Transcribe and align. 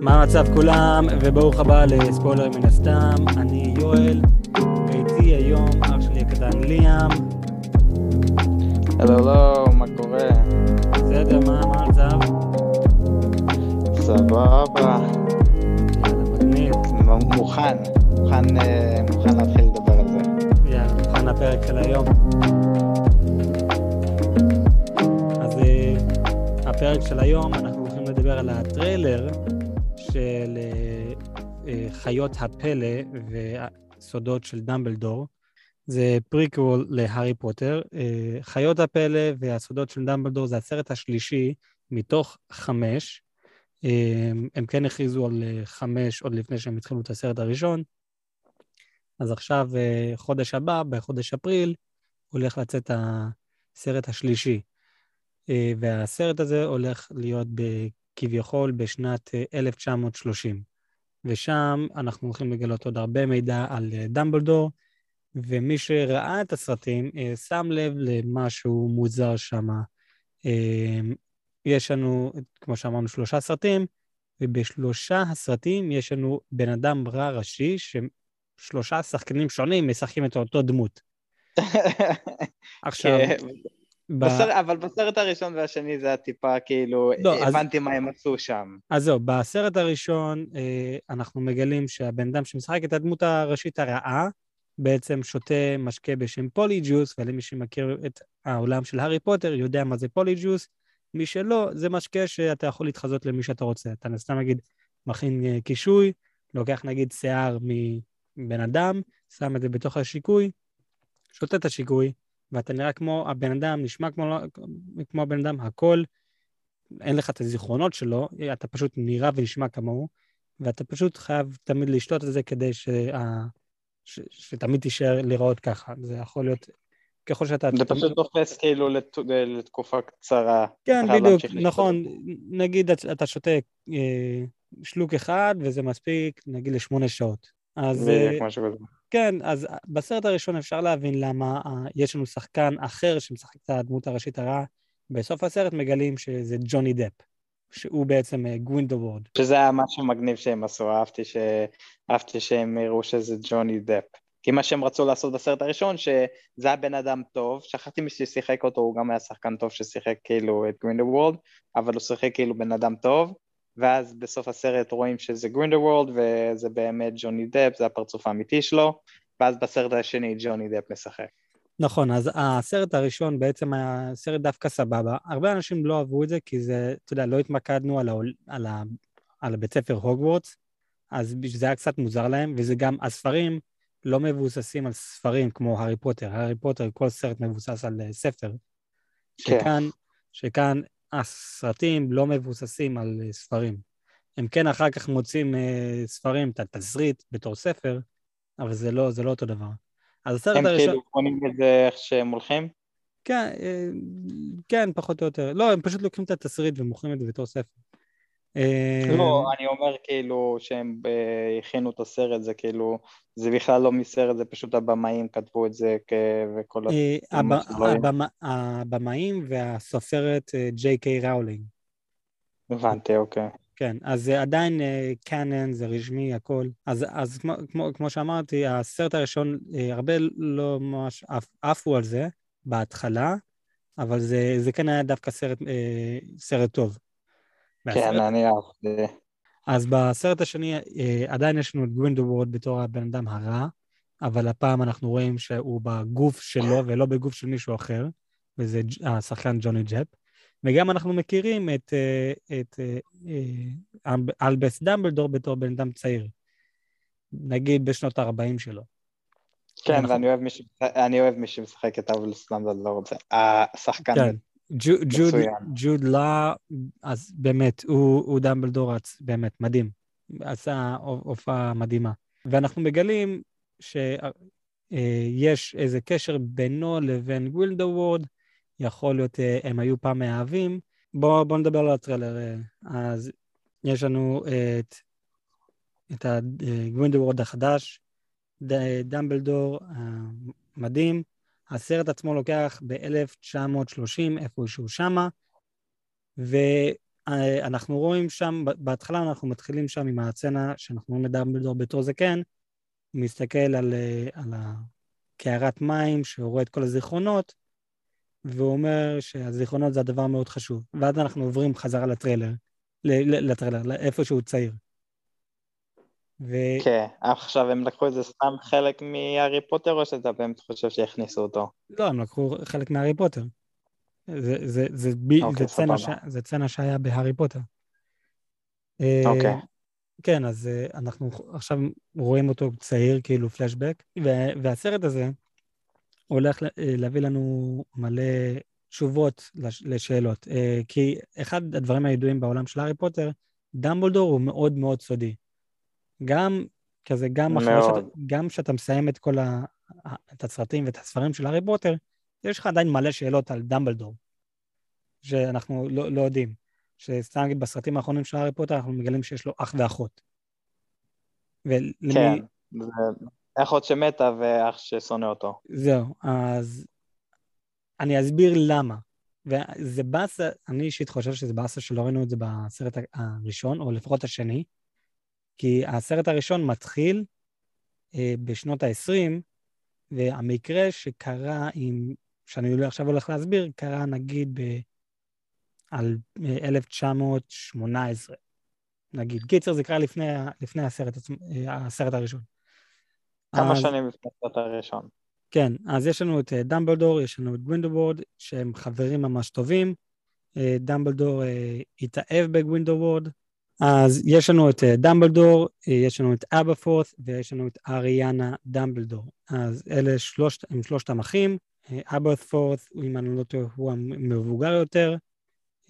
מה 0.00 0.22
המצב 0.22 0.44
כולם, 0.54 1.06
וברוך 1.20 1.60
הבא 1.60 1.84
לספוילר 1.84 2.48
מן 2.48 2.64
הסתם, 2.64 3.28
אני 3.36 3.74
יואל, 3.80 4.20
ואיתי 4.86 5.34
היום 5.34 5.68
אח 5.80 6.00
שלי 6.00 6.20
הקטן 6.20 6.58
ליאם. 6.60 7.10
הלו, 8.98 9.18
הלו, 9.18 9.72
מה 9.72 9.84
קורה? 9.96 10.28
בסדר, 10.92 11.40
מה 11.46 11.60
המצב? 11.64 12.18
סבבה. 13.94 14.98
יאללה, 16.06 16.24
מגניב. 16.32 16.74
מוכן, 17.36 17.76
מוכן, 18.18 18.56
אה, 18.56 19.02
מוכן 19.12 19.36
להתחיל 19.36 19.64
לדבר 19.64 20.00
על 20.00 20.08
זה. 20.08 20.48
יאללה, 20.70 20.92
מוכן 20.92 21.26
לפרק 21.26 21.66
של 21.66 21.78
היום. 21.78 22.04
אז 25.40 25.58
אה, 25.58 25.94
הפרק 26.66 27.00
של 27.00 27.20
היום, 27.20 27.54
אנחנו 27.54 27.80
הולכים 27.80 28.04
לדבר 28.04 28.38
על 28.38 28.48
הטריילר 28.48 29.28
חיות 31.92 32.36
הפלא 32.40 33.02
והסודות 33.30 34.44
של 34.44 34.60
דמבלדור. 34.60 35.26
זה 35.86 36.18
פריקוול 36.28 36.86
להארי 36.90 37.34
פוטר. 37.34 37.82
אה, 37.94 38.38
חיות 38.42 38.78
הפלא 38.78 39.20
והסודות 39.38 39.90
של 39.90 40.04
דמבלדור 40.04 40.46
זה 40.46 40.56
הסרט 40.56 40.90
השלישי 40.90 41.54
מתוך 41.90 42.38
חמש. 42.52 43.22
אה, 43.84 44.30
הם 44.54 44.66
כן 44.66 44.84
הכריזו 44.84 45.26
על 45.26 45.42
אה, 45.42 45.60
חמש 45.64 46.22
עוד 46.22 46.34
לפני 46.34 46.58
שהם 46.58 46.76
התחילו 46.76 47.00
את 47.00 47.10
הסרט 47.10 47.38
הראשון. 47.38 47.82
אז 49.18 49.30
עכשיו, 49.30 49.70
חודש 50.16 50.54
הבא, 50.54 50.82
בחודש 50.82 51.34
אפריל, 51.34 51.74
הולך 52.28 52.58
לצאת 52.58 52.90
הסרט 52.94 54.08
השלישי. 54.08 54.60
והסרט 55.78 56.40
הזה 56.40 56.64
הולך 56.64 57.08
להיות 57.10 57.48
כביכול 58.16 58.72
בשנת 58.72 59.34
אה, 59.34 59.44
1930. 59.54 60.69
ושם 61.24 61.86
אנחנו 61.96 62.28
הולכים 62.28 62.52
לגלות 62.52 62.84
עוד 62.84 62.98
הרבה 62.98 63.26
מידע 63.26 63.66
על 63.70 63.90
אה, 63.92 64.06
דמבלדור, 64.08 64.70
ומי 65.34 65.78
שראה 65.78 66.40
את 66.40 66.52
הסרטים 66.52 67.10
אה, 67.18 67.36
שם 67.36 67.66
לב 67.70 67.92
למשהו 67.96 68.88
מוזר 68.88 69.36
שם. 69.36 69.66
יש 71.64 71.90
לנו, 71.90 72.32
כמו 72.60 72.76
שאמרנו, 72.76 73.08
שלושה 73.08 73.40
סרטים, 73.40 73.86
ובשלושה 74.40 75.22
הסרטים 75.22 75.92
יש 75.92 76.12
לנו 76.12 76.40
בן 76.52 76.68
אדם 76.68 77.08
רע 77.08 77.30
ראשי, 77.30 77.76
ששלושה 77.78 79.02
שחקנים 79.02 79.48
שונים 79.48 79.88
משחקים 79.88 80.24
את 80.24 80.36
אותו 80.36 80.62
דמות. 80.62 81.00
עכשיו, 82.82 83.18
כן, 83.18 83.36
ב- 84.10 84.24
בסרט- 84.24 84.50
אבל 84.60 84.76
בסרט 84.76 85.18
הראשון 85.18 85.54
והשני 85.56 85.98
זה 85.98 86.06
היה 86.06 86.16
טיפה 86.16 86.60
כאילו, 86.60 87.12
לא, 87.24 87.42
אז- 87.42 87.48
הבנתי 87.54 87.78
מה 87.78 87.92
הם 87.92 88.08
עשו 88.08 88.38
שם. 88.38 88.76
אז 88.90 89.04
זהו, 89.04 89.20
בסרט 89.24 89.76
הראשון 89.76 90.46
אה, 90.54 90.96
אנחנו 91.10 91.40
מגלים 91.40 91.88
שהבן 91.88 92.28
אדם 92.28 92.44
שמשחק 92.44 92.80
את 92.84 92.92
הדמות 92.92 93.22
הראשית 93.22 93.78
הרעה, 93.78 94.28
בעצם 94.78 95.22
שותה 95.22 95.54
משקה 95.78 96.16
בשם 96.16 96.48
פולי 96.48 96.80
ג'וס, 96.84 97.14
ולמי 97.18 97.42
שמכיר 97.42 97.98
את 98.06 98.20
העולם 98.44 98.84
של 98.84 98.98
הארי 99.00 99.18
פוטר 99.20 99.54
יודע 99.54 99.84
מה 99.84 99.96
זה 99.96 100.08
פולי 100.08 100.34
ג'וס. 100.42 100.68
מי 101.14 101.26
שלא, 101.26 101.68
זה 101.74 101.88
משקה 101.88 102.26
שאתה 102.26 102.66
יכול 102.66 102.86
להתחזות 102.86 103.26
למי 103.26 103.42
שאתה 103.42 103.64
רוצה. 103.64 103.92
אתה 103.92 104.08
סתם 104.16 104.38
נגיד 104.38 104.60
מכין 105.06 105.44
אה, 105.44 105.58
קישוי, 105.64 106.12
לוקח 106.54 106.84
נגיד 106.84 107.12
שיער 107.12 107.58
מבן 108.36 108.60
אדם, 108.60 109.00
שם 109.38 109.56
את 109.56 109.62
זה 109.62 109.68
בתוך 109.68 109.96
השיקוי, 109.96 110.50
שותה 111.32 111.56
את 111.56 111.64
השיקוי, 111.64 112.12
ואתה 112.52 112.72
נראה 112.72 112.92
כמו 112.92 113.24
הבן 113.30 113.52
אדם, 113.52 113.82
נשמע 113.82 114.10
כמו, 114.10 114.38
כמו 115.10 115.22
הבן 115.22 115.40
אדם, 115.40 115.60
הכל 115.60 116.02
אין 117.00 117.16
לך 117.16 117.30
את 117.30 117.40
הזיכרונות 117.40 117.92
שלו, 117.92 118.28
אתה 118.52 118.68
פשוט 118.68 118.92
נראה 118.96 119.30
ונשמע 119.34 119.68
כמוהו, 119.68 120.08
ואתה 120.60 120.84
פשוט 120.84 121.16
חייב 121.16 121.58
תמיד 121.64 121.90
לשתות 121.90 122.24
את 122.24 122.32
זה 122.32 122.42
כדי 122.42 122.72
שה... 122.72 123.16
ש... 124.04 124.20
שתמיד 124.30 124.80
תישאר 124.80 125.22
לראות 125.22 125.60
ככה. 125.60 125.92
זה 126.02 126.14
יכול 126.14 126.44
להיות, 126.44 126.66
ככל 127.26 127.46
שאתה... 127.46 127.70
זה 127.78 127.84
פשוט 127.84 128.12
תופס 128.16 128.56
כאילו 128.56 128.88
לת- 128.88 129.18
לתקופה 129.46 130.02
קצרה. 130.02 130.66
כן, 130.84 131.04
אתה 131.04 131.14
בדיוק, 131.20 131.42
נכון. 131.62 132.04
נגיד 132.50 132.90
את- 132.90 133.06
אתה 133.12 133.26
שותה 133.26 133.50
אה, 133.92 134.44
שלוק 134.82 135.14
אחד, 135.14 135.54
וזה 135.60 135.82
מספיק, 135.82 136.40
נגיד, 136.46 136.72
לשמונה 136.72 137.08
שעות. 137.08 137.46
אז 137.76 138.08
אה, 138.08 138.26
בדיוק, 138.28 138.42
משהו 138.42 138.62
כזה. 138.66 138.84
כן, 139.10 139.34
אז 139.42 139.66
בסרט 139.88 140.24
הראשון 140.24 140.56
אפשר 140.56 140.80
להבין 140.80 141.20
למה 141.20 141.60
אה, 141.66 141.72
יש 141.96 142.16
לנו 142.16 142.26
שחקן 142.26 142.74
אחר 142.80 143.18
שמשחק 143.18 143.56
את 143.64 143.70
הדמות 143.70 144.06
הראשית 144.06 144.38
הרעה. 144.38 144.64
בסוף 145.10 145.44
הסרט 145.44 145.72
מגלים 145.72 146.18
שזה 146.18 146.56
ג'וני 146.60 146.92
דפ, 146.92 147.12
שהוא 147.70 148.06
בעצם 148.06 148.46
אה, 148.46 148.58
גרינדלוולד. 148.58 149.22
שזה 149.38 149.54
היה 149.54 149.72
משהו 149.72 150.04
מגניב 150.04 150.36
שהם 150.36 150.64
עשו, 150.64 150.90
אהבתי, 150.90 151.24
ש... 151.24 151.36
אהבתי 152.10 152.40
שהם 152.40 152.78
הראו 152.78 153.02
שזה 153.02 153.36
ג'וני 153.42 153.80
דפ. 153.80 154.04
כי 154.42 154.50
מה 154.50 154.62
שהם 154.62 154.84
רצו 154.84 155.06
לעשות 155.06 155.32
בסרט 155.32 155.62
הראשון, 155.62 155.96
שזה 155.96 156.26
היה 156.64 156.76
בן 156.76 156.94
אדם 156.94 157.22
טוב, 157.32 157.62
שכחתי 157.62 158.00
מי 158.00 158.10
ששיחק 158.10 158.64
אותו, 158.64 158.80
הוא 158.80 158.96
גם 158.96 159.10
היה 159.10 159.20
שחקן 159.20 159.56
טוב 159.56 159.70
ששיחק 159.70 160.16
כאילו 160.24 160.68
את 160.68 160.74
גרינדלוולד, 160.84 161.36
אבל 161.76 161.92
הוא 161.92 162.00
שיחק 162.00 162.34
כאילו 162.34 162.58
בן 162.58 162.72
אדם 162.72 162.94
טוב, 162.96 163.34
ואז 163.80 164.14
בסוף 164.14 164.48
הסרט 164.48 164.92
רואים 164.92 165.18
שזה 165.18 165.48
גרינדלוולד, 165.48 166.10
וזה 166.14 166.68
באמת 166.68 167.12
ג'וני 167.16 167.46
דפ, 167.46 167.72
זה 167.78 167.86
הפרצוף 167.86 168.26
האמיתי 168.26 168.62
שלו, 168.62 169.00
ואז 169.40 169.56
בסרט 169.62 169.92
השני 169.92 170.36
ג'וני 170.38 170.68
דפ 170.68 170.90
משחק. 170.90 171.28
נכון, 171.80 172.10
אז 172.10 172.30
הסרט 172.34 172.94
הראשון 172.94 173.38
בעצם 173.38 173.72
היה 173.72 174.10
סרט 174.14 174.40
דווקא 174.40 174.68
סבבה. 174.68 175.16
הרבה 175.24 175.52
אנשים 175.52 175.86
לא 175.86 175.98
אהבו 175.98 176.22
את 176.22 176.28
זה, 176.28 176.38
כי 176.46 176.60
זה, 176.60 176.94
אתה 177.04 177.12
יודע, 177.12 177.26
לא 177.26 177.38
התמקדנו 177.38 178.00
על, 178.00 178.08
העול, 178.08 178.32
על, 178.46 178.66
ה, 178.66 178.82
על 179.40 179.54
הבית 179.54 179.74
ספר 179.74 179.94
הוגוורטס, 179.94 180.56
אז 181.10 181.36
זה 181.54 181.66
היה 181.66 181.76
קצת 181.76 181.98
מוזר 181.98 182.28
להם, 182.28 182.54
וזה 182.56 182.74
גם, 182.74 182.96
הספרים 183.02 183.60
לא 184.04 184.20
מבוססים 184.20 184.86
על 184.86 184.92
ספרים 184.92 185.50
כמו 185.50 185.80
הארי 185.80 185.96
פוטר. 185.96 186.32
הארי 186.32 186.54
פוטר, 186.54 186.88
כל 186.94 187.08
סרט 187.08 187.40
מבוסס 187.40 187.84
על 187.84 188.00
אה, 188.00 188.12
ספר. 188.12 188.50
כן. 189.44 189.58
שכאן, 189.60 189.88
שכאן 190.32 190.80
הסרטים 191.12 192.12
לא 192.12 192.26
מבוססים 192.26 192.98
על 192.98 193.20
אה, 193.24 193.32
ספרים. 193.32 193.76
הם 194.36 194.48
כן 194.48 194.66
אחר 194.66 194.90
כך 194.90 195.08
מוצאים 195.08 195.54
אה, 195.54 196.02
ספרים, 196.06 196.50
את 196.50 196.60
התסריט 196.60 197.22
בתור 197.32 197.54
ספר, 197.54 197.98
אבל 198.58 198.72
זה 198.72 198.92
לא, 198.92 199.10
זה 199.10 199.22
לא 199.22 199.30
אותו 199.30 199.46
דבר. 199.46 199.68
אז 200.24 200.36
הסרט 200.36 200.56
הם 200.56 200.66
הראשון... 200.66 200.86
כאילו 200.86 201.02
קונים 201.02 201.40
את 201.46 201.56
זה 201.56 201.86
איך 201.86 201.98
שהם 201.98 202.28
הולכים? 202.28 202.68
כן, 203.24 203.52
אה, 203.60 203.88
כן, 204.68 204.92
פחות 204.92 205.20
או 205.20 205.26
יותר. 205.26 205.52
לא, 205.52 205.72
הם 205.72 205.82
פשוט 205.82 206.02
לוקחים 206.02 206.24
את 206.24 206.30
התסריט 206.30 206.74
ומוכרים 206.78 207.12
את 207.12 207.18
זה 207.18 207.26
בתור 207.26 207.46
ספר. 207.46 207.80
אה, 208.56 209.02
לא, 209.18 209.44
אני 209.58 209.66
אומר 209.66 209.96
כאילו 210.04 210.56
שהם 210.60 211.00
אה, 211.06 211.58
הכינו 211.58 211.90
את 211.90 212.00
הסרט, 212.00 212.42
זה 212.42 212.54
כאילו, 212.54 212.98
זה 213.36 213.50
בכלל 213.50 213.82
לא 213.82 213.92
מסרט, 213.92 214.36
זה 214.36 214.44
פשוט 214.44 214.74
הבמאים 214.74 215.28
כתבו 215.28 215.66
את 215.66 215.72
זה 215.72 215.96
וכל 216.56 216.82
ה... 216.88 216.90
אה, 216.90 217.18
הבמאים 218.42 219.44
והסופרת 219.48 220.50
ג'יי 220.68 220.98
קיי 220.98 221.20
ראולינג. 221.20 221.64
הבנתי, 222.70 223.16
אוקיי. 223.16 223.48
כן, 223.76 223.96
אז 224.02 224.22
זה 224.22 224.42
עדיין 224.42 224.80
canon, 225.24 225.72
זה 225.72 225.86
רשמי, 225.86 226.34
הכל. 226.34 226.66
אז, 226.86 227.06
אז 227.08 227.38
כמו, 227.38 227.52
כמו, 227.72 227.88
כמו 227.94 228.10
שאמרתי, 228.10 228.66
הסרט 228.66 229.14
הראשון, 229.14 229.58
הרבה 229.92 230.12
לא 230.36 230.80
ממש 230.80 231.24
עפו 231.62 231.96
על 231.96 232.02
זה 232.02 232.28
בהתחלה, 232.64 233.34
אבל 233.98 234.20
זה, 234.20 234.54
זה 234.58 234.72
כן 234.72 234.88
היה 234.88 235.02
דווקא 235.02 235.30
סרט, 235.30 235.58
סרט 236.38 236.72
טוב. 236.72 236.98
כן, 237.94 238.16
אני 238.16 238.46
אהבתי. 238.46 239.14
אז 239.66 239.86
בסרט 239.86 240.40
השני 240.40 240.74
אה, 240.74 241.24
עדיין 241.28 241.58
יש 241.58 241.74
לנו 241.74 241.84
את 241.84 241.92
גרינדלוולד 241.92 242.52
בתור 242.52 242.80
הבן 242.80 243.02
אדם 243.02 243.28
הרע, 243.28 243.66
אבל 244.22 244.48
הפעם 244.48 244.82
אנחנו 244.82 245.10
רואים 245.10 245.38
שהוא 245.38 245.80
בגוף 245.84 246.40
שלו 246.40 246.86
ולא 246.86 247.06
בגוף 247.06 247.34
של 247.34 247.46
מישהו 247.46 247.74
אחר, 247.74 248.06
וזה 248.58 248.80
השחקן 249.04 249.58
ג'וני 249.60 249.82
ג'פ. 249.82 250.06
וגם 250.64 250.90
אנחנו 250.90 251.12
מכירים 251.12 251.68
את, 251.74 251.92
אה, 251.92 252.32
את 252.60 252.80
אה, 252.80 252.98
אה, 254.06 254.14
אלבס 254.48 254.82
דמבלדור 254.82 255.28
בתור 255.28 255.54
בן 255.54 255.72
אדם 255.72 255.92
צעיר. 255.92 256.26
נגיד 257.32 257.84
בשנות 257.84 258.18
ה-40 258.18 258.58
שלו. 258.58 258.82
כן, 259.84 260.04
ואני 260.80 261.20
אוהב 261.20 261.34
מי 261.34 261.46
שמשחק 261.46 261.98
את 261.98 262.10
לא 262.84 262.90
רוצה. 262.90 263.16
השחקן, 263.30 264.14
כן. 264.14 264.36
ג'וד, 265.74 266.04
לה, 266.04 266.54
אז 267.02 267.32
באמת, 267.36 267.84
הוא, 267.84 268.24
הוא 268.26 268.40
דמבלדור, 268.40 268.94
רץ, 268.94 269.16
באמת, 269.20 269.52
מדהים. 269.60 269.90
עשה 270.40 270.96
הופעה 271.00 271.74
מדהימה. 271.74 272.12
ואנחנו 272.44 272.82
מגלים 272.82 273.42
שיש 273.80 275.74
איזה 275.74 276.00
קשר 276.00 276.38
בינו 276.38 277.00
לבין 277.00 277.48
גרינדלוולד, 277.48 278.26
יכול 278.80 279.16
להיות 279.16 279.40
אה, 279.40 279.58
הם 279.62 279.78
היו 279.78 280.00
פעם 280.00 280.18
מאהבים. 280.18 280.80
בואו 281.14 281.44
בוא 281.44 281.58
נדבר 281.58 281.78
על 281.78 281.90
הטריילר. 281.90 282.36
אה, 282.36 282.56
אז 283.12 283.32
יש 283.84 284.02
לנו 284.02 284.44
את, 284.78 284.94
את 286.12 286.24
הגרינדלוולד 286.24 287.40
החדש, 287.40 288.00
דמבלדור 289.04 289.78
המדהים. 290.76 291.22
הסרט 291.70 292.08
עצמו 292.08 292.34
לוקח 292.34 292.80
ב-1930, 292.86 294.40
איפשהו 294.40 294.88
שמה, 294.88 295.28
אה, 297.28 297.66
אנחנו 297.66 297.98
רואים 297.98 298.30
שם, 298.30 298.64
בהתחלה 298.78 299.22
אנחנו 299.22 299.48
מתחילים 299.48 299.88
שם 299.88 300.06
עם 300.06 300.18
הסצנה 300.18 300.74
שאנחנו 300.76 301.14
רואים 301.14 301.26
את 301.26 301.30
דמבלדור 301.30 301.74
בתור 301.74 302.02
זקן, 302.02 302.40
הוא 303.12 303.22
מסתכל 303.22 303.58
על, 303.58 303.94
על 304.32 304.54
הקערת 304.54 305.80
מים, 305.80 306.24
שהוא 306.24 306.50
רואה 306.50 306.62
את 306.62 306.68
כל 306.68 306.82
הזיכרונות, 306.82 307.54
והוא 308.44 308.72
אומר 308.72 309.20
שהזיכרונות 309.20 309.94
זה 309.94 310.00
הדבר 310.00 310.26
מאוד 310.26 310.48
חשוב. 310.48 310.82
ואז 310.94 311.18
אנחנו 311.18 311.44
עוברים 311.44 311.74
חזרה 311.74 312.06
לטריילר, 312.06 312.52
לטריילר, 313.04 313.82
לאיפה 313.82 314.24
שהוא 314.24 314.42
צעיר. 314.42 314.72
ו... 316.40 316.56
כן, 316.84 317.06
עכשיו 317.20 317.70
הם 317.70 317.84
לקחו 317.84 318.06
את 318.06 318.12
זה 318.12 318.22
סתם 318.22 318.54
חלק 318.62 319.02
מהארי 319.02 319.60
פוטר, 319.68 319.92
או 319.92 320.06
שאתה 320.06 320.32
באמת 320.32 320.60
חושב 320.60 320.90
שהכניסו 320.90 321.42
אותו? 321.42 321.70
לא, 321.90 322.06
הם 322.06 322.20
לקחו 322.20 322.54
חלק 322.64 322.90
מהארי 322.90 323.14
פוטר. 323.14 323.44
זה, 324.26 324.56
זה, 324.68 324.86
זה, 324.92 325.10
ב... 325.16 325.42
אוקיי, 325.42 325.66
זה, 325.66 325.74
צנע 325.74 325.98
ש... 325.98 326.08
זה 326.26 326.42
צנע 326.42 326.68
שהיה 326.68 326.98
בהארי 326.98 327.32
פוטר. 327.32 327.58
אוקיי. 329.00 329.54
Uh, 329.54 329.66
כן, 330.22 330.44
אז 330.44 330.68
uh, 330.68 330.98
אנחנו 330.98 331.30
עכשיו 331.52 331.78
רואים 332.18 332.48
אותו 332.48 332.70
צעיר, 332.78 333.20
כאילו 333.24 333.48
פלשבק, 333.48 334.02
והסרט 334.62 335.04
הזה 335.04 335.30
הולך 336.26 336.58
להביא 336.76 337.20
לנו 337.20 337.84
מלא 337.96 338.22
תשובות 338.88 339.50
לש... 339.54 339.82
לשאלות. 339.86 340.48
כי 340.88 341.18
אחד 341.40 341.74
הדברים 341.74 342.06
הידועים 342.06 342.40
בעולם 342.40 342.66
של 342.66 342.80
הארי 342.80 342.94
פוטר, 342.94 343.30
דמבלדור 343.74 344.30
הוא 344.30 344.40
מאוד 344.40 344.72
מאוד 344.72 345.02
סודי. 345.02 345.34
גם 346.24 346.64
כזה, 347.04 347.28
גם 347.32 347.56
אחרי 347.56 347.82
שאתה, 347.82 348.00
גם 348.26 348.48
כשאתה 348.48 348.72
מסיים 348.72 349.08
את 349.08 349.18
כל 349.18 349.38
ה... 349.38 349.64
את 350.32 350.44
הסרטים 350.44 350.86
ואת 350.86 350.96
הספרים 350.96 351.34
של 351.34 351.46
הארי 351.46 351.60
פוטר, 351.64 351.94
יש 352.44 352.58
לך 352.58 352.66
עדיין 352.66 352.88
מלא 352.88 353.10
שאלות 353.10 353.50
על 353.50 353.62
דמבלדור, 353.62 354.14
שאנחנו 355.22 355.88
לא, 355.88 356.12
לא 356.12 356.20
יודעים. 356.20 356.54
שסתם 356.98 357.40
נגיד 357.40 357.60
בסרטים 357.60 357.96
האחרונים 357.96 358.24
של 358.24 358.36
הארי 358.36 358.52
פוטר, 358.52 358.76
אנחנו 358.76 358.92
מגלים 358.92 359.22
שיש 359.22 359.46
לו 359.46 359.52
אח 359.58 359.74
ואחות. 359.78 360.20
ולמי... 361.64 361.92
כן, 362.12 362.38
זה 362.70 363.62
אחות 363.62 363.84
שמתה 363.84 364.32
ואח 364.40 364.78
ששונא 364.78 365.26
אותו. 365.26 365.60
זהו, 365.68 366.14
אז 366.22 366.86
אני 368.00 368.20
אסביר 368.20 368.52
למה. 368.56 368.96
וזה 369.46 370.02
באסה, 370.02 370.50
אני 370.68 370.84
אישית 370.84 371.08
חושב 371.08 371.32
שזה 371.32 371.54
באסה 371.54 371.80
שלא 371.80 372.02
ראינו 372.02 372.22
את 372.22 372.28
זה 372.28 372.36
בסרט 372.38 372.98
הראשון, 373.14 373.80
או 373.80 373.92
לפחות 373.92 374.24
השני, 374.24 374.64
כי 375.60 375.86
הסרט 375.86 376.28
הראשון 376.28 376.66
מתחיל 376.66 377.24
אה, 378.14 378.34
בשנות 378.44 378.82
ה-20, 378.82 379.40
והמקרה 380.10 380.92
שקרה 380.92 381.68
עם 381.74 382.14
שאני 382.46 382.76
לא 382.76 382.86
עכשיו 382.86 383.06
הולך 383.06 383.30
להסביר, 383.30 383.70
קרה 383.76 384.06
נגיד 384.06 384.60
ב... 384.60 384.78
על 385.90 386.16
1918, 386.46 388.36
נגיד. 389.12 389.42
קיצר, 389.44 389.72
זה 389.72 389.84
קרה 389.84 389.98
לפני, 389.98 390.26
לפני 390.60 390.82
הסרט, 390.82 391.14
הסרט 391.68 392.14
הראשון. 392.14 392.40
כמה 393.56 393.72
אז, 393.72 393.78
שנים 393.78 394.08
לפני 394.08 394.30
הסרט 394.36 394.56
הראשון. 394.56 395.08
כן, 395.50 395.72
אז 395.88 396.06
יש 396.06 396.22
לנו 396.22 396.40
את 396.40 396.52
אה, 396.52 396.62
דמבלדור, 396.62 397.20
יש 397.20 397.40
לנו 397.40 397.54
את 397.54 397.60
גרינדלוולד, 397.60 398.20
שהם 398.38 398.74
חברים 398.74 399.22
ממש 399.22 399.50
טובים. 399.50 399.94
אה, 400.56 400.76
דמבלדור 400.80 401.42
אה, 401.42 401.80
התאהב 402.02 402.46
בגרינדלוולד, 402.46 403.28
אז 403.80 404.22
יש 404.24 404.50
לנו 404.50 404.70
את 404.70 404.84
דמבלדור, 404.84 405.68
יש 405.86 406.20
לנו 406.20 406.32
את 406.32 406.44
אבא 406.52 406.74
פורט 406.74 407.06
ויש 407.18 407.52
לנו 407.52 407.66
את 407.66 407.78
אריאנה 407.88 408.54
דמבלדור. 408.66 409.24
אז 409.50 409.82
אלה 409.90 410.18
שלושת, 410.18 410.64
הם 410.70 410.82
שלושת 410.82 411.10
המחים. 411.10 411.58
אברט 412.06 412.38
פורט, 412.38 412.80
אם 412.94 413.16
אני 413.16 413.36
לא 413.36 413.44
טועה, 413.44 413.64
הוא 413.76 413.92
המבוגר 413.92 414.72
יותר, 414.72 415.16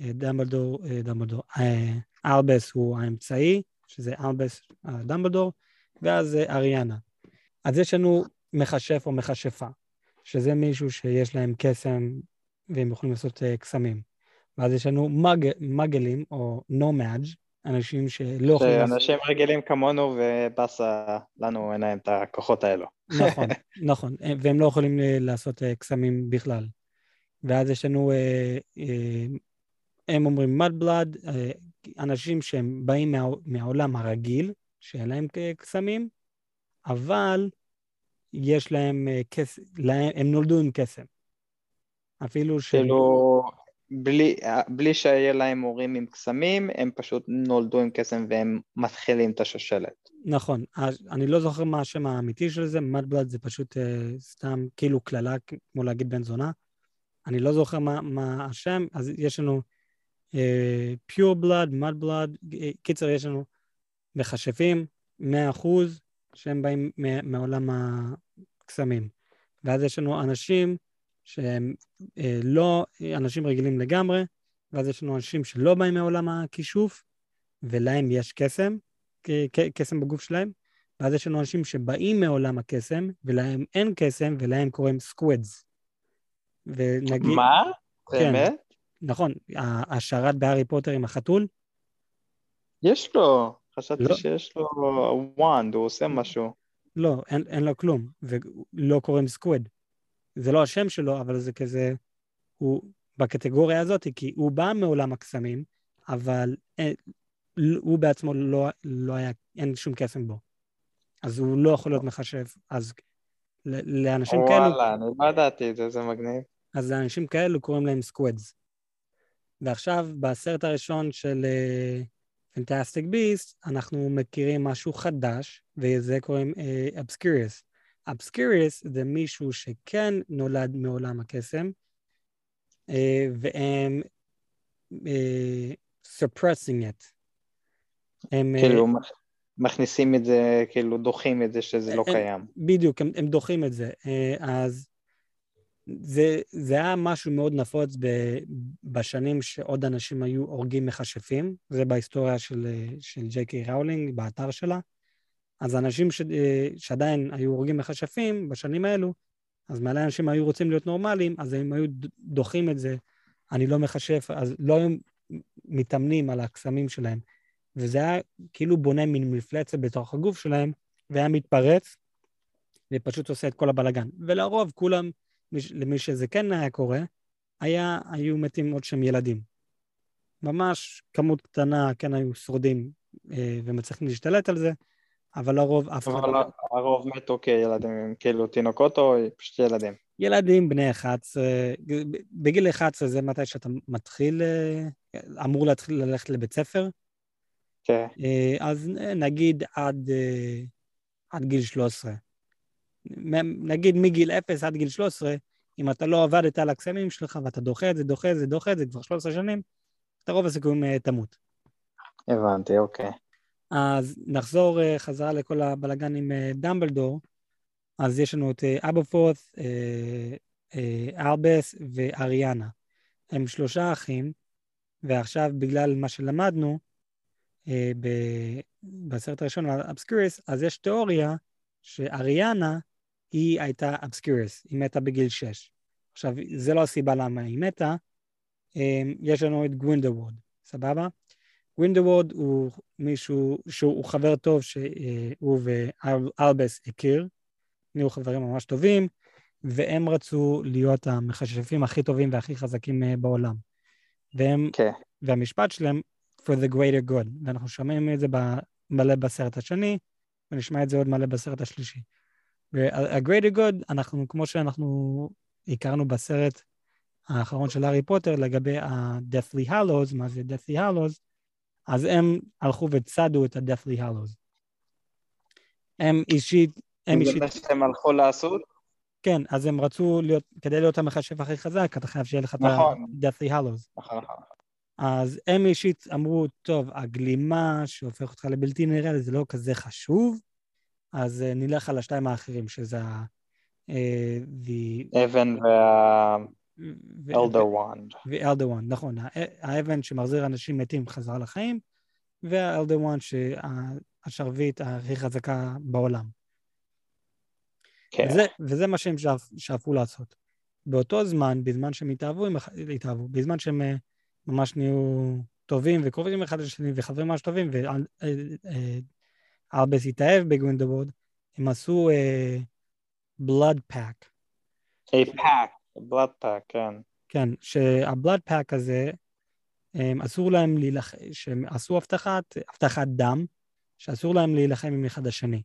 אה, 0.00 0.12
דמבלדור, 0.12 0.78
אה, 0.86 1.02
דמבלדור, 1.02 1.42
אה, 1.58 1.92
אלבס 2.26 2.70
הוא 2.70 2.98
האמצעי, 2.98 3.62
שזה 3.86 4.14
אלבס 4.24 4.62
דמבלדור, 4.84 5.52
ואז 6.02 6.38
אריאנה. 6.48 6.96
אז 7.64 7.78
יש 7.78 7.94
לנו 7.94 8.24
מכשף 8.52 9.02
או 9.06 9.12
מכשפה, 9.12 9.66
שזה 10.24 10.54
מישהו 10.54 10.90
שיש 10.90 11.34
להם 11.34 11.54
קסם 11.58 12.20
והם 12.68 12.92
יכולים 12.92 13.12
לעשות 13.12 13.42
קסמים. 13.60 14.02
ואז 14.58 14.72
יש 14.72 14.86
לנו 14.86 15.08
מג, 15.08 15.50
מגלים 15.60 16.24
או 16.30 16.62
נומאג', 16.68 17.26
אנשים 17.66 18.08
שלא 18.08 18.52
יכולים... 18.52 18.86
שאנשים 18.88 19.18
רגילים 19.28 19.62
כמונו 19.62 20.16
ובאסה, 20.18 21.18
לנו 21.38 21.72
אין 21.72 21.80
להם 21.80 21.98
את 21.98 22.08
הכוחות 22.08 22.64
האלו. 22.64 22.86
נכון, 23.18 23.44
נכון, 23.92 24.16
והם 24.40 24.60
לא 24.60 24.66
יכולים 24.66 24.98
לעשות 25.02 25.62
אה, 25.62 25.74
קסמים 25.74 26.30
בכלל. 26.30 26.66
ואז 27.44 27.70
יש 27.70 27.84
לנו, 27.84 28.10
אה, 28.10 28.58
אה, 28.78 29.26
הם 30.08 30.26
אומרים 30.26 30.62
mud 30.62 30.82
blood, 30.82 31.30
אנשים 31.98 32.42
שהם 32.42 32.86
באים 32.86 33.12
מה, 33.12 33.22
מהעולם 33.46 33.96
הרגיל, 33.96 34.52
שאין 34.80 35.08
להם 35.08 35.26
קסמים, 35.56 36.08
אבל 36.86 37.50
יש 38.32 38.72
להם 38.72 39.08
קסם, 39.30 39.62
הם 40.14 40.30
נולדו 40.30 40.60
עם 40.60 40.70
קסם. 40.74 41.04
אפילו 42.24 42.60
ש... 42.60 42.70
כאילו, 42.70 43.42
בלי, 43.90 44.36
בלי 44.68 44.94
שיהיה 44.94 45.32
להם 45.32 45.60
הורים 45.60 45.94
עם 45.94 46.06
קסמים, 46.06 46.70
הם 46.74 46.90
פשוט 46.94 47.24
נולדו 47.28 47.80
עם 47.80 47.90
קסם 47.90 48.26
והם 48.28 48.60
מתחילים 48.76 49.30
את 49.30 49.40
השושלת. 49.40 50.10
נכון, 50.24 50.64
אני 51.10 51.26
לא 51.26 51.40
זוכר 51.40 51.64
מה 51.64 51.80
השם 51.80 52.06
האמיתי 52.06 52.50
של 52.50 52.66
זה, 52.66 52.80
מדבלד 52.80 53.28
זה 53.28 53.38
פשוט 53.38 53.76
uh, 53.76 53.80
סתם 54.18 54.66
כאילו 54.76 55.00
קללה, 55.00 55.34
כמו 55.72 55.82
להגיד 55.82 56.08
בן 56.08 56.22
זונה. 56.22 56.50
אני 57.26 57.40
לא 57.40 57.52
זוכר 57.52 57.78
מה, 57.78 58.00
מה 58.00 58.44
השם, 58.44 58.86
אז 58.92 59.12
יש 59.16 59.40
לנו 59.40 59.62
uh, 60.34 60.38
pure 61.12 61.44
blood, 61.44 61.68
mud 61.82 62.04
blood, 62.04 62.56
קיצר, 62.82 63.08
יש 63.08 63.24
לנו 63.24 63.44
מכשפים, 64.16 64.86
100% 65.20 65.24
שהם 66.34 66.62
באים 66.62 66.90
מעולם 67.22 67.70
הקסמים. 67.70 69.08
ואז 69.64 69.82
יש 69.82 69.98
לנו 69.98 70.20
אנשים 70.22 70.76
שהם 71.24 71.74
אה, 72.18 72.40
לא 72.44 72.86
אנשים 73.16 73.46
רגילים 73.46 73.80
לגמרי, 73.80 74.24
ואז 74.72 74.88
יש 74.88 75.02
לנו 75.02 75.16
אנשים 75.16 75.44
שלא 75.44 75.74
באים 75.74 75.94
מעולם 75.94 76.28
הכישוף, 76.28 77.04
ולהם 77.62 78.10
יש 78.10 78.32
קסם, 78.32 78.76
קסם 79.74 80.00
בגוף 80.00 80.22
שלהם, 80.22 80.50
ואז 81.00 81.14
יש 81.14 81.26
לנו 81.26 81.40
אנשים 81.40 81.64
שבאים 81.64 82.20
מעולם 82.20 82.58
הקסם, 82.58 83.08
ולהם 83.24 83.64
אין 83.74 83.92
קסם, 83.96 84.36
ולהם 84.38 84.70
קוראים 84.70 85.00
squibs. 85.00 85.64
ונגיד... 86.66 87.22
מה? 87.22 87.62
כן, 88.10 88.32
באמת? 88.32 88.74
נכון, 89.02 89.32
השרת 89.88 90.34
בהארי 90.34 90.64
פוטר 90.64 90.90
עם 90.90 91.04
החתול. 91.04 91.46
יש 92.82 93.10
לו, 93.14 93.58
חשבתי 93.74 94.04
לא. 94.04 94.14
שיש 94.14 94.52
לו 94.56 94.68
wand, 95.36 95.74
הוא 95.74 95.84
עושה 95.84 96.08
משהו. 96.08 96.54
לא, 96.96 97.22
אין, 97.28 97.44
אין 97.48 97.64
לו 97.64 97.76
כלום, 97.76 98.06
ולא 98.22 99.00
קוראים 99.00 99.28
squib. 99.28 99.68
זה 100.34 100.52
לא 100.52 100.62
השם 100.62 100.88
שלו, 100.88 101.20
אבל 101.20 101.38
זה 101.38 101.52
כזה, 101.52 101.92
הוא 102.58 102.82
בקטגוריה 103.18 103.80
הזאת, 103.80 104.06
כי 104.16 104.32
הוא 104.36 104.50
בא 104.50 104.72
מעולם 104.74 105.12
הקסמים, 105.12 105.64
אבל 106.08 106.56
אין, 106.78 106.94
הוא 107.80 107.98
בעצמו 107.98 108.34
לא, 108.34 108.68
לא 108.84 109.12
היה, 109.12 109.30
אין 109.58 109.76
שום 109.76 109.94
קסם 109.94 110.26
בו. 110.26 110.38
אז 111.22 111.38
הוא 111.38 111.58
לא 111.58 111.70
יכול 111.70 111.92
להיות 111.92 112.04
מכשף. 112.04 112.44
אז 112.70 112.92
לאנשים 113.66 114.38
וואלה, 114.38 114.58
כאלו... 114.58 114.74
וואלה, 114.74 114.94
אני 114.94 115.04
לא 115.18 115.24
ידעתי 115.24 115.70
את 115.70 115.76
זה, 115.76 115.88
זה 115.88 116.02
מגניב. 116.02 116.42
אז 116.74 116.92
לאנשים 116.92 117.26
כאלו 117.26 117.60
קוראים 117.60 117.86
להם 117.86 118.02
squibs. 118.02 118.54
ועכשיו, 119.60 120.08
בסרט 120.20 120.64
הראשון 120.64 121.12
של 121.12 121.46
פנטסטיק 122.52 123.04
uh, 123.04 123.08
ביסט, 123.08 123.56
אנחנו 123.66 124.10
מכירים 124.10 124.64
משהו 124.64 124.92
חדש, 124.92 125.62
וזה 125.76 126.20
קוראים 126.20 126.52
אבסקיריוס. 127.00 127.58
Uh, 127.58 127.69
אבסקיריוס 128.06 128.82
זה 128.86 129.04
מישהו 129.04 129.52
שכן 129.52 130.14
נולד 130.28 130.76
מעולם 130.76 131.20
הקסם, 131.20 131.70
אה, 132.90 133.26
והם 133.40 134.02
אה, 135.06 135.70
suppressing 136.18 136.82
it. 136.82 137.04
הם... 138.32 138.56
אה, 138.56 138.60
כאילו 138.60 138.86
מכניסים 139.58 140.14
את 140.14 140.24
זה, 140.24 140.64
כאילו 140.70 140.98
דוחים 140.98 141.42
את 141.42 141.52
זה 141.52 141.62
שזה 141.62 141.96
לא 141.96 142.04
קיים. 142.06 142.46
בדיוק, 142.56 143.00
הם, 143.00 143.12
הם 143.16 143.26
דוחים 143.26 143.64
את 143.64 143.72
זה. 143.72 143.90
אז 144.40 144.86
זה, 146.00 146.40
זה 146.50 146.74
היה 146.74 146.96
משהו 146.96 147.32
מאוד 147.32 147.54
נפוץ 147.54 147.96
ב, 148.00 148.06
בשנים 148.84 149.42
שעוד 149.42 149.84
אנשים 149.84 150.22
היו 150.22 150.44
הורגים 150.44 150.86
מכשפים, 150.86 151.54
זה 151.68 151.84
בהיסטוריה 151.84 152.38
של, 152.38 152.66
של 153.00 153.26
ג'יי 153.26 153.46
קיי 153.46 153.64
ראולינג, 153.64 154.16
באתר 154.16 154.50
שלה. 154.50 154.78
אז 155.60 155.76
אנשים 155.76 156.10
ש... 156.10 156.20
אה, 156.20 156.68
שעדיין 156.76 157.30
היו 157.32 157.50
הורגים 157.50 157.76
מכשפים 157.76 158.48
בשנים 158.48 158.84
האלו, 158.84 159.14
אז 159.68 159.80
מלא 159.80 160.04
אנשים 160.04 160.28
היו 160.28 160.44
רוצים 160.44 160.70
להיות 160.70 160.86
נורמליים, 160.86 161.34
אז 161.38 161.52
הם 161.52 161.72
היו 161.72 161.84
דוחים 162.18 162.70
את 162.70 162.78
זה, 162.78 162.96
אני 163.52 163.66
לא 163.66 163.78
מכשף, 163.78 164.30
אז 164.34 164.54
לא 164.58 164.76
היו 164.76 164.88
מתאמנים 165.64 166.30
על 166.30 166.40
הקסמים 166.40 166.88
שלהם. 166.88 167.18
וזה 167.76 167.98
היה 167.98 168.20
כאילו 168.52 168.76
בונה 168.76 169.06
מין 169.06 169.30
מפלצת 169.30 169.78
בתוך 169.78 170.14
הגוף 170.14 170.38
שלהם, 170.38 170.72
והיה 171.10 171.28
מתפרץ, 171.28 171.96
ופשוט 172.92 173.28
עושה 173.28 173.48
את 173.48 173.54
כל 173.54 173.68
הבלגן. 173.68 174.08
ולרוב, 174.18 174.72
כולם, 174.74 175.10
למי 175.70 175.98
שזה 175.98 176.26
כן 176.26 176.52
היה 176.52 176.70
קורה, 176.70 177.00
היה, 177.60 177.98
היו 178.10 178.38
מתים 178.38 178.72
עוד 178.72 178.84
שהם 178.84 179.02
ילדים. 179.02 179.40
ממש 180.42 181.02
כמות 181.12 181.40
קטנה 181.40 181.94
כן 181.94 182.14
היו 182.14 182.34
שורדים 182.34 182.90
אה, 183.32 183.60
ומצליחים 183.64 184.08
להשתלט 184.08 184.48
על 184.48 184.58
זה, 184.58 184.72
אבל 185.36 185.54
לרוב 185.54 185.88
אף 185.88 186.08
אחד... 186.08 186.14
אבל 186.14 186.42
הרוב 186.70 187.08
מתו 187.08 187.38
כילדים, 187.42 188.14
כאילו 188.18 188.46
תינוקות 188.46 188.98
או 188.98 189.16
פשוט 189.36 189.58
ילדים? 189.58 189.94
ילדים 190.18 190.68
בני 190.68 190.90
11, 190.90 191.42
בגיל 192.32 192.68
11 192.68 193.08
זה 193.08 193.22
מתי 193.22 193.46
שאתה 193.46 193.68
מתחיל, 193.88 194.42
אה, 194.42 194.88
אמור 195.44 195.66
להתחיל 195.66 196.04
ללכת 196.04 196.30
לבית 196.30 196.52
ספר. 196.52 196.88
כן. 197.84 198.06
אה, 198.24 198.56
אז 198.60 198.88
נגיד 199.16 199.64
עד, 199.74 200.10
עד 201.30 201.44
גיל 201.44 201.62
13. 201.62 202.12
נגיד 203.62 203.96
מגיל 203.96 204.30
0 204.30 204.64
עד 204.64 204.76
גיל 204.76 204.88
13, 204.88 205.34
אם 205.78 205.90
אתה 205.90 206.06
לא 206.06 206.24
עבדת 206.24 206.58
על 206.58 206.70
הקסמים 206.70 207.10
שלך 207.10 207.38
ואתה 207.44 207.60
דוחה 207.60 207.90
את 207.90 207.96
זה, 207.96 208.04
דוחה 208.04 208.32
את 208.32 208.38
זה, 208.38 208.46
דוחה 208.46 208.72
את 208.72 208.78
זה 208.78 208.86
כבר 208.86 209.02
13 209.02 209.32
שנים, 209.32 209.62
אתה 210.24 210.32
רוב 210.32 210.46
הסיכויים 210.46 210.98
תמות. 210.98 211.36
הבנתי, 212.28 212.78
אוקיי. 212.78 213.10
אז 213.70 214.18
נחזור 214.26 214.80
uh, 214.80 214.98
חזרה 214.98 215.32
לכל 215.32 215.62
הבלגן 215.62 216.16
עם 216.16 216.32
uh, 216.32 216.56
דמבלדור. 216.56 217.20
אז 217.98 218.18
יש 218.18 218.34
לנו 218.34 218.50
את 218.50 218.60
uh, 218.60 218.88
אבופות, 218.88 219.36
ארבס 221.18 221.74
ואריאנה. 221.94 222.68
הם 223.30 223.46
שלושה 223.46 223.92
אחים, 223.92 224.32
ועכשיו 225.02 225.50
בגלל 225.58 225.94
מה 225.94 226.08
שלמדנו 226.08 226.78
בסרט 228.82 229.42
הראשון 229.42 229.70
על 229.70 229.80
Obscurus, 229.80 230.40
אז 230.46 230.62
יש 230.62 230.78
תיאוריה 230.78 231.34
שאריאנה 231.82 232.78
היא 233.32 233.60
הייתה 233.60 233.96
Obscurus, 234.04 234.66
היא 234.70 234.78
מתה 234.78 235.00
בגיל 235.00 235.28
6. 235.28 235.70
עכשיו, 236.12 236.34
זה 236.56 236.74
לא 236.74 236.82
הסיבה 236.82 237.14
למה 237.14 237.40
היא 237.40 237.58
מתה, 237.58 237.94
יש 239.20 239.42
לנו 239.42 239.64
את 239.64 239.74
גרינדלוולד, 239.74 240.34
סבבה? 240.64 241.08
גרינדלוולד 241.80 242.32
הוא 242.32 242.70
מישהו 242.98 243.58
שהוא 243.68 244.04
חבר 244.04 244.36
טוב 244.36 244.62
שהוא 244.62 245.60
ואלבס 245.64 246.80
הכיר, 246.86 247.26
נהיו 247.94 248.10
חברים 248.10 248.42
ממש 248.42 248.64
טובים, 248.64 249.08
והם 249.64 250.08
רצו 250.08 250.62
להיות 250.64 251.06
המכשפים 251.06 251.82
הכי 251.82 252.02
טובים 252.02 252.32
והכי 252.32 252.56
חזקים 252.56 253.02
אה, 253.02 253.16
בעולם. 253.16 253.54
והם, 254.34 254.68
okay. 254.72 254.76
כן. 254.76 254.90
והמשפט 255.22 255.70
שלהם, 255.70 256.00
for 256.42 256.54
the 256.54 256.74
greater 256.74 257.10
good, 257.10 257.28
ואנחנו 257.44 257.68
שומעים 257.68 258.14
את 258.14 258.20
זה 258.20 258.26
מלא 258.90 259.14
בסרט 259.14 259.56
השני, 259.56 259.98
ונשמע 260.50 260.82
את 260.82 260.88
זה 260.88 260.96
עוד 260.96 261.08
מלא 261.08 261.26
בסרט 261.26 261.60
השלישי. 261.60 262.00
וה-greater 262.72 263.56
good, 263.56 263.84
אנחנו, 263.90 264.28
כמו 264.28 264.46
שאנחנו 264.46 265.28
הכרנו 265.68 266.08
בסרט 266.08 266.62
האחרון 267.28 267.70
של 267.70 267.84
הארי 267.84 268.02
פוטר 268.02 268.36
לגבי 268.36 268.78
ה-deathly 268.78 269.68
hallows, 269.68 270.14
מה 270.16 270.28
זה 270.28 270.42
deathly 270.48 270.76
hallows, 270.76 271.29
אז 271.90 272.04
הם 272.04 272.38
הלכו 272.60 272.88
וצדו 272.90 273.44
את 273.44 273.56
ה-Deathly 273.56 273.98
Hallows. 273.98 274.34
הם 275.98 276.22
אישית, 276.28 276.80
הם 277.06 277.20
אישית... 277.20 277.34
זה 277.34 277.40
מה 277.40 277.50
שהם 277.50 277.82
הלכו 277.82 278.12
לעשות? 278.12 278.62
כן, 279.22 279.42
אז 279.50 279.66
הם 279.66 279.80
רצו 279.80 280.20
להיות, 280.22 280.44
כדי 280.62 280.80
להיות 280.80 280.98
המחשב 280.98 281.42
הכי 281.42 281.56
חזק, 281.56 281.96
אתה 281.96 282.06
חייב 282.06 282.24
שיהיה 282.24 282.42
לך 282.42 282.54
את 282.54 282.62
ה-Deathly 282.62 283.50
Hallows. 283.50 283.88
נכון, 283.98 284.18
נכון. 284.18 284.36
אז 284.98 285.40
הם 285.46 285.66
אישית 285.66 286.04
אמרו, 286.14 286.46
טוב, 286.62 286.90
הגלימה 286.94 287.82
שהופך 287.86 288.30
אותך 288.30 288.44
לבלתי 288.44 288.86
נראה, 288.86 289.18
זה 289.18 289.32
לא 289.32 289.44
כזה 289.48 289.74
חשוב, 289.74 290.40
אז 291.12 291.44
uh, 291.46 291.54
נלך 291.54 291.88
על 291.88 291.98
השתיים 291.98 292.26
האחרים, 292.26 292.68
שזה 292.68 293.00
ה... 293.00 293.24
Uh, 293.90 295.18
אבן 295.24 295.56
וה... 295.62 296.36
אלדר 297.28 297.66
וואנד. 297.66 298.12
ואלדר 298.26 298.68
וואנד, 298.68 298.92
נכון. 298.92 299.14
האבן 299.60 300.02
שמחזיר 300.02 300.46
אנשים 300.46 300.78
מתים 300.78 301.08
חזרה 301.08 301.38
לחיים, 301.38 301.80
וה 302.42 302.59
Elder 302.59 303.00
Wand 303.00 303.20
שהשרביט 303.20 304.80
הכי 304.80 305.16
חזקה 305.16 305.76
בעולם. 305.80 306.24
כן. 308.10 308.26
וזה, 308.30 308.46
וזה 308.60 308.86
מה 308.86 308.98
שהם 308.98 309.18
שאפ, 309.18 309.48
שאפו 309.56 309.92
לעשות. 309.92 310.34
באותו 310.86 311.24
זמן, 311.24 311.64
בזמן 311.64 311.92
שהם 311.92 312.10
התאהבו, 312.10 312.46
הם 312.46 312.56
התאהבו, 312.94 313.28
בזמן 313.28 313.58
שהם 313.58 313.82
אה, 313.82 313.94
ממש 314.46 314.76
נהיו 314.76 315.36
טובים 315.66 316.00
וקרובים 316.04 316.42
אחד 316.42 316.60
לשני 316.60 316.92
וחברים 316.94 317.28
ממש 317.28 317.40
טובים, 317.40 317.70
ואלבס 319.72 320.06
התאהב 320.06 320.48
בגרינדלוולד, 320.48 321.10
הם 321.58 321.68
עשו 321.68 322.10
blood 323.38 323.80
pact. 323.86 324.30
A 325.08 325.26
pact. 325.26 325.79
blood 325.96 326.28
pact, 326.38 326.62
כן. 326.68 326.94
כן, 327.28 327.48
שה 327.60 327.90
blood 327.90 328.40
pact 328.44 328.72
הזה, 328.72 329.10
הם 329.94 330.22
אסור 330.22 330.52
להם 330.52 330.78
להילחם, 330.78 331.16
שהם 331.32 331.64
עשו 331.66 331.96
הבטחת, 331.96 332.44
הבטחת 332.68 333.06
דם, 333.06 333.44
שאסור 333.98 334.34
להם 334.34 334.54
להילחם 334.54 334.88
עם 334.88 335.04
אחד 335.04 335.26
השני. 335.26 335.62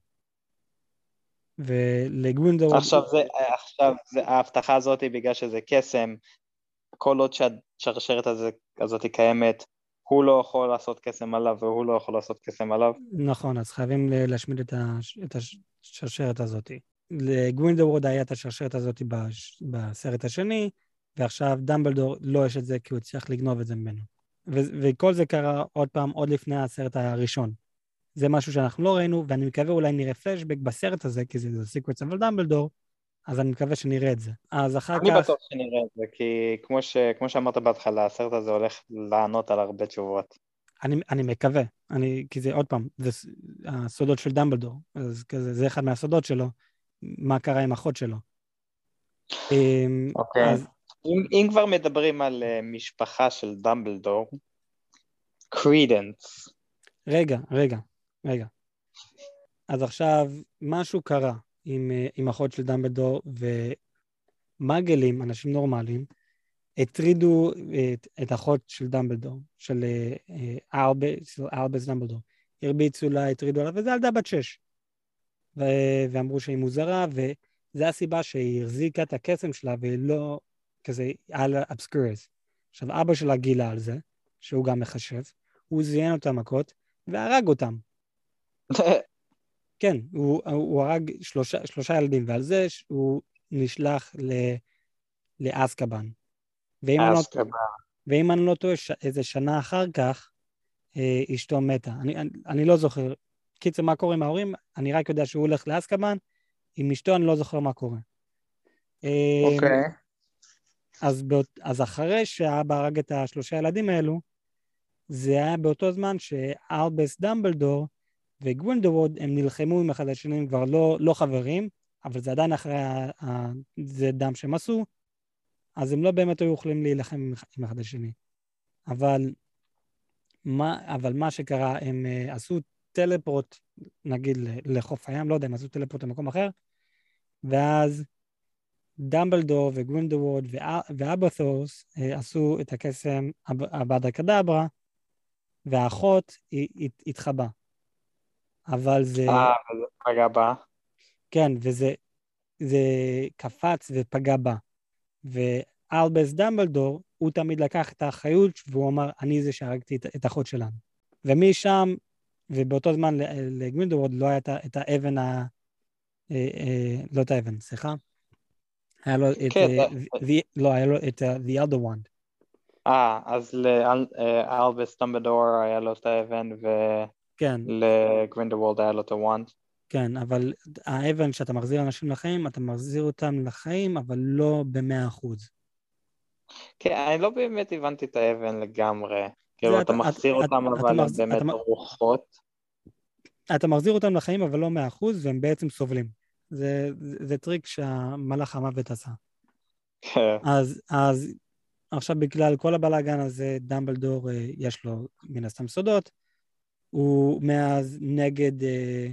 ולגווינדו... 1.60 2.75
עכשיו, 2.75 3.01
זה, 3.08 3.24
עכשיו 3.53 3.94
זה, 4.12 4.27
ההבטחה 4.27 4.75
הזאת 4.75 5.01
היא 5.01 5.12
בגלל 5.12 5.34
שזה 5.34 5.60
קסם, 5.67 6.15
כל 6.98 7.20
עוד 7.20 7.34
שהשרשרת 7.34 8.27
הזאת 8.82 9.05
קיימת, 9.13 9.63
הוא 10.03 10.24
לא 10.24 10.41
יכול 10.46 10.70
לעשות 10.70 11.00
קסם 11.00 11.36
עליו 11.36 11.58
והוא 11.60 11.86
לא 11.86 11.98
יכול 11.98 12.13
לעשות 12.13 12.39
קסם 12.39 12.72
עליו. 12.72 12.94
נכון, 13.12 13.58
אז 13.58 13.72
חייבים 13.72 14.10
להשמיד 14.12 14.60
את 14.60 15.36
השרשרת 15.36 16.39
הזאת. 16.39 16.72
לגווינדוורד 17.12 18.05
היה 18.05 18.21
את 18.21 18.31
השרשרת 18.31 18.75
הזאת 18.75 19.01
בסרט 19.62 20.25
השני, 20.25 20.69
ועכשיו 21.17 21.57
דמבלדור 21.62 22.15
לא 22.21 22.45
יש 22.45 22.57
את 22.57 22.65
זה 22.65 22.79
כי 22.79 22.93
הוא 22.93 22.97
הצליח 22.97 23.29
לגנוב 23.29 23.59
את 23.59 23.67
זה 23.67 23.75
ממנו. 23.75 24.01
ו- 24.47 24.79
וכל 24.81 25.13
זה 25.13 25.25
קרה 25.25 25.63
עוד 25.74 25.89
פעם, 25.89 26.09
עוד 26.09 26.29
לפני 26.29 26.55
הסרט 26.55 26.95
הראשון. 26.95 27.51
זה 28.13 28.29
משהו 28.29 28.53
שאנחנו 28.53 28.83
לא 28.83 28.95
ראינו, 28.95 29.25
ואני 29.27 29.45
מקווה 29.45 29.74
אולי 29.74 29.91
נראה 29.91 30.13
פלשבק 30.13 30.57
בסרט 30.57 31.05
הזה, 31.05 31.25
כי 31.25 31.39
זה 31.39 31.65
סיקוויץ 31.65 32.01
אבל 32.01 32.17
דמבלדור, 32.17 32.69
אז 33.27 33.39
אני 33.39 33.51
מקווה 33.51 33.75
שנראה 33.75 34.12
את 34.12 34.19
זה. 34.19 34.31
אז 34.51 34.77
אחר 34.77 34.95
אני 34.95 35.09
כך... 35.09 35.15
אני 35.15 35.21
בטוח 35.21 35.38
שנראה 35.39 35.83
את 35.85 35.89
זה, 35.95 36.03
כי 36.12 36.57
כמו, 36.63 36.81
ש... 36.81 36.97
כמו 37.19 37.29
שאמרת 37.29 37.57
בהתחלה, 37.57 38.05
הסרט 38.05 38.33
הזה 38.33 38.51
הולך 38.51 38.79
לענות 38.89 39.51
על 39.51 39.59
הרבה 39.59 39.85
תשובות. 39.85 40.38
אני, 40.83 40.95
אני 41.09 41.24
מקווה, 41.24 41.63
אני, 41.91 42.25
כי 42.29 42.41
זה 42.41 42.53
עוד 42.53 42.65
פעם, 42.67 42.88
זה 42.97 43.09
הסודות 43.65 44.19
של 44.19 44.31
דמבלדור, 44.31 44.74
אז 44.95 45.24
כזה, 45.24 45.53
זה 45.53 45.67
אחד 45.67 45.83
מהסודות 45.83 46.25
שלו, 46.25 46.47
מה 47.02 47.40
קרה 47.40 47.62
עם 47.62 47.72
אחות 47.72 47.96
שלו. 47.96 48.18
אמ, 49.52 50.12
אוקיי. 50.16 50.54
אז... 50.54 50.68
אם, 51.06 51.25
אם 51.32 51.48
כבר 51.50 51.66
מדברים 51.66 52.22
על 52.22 52.44
uh, 52.44 52.62
משפחה 52.64 53.30
של 53.30 53.56
דמבלדור, 53.56 54.30
קרידנס. 55.50 56.50
רגע, 57.08 57.38
רגע, 57.52 57.78
רגע. 58.25 58.46
אז 59.68 59.82
עכשיו, 59.82 60.28
משהו 60.62 61.02
קרה 61.02 61.34
עם, 61.66 61.92
uh, 61.92 62.12
עם 62.16 62.30
אחות 62.30 62.52
של 62.52 62.64
דמבלדור, 62.64 63.22
ומאגלים, 64.60 65.22
אנשים 65.22 65.52
נורמליים, 65.52 66.06
הטרידו 66.78 67.52
את, 67.94 68.08
את 68.24 68.32
אחות 68.32 68.62
של 68.68 68.88
דמבלדור, 68.88 69.40
של 69.58 69.84
ארבס 71.54 71.86
דמבלדור. 71.86 72.20
הרביצו 72.64 73.10
לה, 73.10 73.30
הטרידו 73.30 73.64
לה, 73.64 73.70
וזו 73.74 73.90
ילדה 73.90 74.12
בת 74.12 74.25
שש. 74.25 74.60
ו- 75.57 76.05
ואמרו 76.12 76.39
שהיא 76.39 76.57
מוזרה, 76.57 77.05
וזו 77.09 77.85
הסיבה 77.85 78.24
שהיא 78.24 78.63
החזיקה 78.63 79.03
את 79.03 79.13
הקסם 79.13 79.53
שלה 79.53 79.75
והיא 79.79 79.97
לא 80.00 80.39
כזה 80.83 81.12
על 81.31 81.55
אבסקורס. 81.71 82.27
עכשיו, 82.71 83.01
אבא 83.01 83.13
שלה 83.13 83.35
גילה 83.35 83.69
על 83.69 83.79
זה, 83.79 83.97
שהוא 84.39 84.65
גם 84.65 84.79
מחשב, 84.79 85.21
הוא 85.67 85.83
זיין 85.83 86.12
אותה 86.12 86.31
מכות 86.31 86.74
והרג 87.07 87.47
אותם. 87.47 87.77
כן, 89.79 89.97
הוא, 90.12 90.41
הוא 90.45 90.83
הרג 90.83 91.12
שלושה, 91.21 91.67
שלושה 91.67 91.97
ילדים, 91.97 92.24
ועל 92.27 92.41
זה 92.41 92.67
הוא 92.88 93.21
נשלח 93.51 94.15
ל, 94.17 94.31
לאסקבן. 95.39 96.09
ואם 96.83 97.01
אני, 97.01 97.09
לא, 97.13 97.43
ואם 98.07 98.31
אני 98.31 98.45
לא 98.45 98.55
טועה, 98.55 98.74
איזה 99.03 99.24
שנה 99.24 99.59
אחר 99.59 99.91
כך, 99.93 100.29
אה, 100.97 101.24
אשתו 101.35 101.62
מתה. 101.62 101.91
אני, 102.01 102.15
אני, 102.15 102.29
אני 102.45 102.65
לא 102.65 102.77
זוכר 102.77 103.13
קיצר, 103.59 103.83
מה 103.83 103.95
קורה 103.95 104.15
עם 104.15 104.24
ההורים? 104.24 104.53
אני 104.77 104.93
רק 104.93 105.09
יודע 105.09 105.25
שהוא 105.25 105.41
הולך 105.41 105.67
לאסקבן, 105.67 106.17
עם 106.75 106.91
אשתו 106.91 107.15
אני 107.15 107.25
לא 107.25 107.35
זוכר 107.35 107.59
מה 107.59 107.74
קורה. 107.74 107.97
אוקיי. 109.03 109.85
Okay. 109.85 109.91
אז, 111.01 111.24
באות, 111.24 111.59
אז 111.62 111.81
אחרי 111.81 112.25
שהאבא 112.25 112.75
הרג 112.75 113.00
את 113.00 113.12
השלושה 113.12 113.57
ילדים 113.57 113.89
האלו, 113.89 114.21
זה 115.07 115.31
היה 115.31 115.57
באותו 115.57 115.91
זמן 115.91 116.19
שאלבס 116.19 117.19
דמבלדור 117.19 117.88
וגווינדווד, 118.41 119.17
הם 119.19 119.35
נלחמו 119.35 119.79
עם 119.79 119.89
אחד 119.89 120.09
השני, 120.09 120.38
הם 120.38 120.47
כבר 120.47 120.65
לא, 120.65 120.97
לא 121.00 121.13
חברים, 121.13 121.69
אבל 122.05 122.21
זה 122.21 122.31
עדיין 122.31 122.53
אחרי 122.53 122.77
ה, 122.77 123.09
ה, 123.25 123.51
זה 123.79 124.12
דם 124.12 124.35
שהם 124.35 124.53
עשו, 124.53 124.85
אז 125.75 125.91
הם 125.91 126.03
לא 126.03 126.12
באמת 126.12 126.41
היו 126.41 126.53
יכולים 126.53 126.83
להילחם 126.83 127.15
עם, 127.15 127.33
עם 127.57 127.63
אחד 127.63 127.79
השני. 127.79 128.12
אבל 128.88 129.33
מה, 130.45 130.95
אבל 130.95 131.13
מה 131.13 131.31
שקרה, 131.31 131.77
הם 131.81 132.05
uh, 132.05 132.31
עשו 132.31 132.59
טלפורט, 132.96 133.58
נגיד, 134.06 134.38
לחוף 134.66 135.10
הים, 135.10 135.30
לא 135.30 135.36
יודע, 135.36 135.48
הם 135.48 135.54
עשו 135.54 135.68
טלפורט 135.68 136.04
למקום 136.04 136.28
אחר, 136.28 136.50
ואז 137.44 138.04
דמבלדור 139.00 139.72
וגרינדוורד 139.74 140.46
ואבת'ורס 140.98 141.86
אה, 141.98 142.18
עשו 142.18 142.58
את 142.62 142.74
הקסם 142.74 143.30
הבאדה 143.48 144.12
קדברה, 144.12 144.68
והאחות 145.66 146.38
התחבא. 147.08 147.46
אבל 148.68 149.04
זה... 149.04 149.30
אה, 149.30 149.54
וזה 149.74 149.86
פגע 150.06 150.28
בה. 150.28 150.54
כן, 151.32 151.52
וזה 151.62 151.94
זה 152.60 152.78
קפץ 153.36 153.92
ופגע 153.94 154.38
בה. 154.38 154.56
ואלבס 155.24 156.34
דמבלדור, 156.34 157.02
הוא 157.18 157.32
תמיד 157.32 157.60
לקח 157.60 157.92
את 157.92 158.02
האחריות 158.02 158.60
והוא 158.68 158.90
אמר, 158.90 159.10
אני 159.22 159.42
זה 159.42 159.52
שהרגתי 159.52 159.96
את, 159.96 160.06
את 160.16 160.25
האחות 160.25 160.48
שלנו. 160.48 160.78
ומשם, 161.25 161.96
ובאותו 162.50 162.94
זמן 162.94 163.18
לגרינדוורד 163.52 164.14
לא 164.14 164.25
הייתה 164.25 164.58
את 164.66 164.78
האבן 164.78 165.18
ה... 165.18 165.46
אה, 166.32 166.48
אה, 166.58 166.96
לא 167.12 167.22
את 167.22 167.32
האבן, 167.32 167.60
סליחה. 167.60 167.94
היה 169.06 169.18
לו 169.18 169.32
את... 169.32 169.54
כן, 169.54 169.68
the, 170.16 170.42
לא, 170.56 170.74
היה 170.74 170.86
לו 170.86 170.98
את 170.98 171.22
the 171.22 171.68
other 171.68 171.78
one. 171.78 172.10
אה, 172.88 173.20
אז 173.25 173.54
לאלבס 173.54 174.98
דמבלדור 175.02 175.46
היה 175.64 175.80
לו 175.80 175.94
את 175.94 176.06
האבן, 176.06 176.50
כן. 177.38 177.62
ולגרינדלוולד 177.67 178.82
היה 178.82 178.92
לו 178.92 179.02
את 179.02 179.12
ה 179.12 179.18
wand. 179.18 179.51
כן, 179.90 180.18
אבל 180.18 180.54
האבן 180.86 181.32
שאתה 181.32 181.54
מחזיר 181.54 181.82
אנשים 181.82 182.10
לחיים, 182.10 182.48
אתה 182.48 182.60
מחזיר 182.60 183.04
אותם 183.04 183.46
לחיים, 183.46 183.98
אבל 183.98 184.18
לא 184.18 184.64
במאה 184.72 185.08
אחוז. 185.08 185.50
כן, 186.80 186.96
אני 186.96 187.22
לא 187.22 187.30
באמת 187.30 187.72
הבנתי 187.72 188.06
את 188.06 188.16
האבן 188.16 188.60
לגמרי. 188.60 189.28
כאילו, 189.57 189.81
אתה 189.81 189.93
מחזיר 189.93 190.33
אותם, 190.33 190.67
אבל 190.67 191.00
הם 191.00 191.07
באמת 191.17 191.53
רוחות. 191.67 192.45
אתה 193.55 193.67
מחזיר 193.67 193.93
אותם 193.93 194.15
לחיים, 194.15 194.41
אבל 194.41 194.59
לא 194.59 194.69
מאה 194.69 194.88
אחוז, 194.88 195.25
והם 195.25 195.41
בעצם 195.41 195.69
סובלים. 195.69 196.07
זה, 196.50 196.89
זה, 197.00 197.17
זה 197.19 197.38
טריק 197.38 197.65
שהמלאך 197.65 198.55
המוות 198.55 198.91
עשה. 198.91 199.09
כן. 200.01 200.38
אז, 200.43 200.81
אז 200.89 201.33
עכשיו 201.91 202.15
בגלל 202.19 202.57
כל 202.57 202.74
הבלאגן 202.74 203.19
הזה, 203.19 203.57
דמבלדור, 203.62 204.29
אה, 204.29 204.47
יש 204.57 204.85
לו 204.85 205.07
מן 205.24 205.45
הסתם 205.45 205.67
סודות. 205.67 206.12
הוא 206.89 207.41
מאז 207.41 207.97
נגד, 208.01 208.63
אה, 208.63 209.07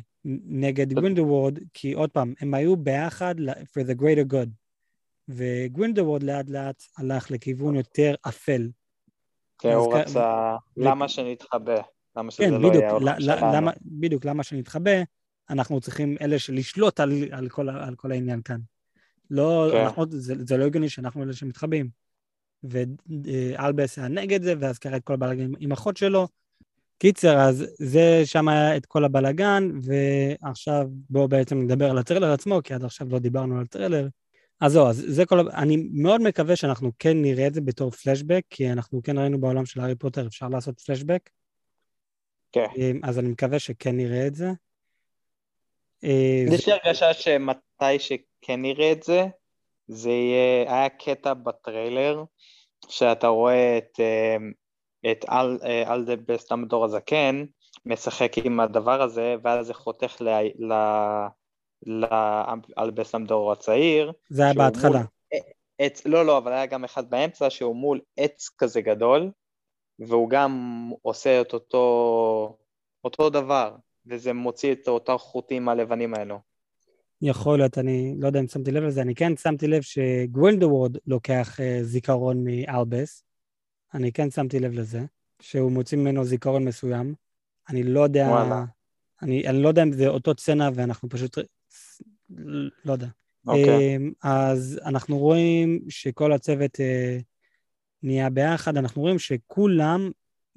נגד 0.45 0.93
גרינדלוולד, 0.93 1.59
כי 1.75 1.93
עוד 1.93 2.11
פעם, 2.11 2.35
הם 2.41 2.55
היו 2.55 2.77
ביחד 2.77 3.35
for 3.41 3.87
the 3.87 4.01
greater 4.01 4.33
good. 4.33 4.49
וגרינדלוולד 5.29 6.23
לאט 6.23 6.49
לאט 6.49 6.83
הלך 6.99 7.31
לכיוון 7.31 7.75
יותר 7.77 8.15
אפל. 8.29 8.69
כן, 9.63 9.73
הוא 9.73 9.95
רצה, 9.95 10.57
למה 10.77 11.09
שנתחבא? 11.09 11.81
למה 12.17 12.31
שזה 12.31 12.45
כן, 12.45 12.53
לא 12.55 12.69
יהיה 12.69 12.99
ל- 12.99 13.31
ל- 13.31 13.57
למה, 13.57 13.71
בדיוק, 13.83 14.25
למה 14.25 14.43
שנתחבא, 14.43 14.91
אנחנו 15.51 15.81
צריכים 15.81 16.17
אלה 16.21 16.39
שלשלוט 16.39 17.01
על, 17.01 17.13
על, 17.31 17.49
כל, 17.49 17.69
על 17.69 17.95
כל 17.95 18.13
העניין 18.13 18.43
כאן. 18.43 18.61
לא, 19.31 19.69
כן. 19.73 19.79
אנחנו, 19.79 20.05
זה, 20.11 20.35
זה 20.39 20.57
לא 20.57 20.65
הגיוני 20.65 20.89
שאנחנו 20.89 21.23
אלה 21.23 21.33
שמתחבאים. 21.33 21.89
ואלבס 22.65 23.99
היה 23.99 24.09
נגד 24.09 24.43
זה, 24.43 24.55
ואז 24.59 24.79
קרה 24.79 24.97
את 24.97 25.05
כל 25.05 25.15
הבלאגן 25.15 25.45
עם, 25.45 25.53
עם 25.59 25.73
אחות 25.73 25.97
שלו. 25.97 26.29
קיצר, 26.99 27.41
אז 27.41 27.67
זה 27.79 28.23
שם 28.25 28.49
היה 28.49 28.77
את 28.77 28.87
כל 28.87 29.05
הבלאגן, 29.05 29.71
ועכשיו 29.83 30.89
בואו 31.11 31.29
בעצם 31.29 31.59
נדבר 31.59 31.91
על 31.91 31.99
הטרלר 31.99 32.33
עצמו, 32.33 32.61
כי 32.65 32.75
עד 32.75 32.85
עכשיו 32.85 33.09
לא 33.11 33.19
דיברנו 33.19 33.57
על 33.57 33.63
הטרלר. 33.63 34.09
אז 34.63 34.73
זהו, 34.73 34.87
אז 34.87 35.05
זה 35.07 35.27
כל... 35.27 35.51
אני 35.51 35.77
מאוד 35.93 36.21
מקווה 36.21 36.57
שאנחנו 36.57 36.91
כן 36.99 37.23
נראה 37.23 37.47
את 37.47 37.55
זה 37.55 37.61
בתור 37.61 37.91
פלשבק, 37.91 38.43
כי 38.51 38.73
אנחנו 38.73 39.03
כן 39.03 39.19
ראינו 39.19 39.41
בעולם 39.41 39.67
של 39.67 39.81
הארי 39.81 39.95
פוטר, 39.95 40.27
אפשר 40.27 40.49
לעשות 40.49 40.81
פלשבק. 40.81 41.31
כן. 42.53 42.67
אז 43.03 43.19
אני 43.19 43.29
מקווה 43.29 43.59
שכן 43.59 43.97
נראה 43.97 44.27
את 44.27 44.35
זה. 44.35 44.51
אה, 46.05 46.45
יש 46.53 46.69
לי 46.69 46.73
הרגשה 46.73 47.15
שמתי 47.15 47.99
שכן 47.99 48.63
נראה 48.63 48.93
את 48.93 49.03
זה, 49.03 49.27
זה 49.89 50.11
יהיה, 50.11 50.75
היה 50.75 50.89
קטע 50.89 51.35
בטריילר, 51.35 52.25
שאתה 52.89 53.27
רואה 53.27 53.79
את, 53.79 54.01
אה, 54.01 54.37
את 55.13 55.25
אל, 55.31 55.59
אה, 55.65 55.95
אלדבס 55.95 56.53
דמבלדור 56.53 56.85
הזקן, 56.85 57.45
משחק 57.87 58.33
עם 58.45 58.61
הדבר 58.61 59.03
הזה, 59.03 59.35
ואז 59.43 59.67
זה 59.67 59.75
חותך 59.75 60.17
ל... 60.21 60.29
ל 60.73 60.73
לאלבס 61.87 63.15
דמבלדור 63.15 63.53
הצעיר. 63.53 64.13
זה 64.29 64.43
היה 64.43 64.55
בהתחלה. 64.55 64.99
מול 64.99 65.07
עץ, 65.79 66.07
לא, 66.07 66.27
לא, 66.27 66.39
אבל 66.39 66.53
היה 66.53 66.67
גם 66.67 66.85
אחד 66.85 67.11
באמצע 67.11 67.51
שהוא 67.51 67.77
מול 67.77 68.01
עץ 68.17 68.49
כזה 68.59 68.81
גדול, 68.81 69.31
והוא 69.99 70.31
גם 70.31 70.91
עושה 71.03 71.41
את 71.41 71.55
אותו, 71.55 72.57
אותו 73.05 73.31
דבר, 73.31 73.77
וזה 74.07 74.33
מוציא 74.33 74.73
את 74.73 74.89
אותם 74.89 75.19
חוטים 75.19 75.69
הלבנים 75.69 76.15
האלו. 76.15 76.39
יכול 77.23 77.59
להיות, 77.59 77.79
אני 77.79 78.15
לא 78.19 78.27
יודע 78.27 78.41
אם 78.41 78.49
שמתי 78.49 78.71
לב 78.71 78.83
לזה, 78.83 79.03
אני 79.03 79.15
כן 79.15 79.37
שמתי 79.37 79.67
לב 79.67 79.83
שגרינדוורד 79.83 80.97
לוקח 81.07 81.61
uh, 81.61 81.83
זיכרון 81.83 82.45
מאלבס, 82.45 83.25
אני 83.95 84.13
כן 84.13 84.31
שמתי 84.31 84.61
לב 84.61 84.73
לזה, 84.73 85.01
שהוא 85.41 85.73
מוציא 85.73 85.99
ממנו 85.99 86.25
זיכרון 86.25 86.65
מסוים. 86.65 87.15
אני 87.69 87.83
לא 87.83 88.01
יודע, 88.01 88.27
וואלה. 88.31 88.65
אני, 89.23 89.49
אני 89.49 89.63
לא 89.63 89.69
יודע 89.69 89.83
אם 89.83 89.93
זה 89.93 90.09
אותו 90.09 90.35
צנע 90.35 90.69
ואנחנו 90.75 91.09
פשוט, 91.09 91.39
לא 92.85 92.93
יודע. 92.93 93.07
אוקיי. 93.47 93.97
אמ, 93.97 94.13
אז 94.23 94.81
אנחנו 94.85 95.19
רואים 95.19 95.81
שכל 95.89 96.33
הצוות 96.33 96.81
אה, 96.81 97.19
נהיה 98.03 98.31
ביחד, 98.31 98.77
אנחנו 98.77 99.03
רואים 99.03 99.19
שכולם 99.19 100.11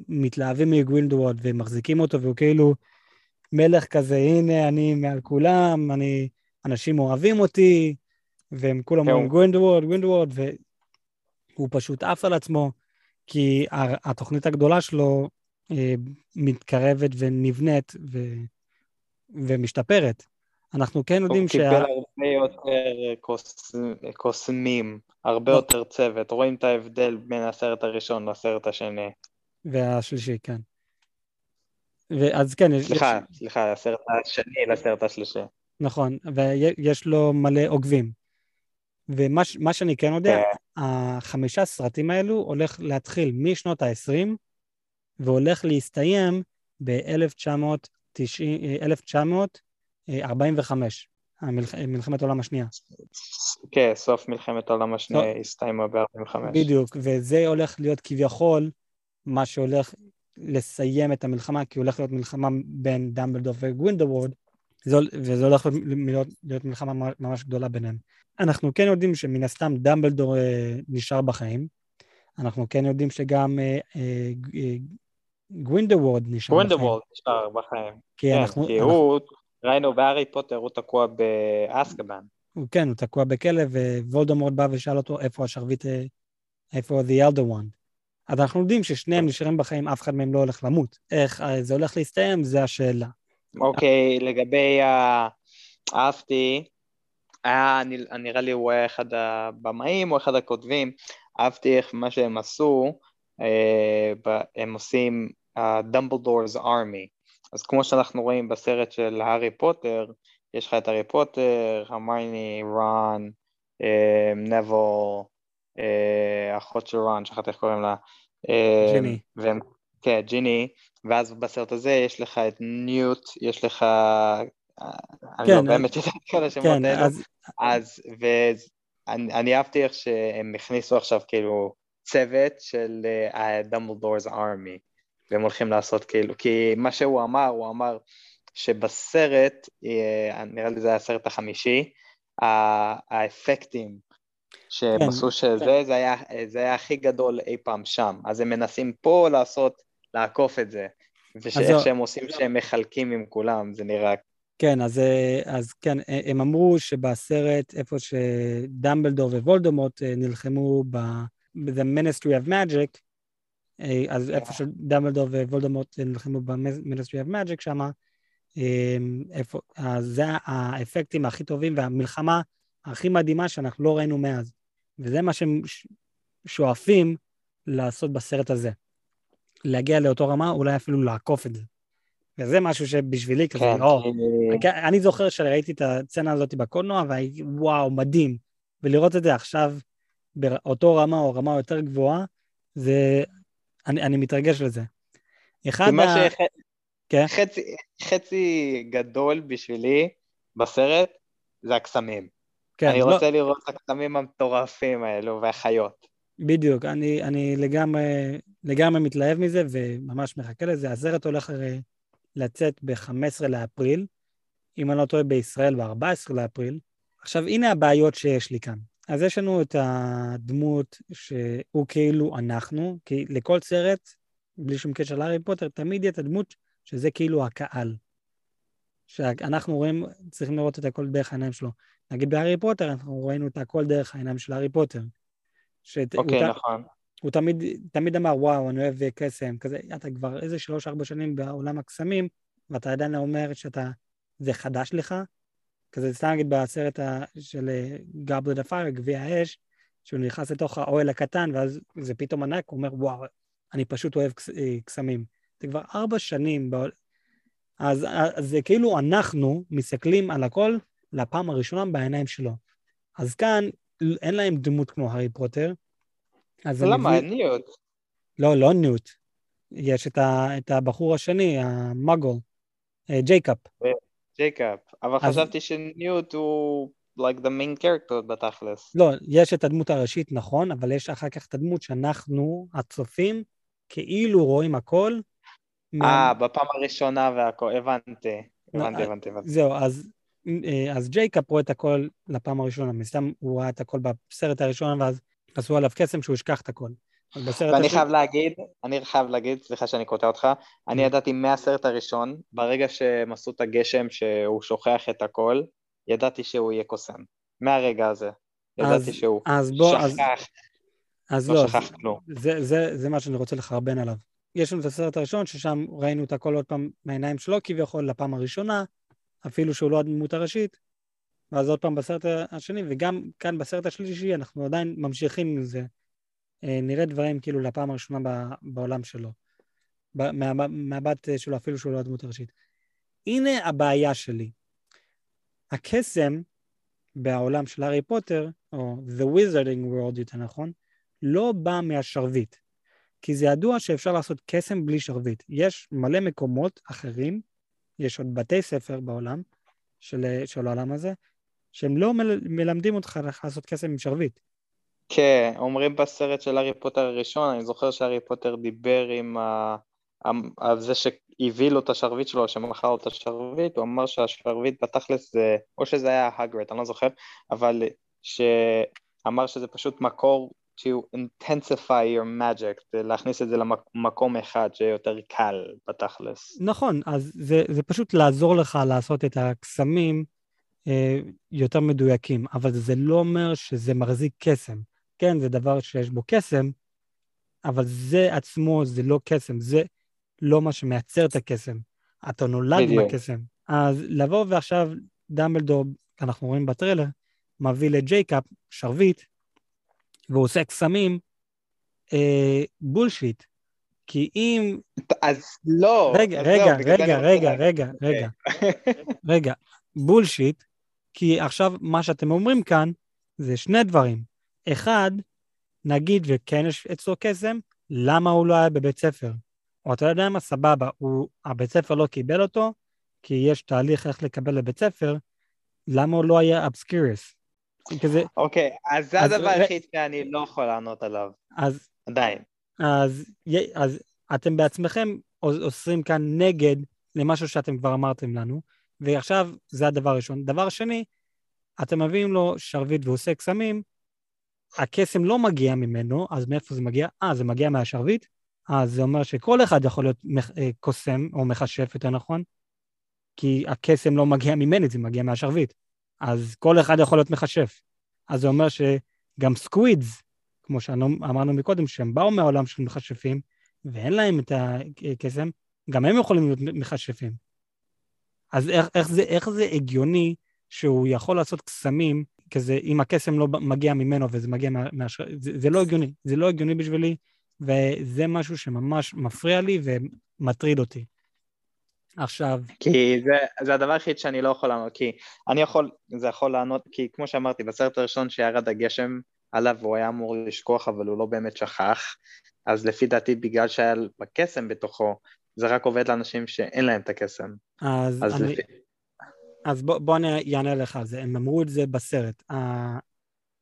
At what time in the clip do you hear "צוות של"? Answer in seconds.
132.03-133.05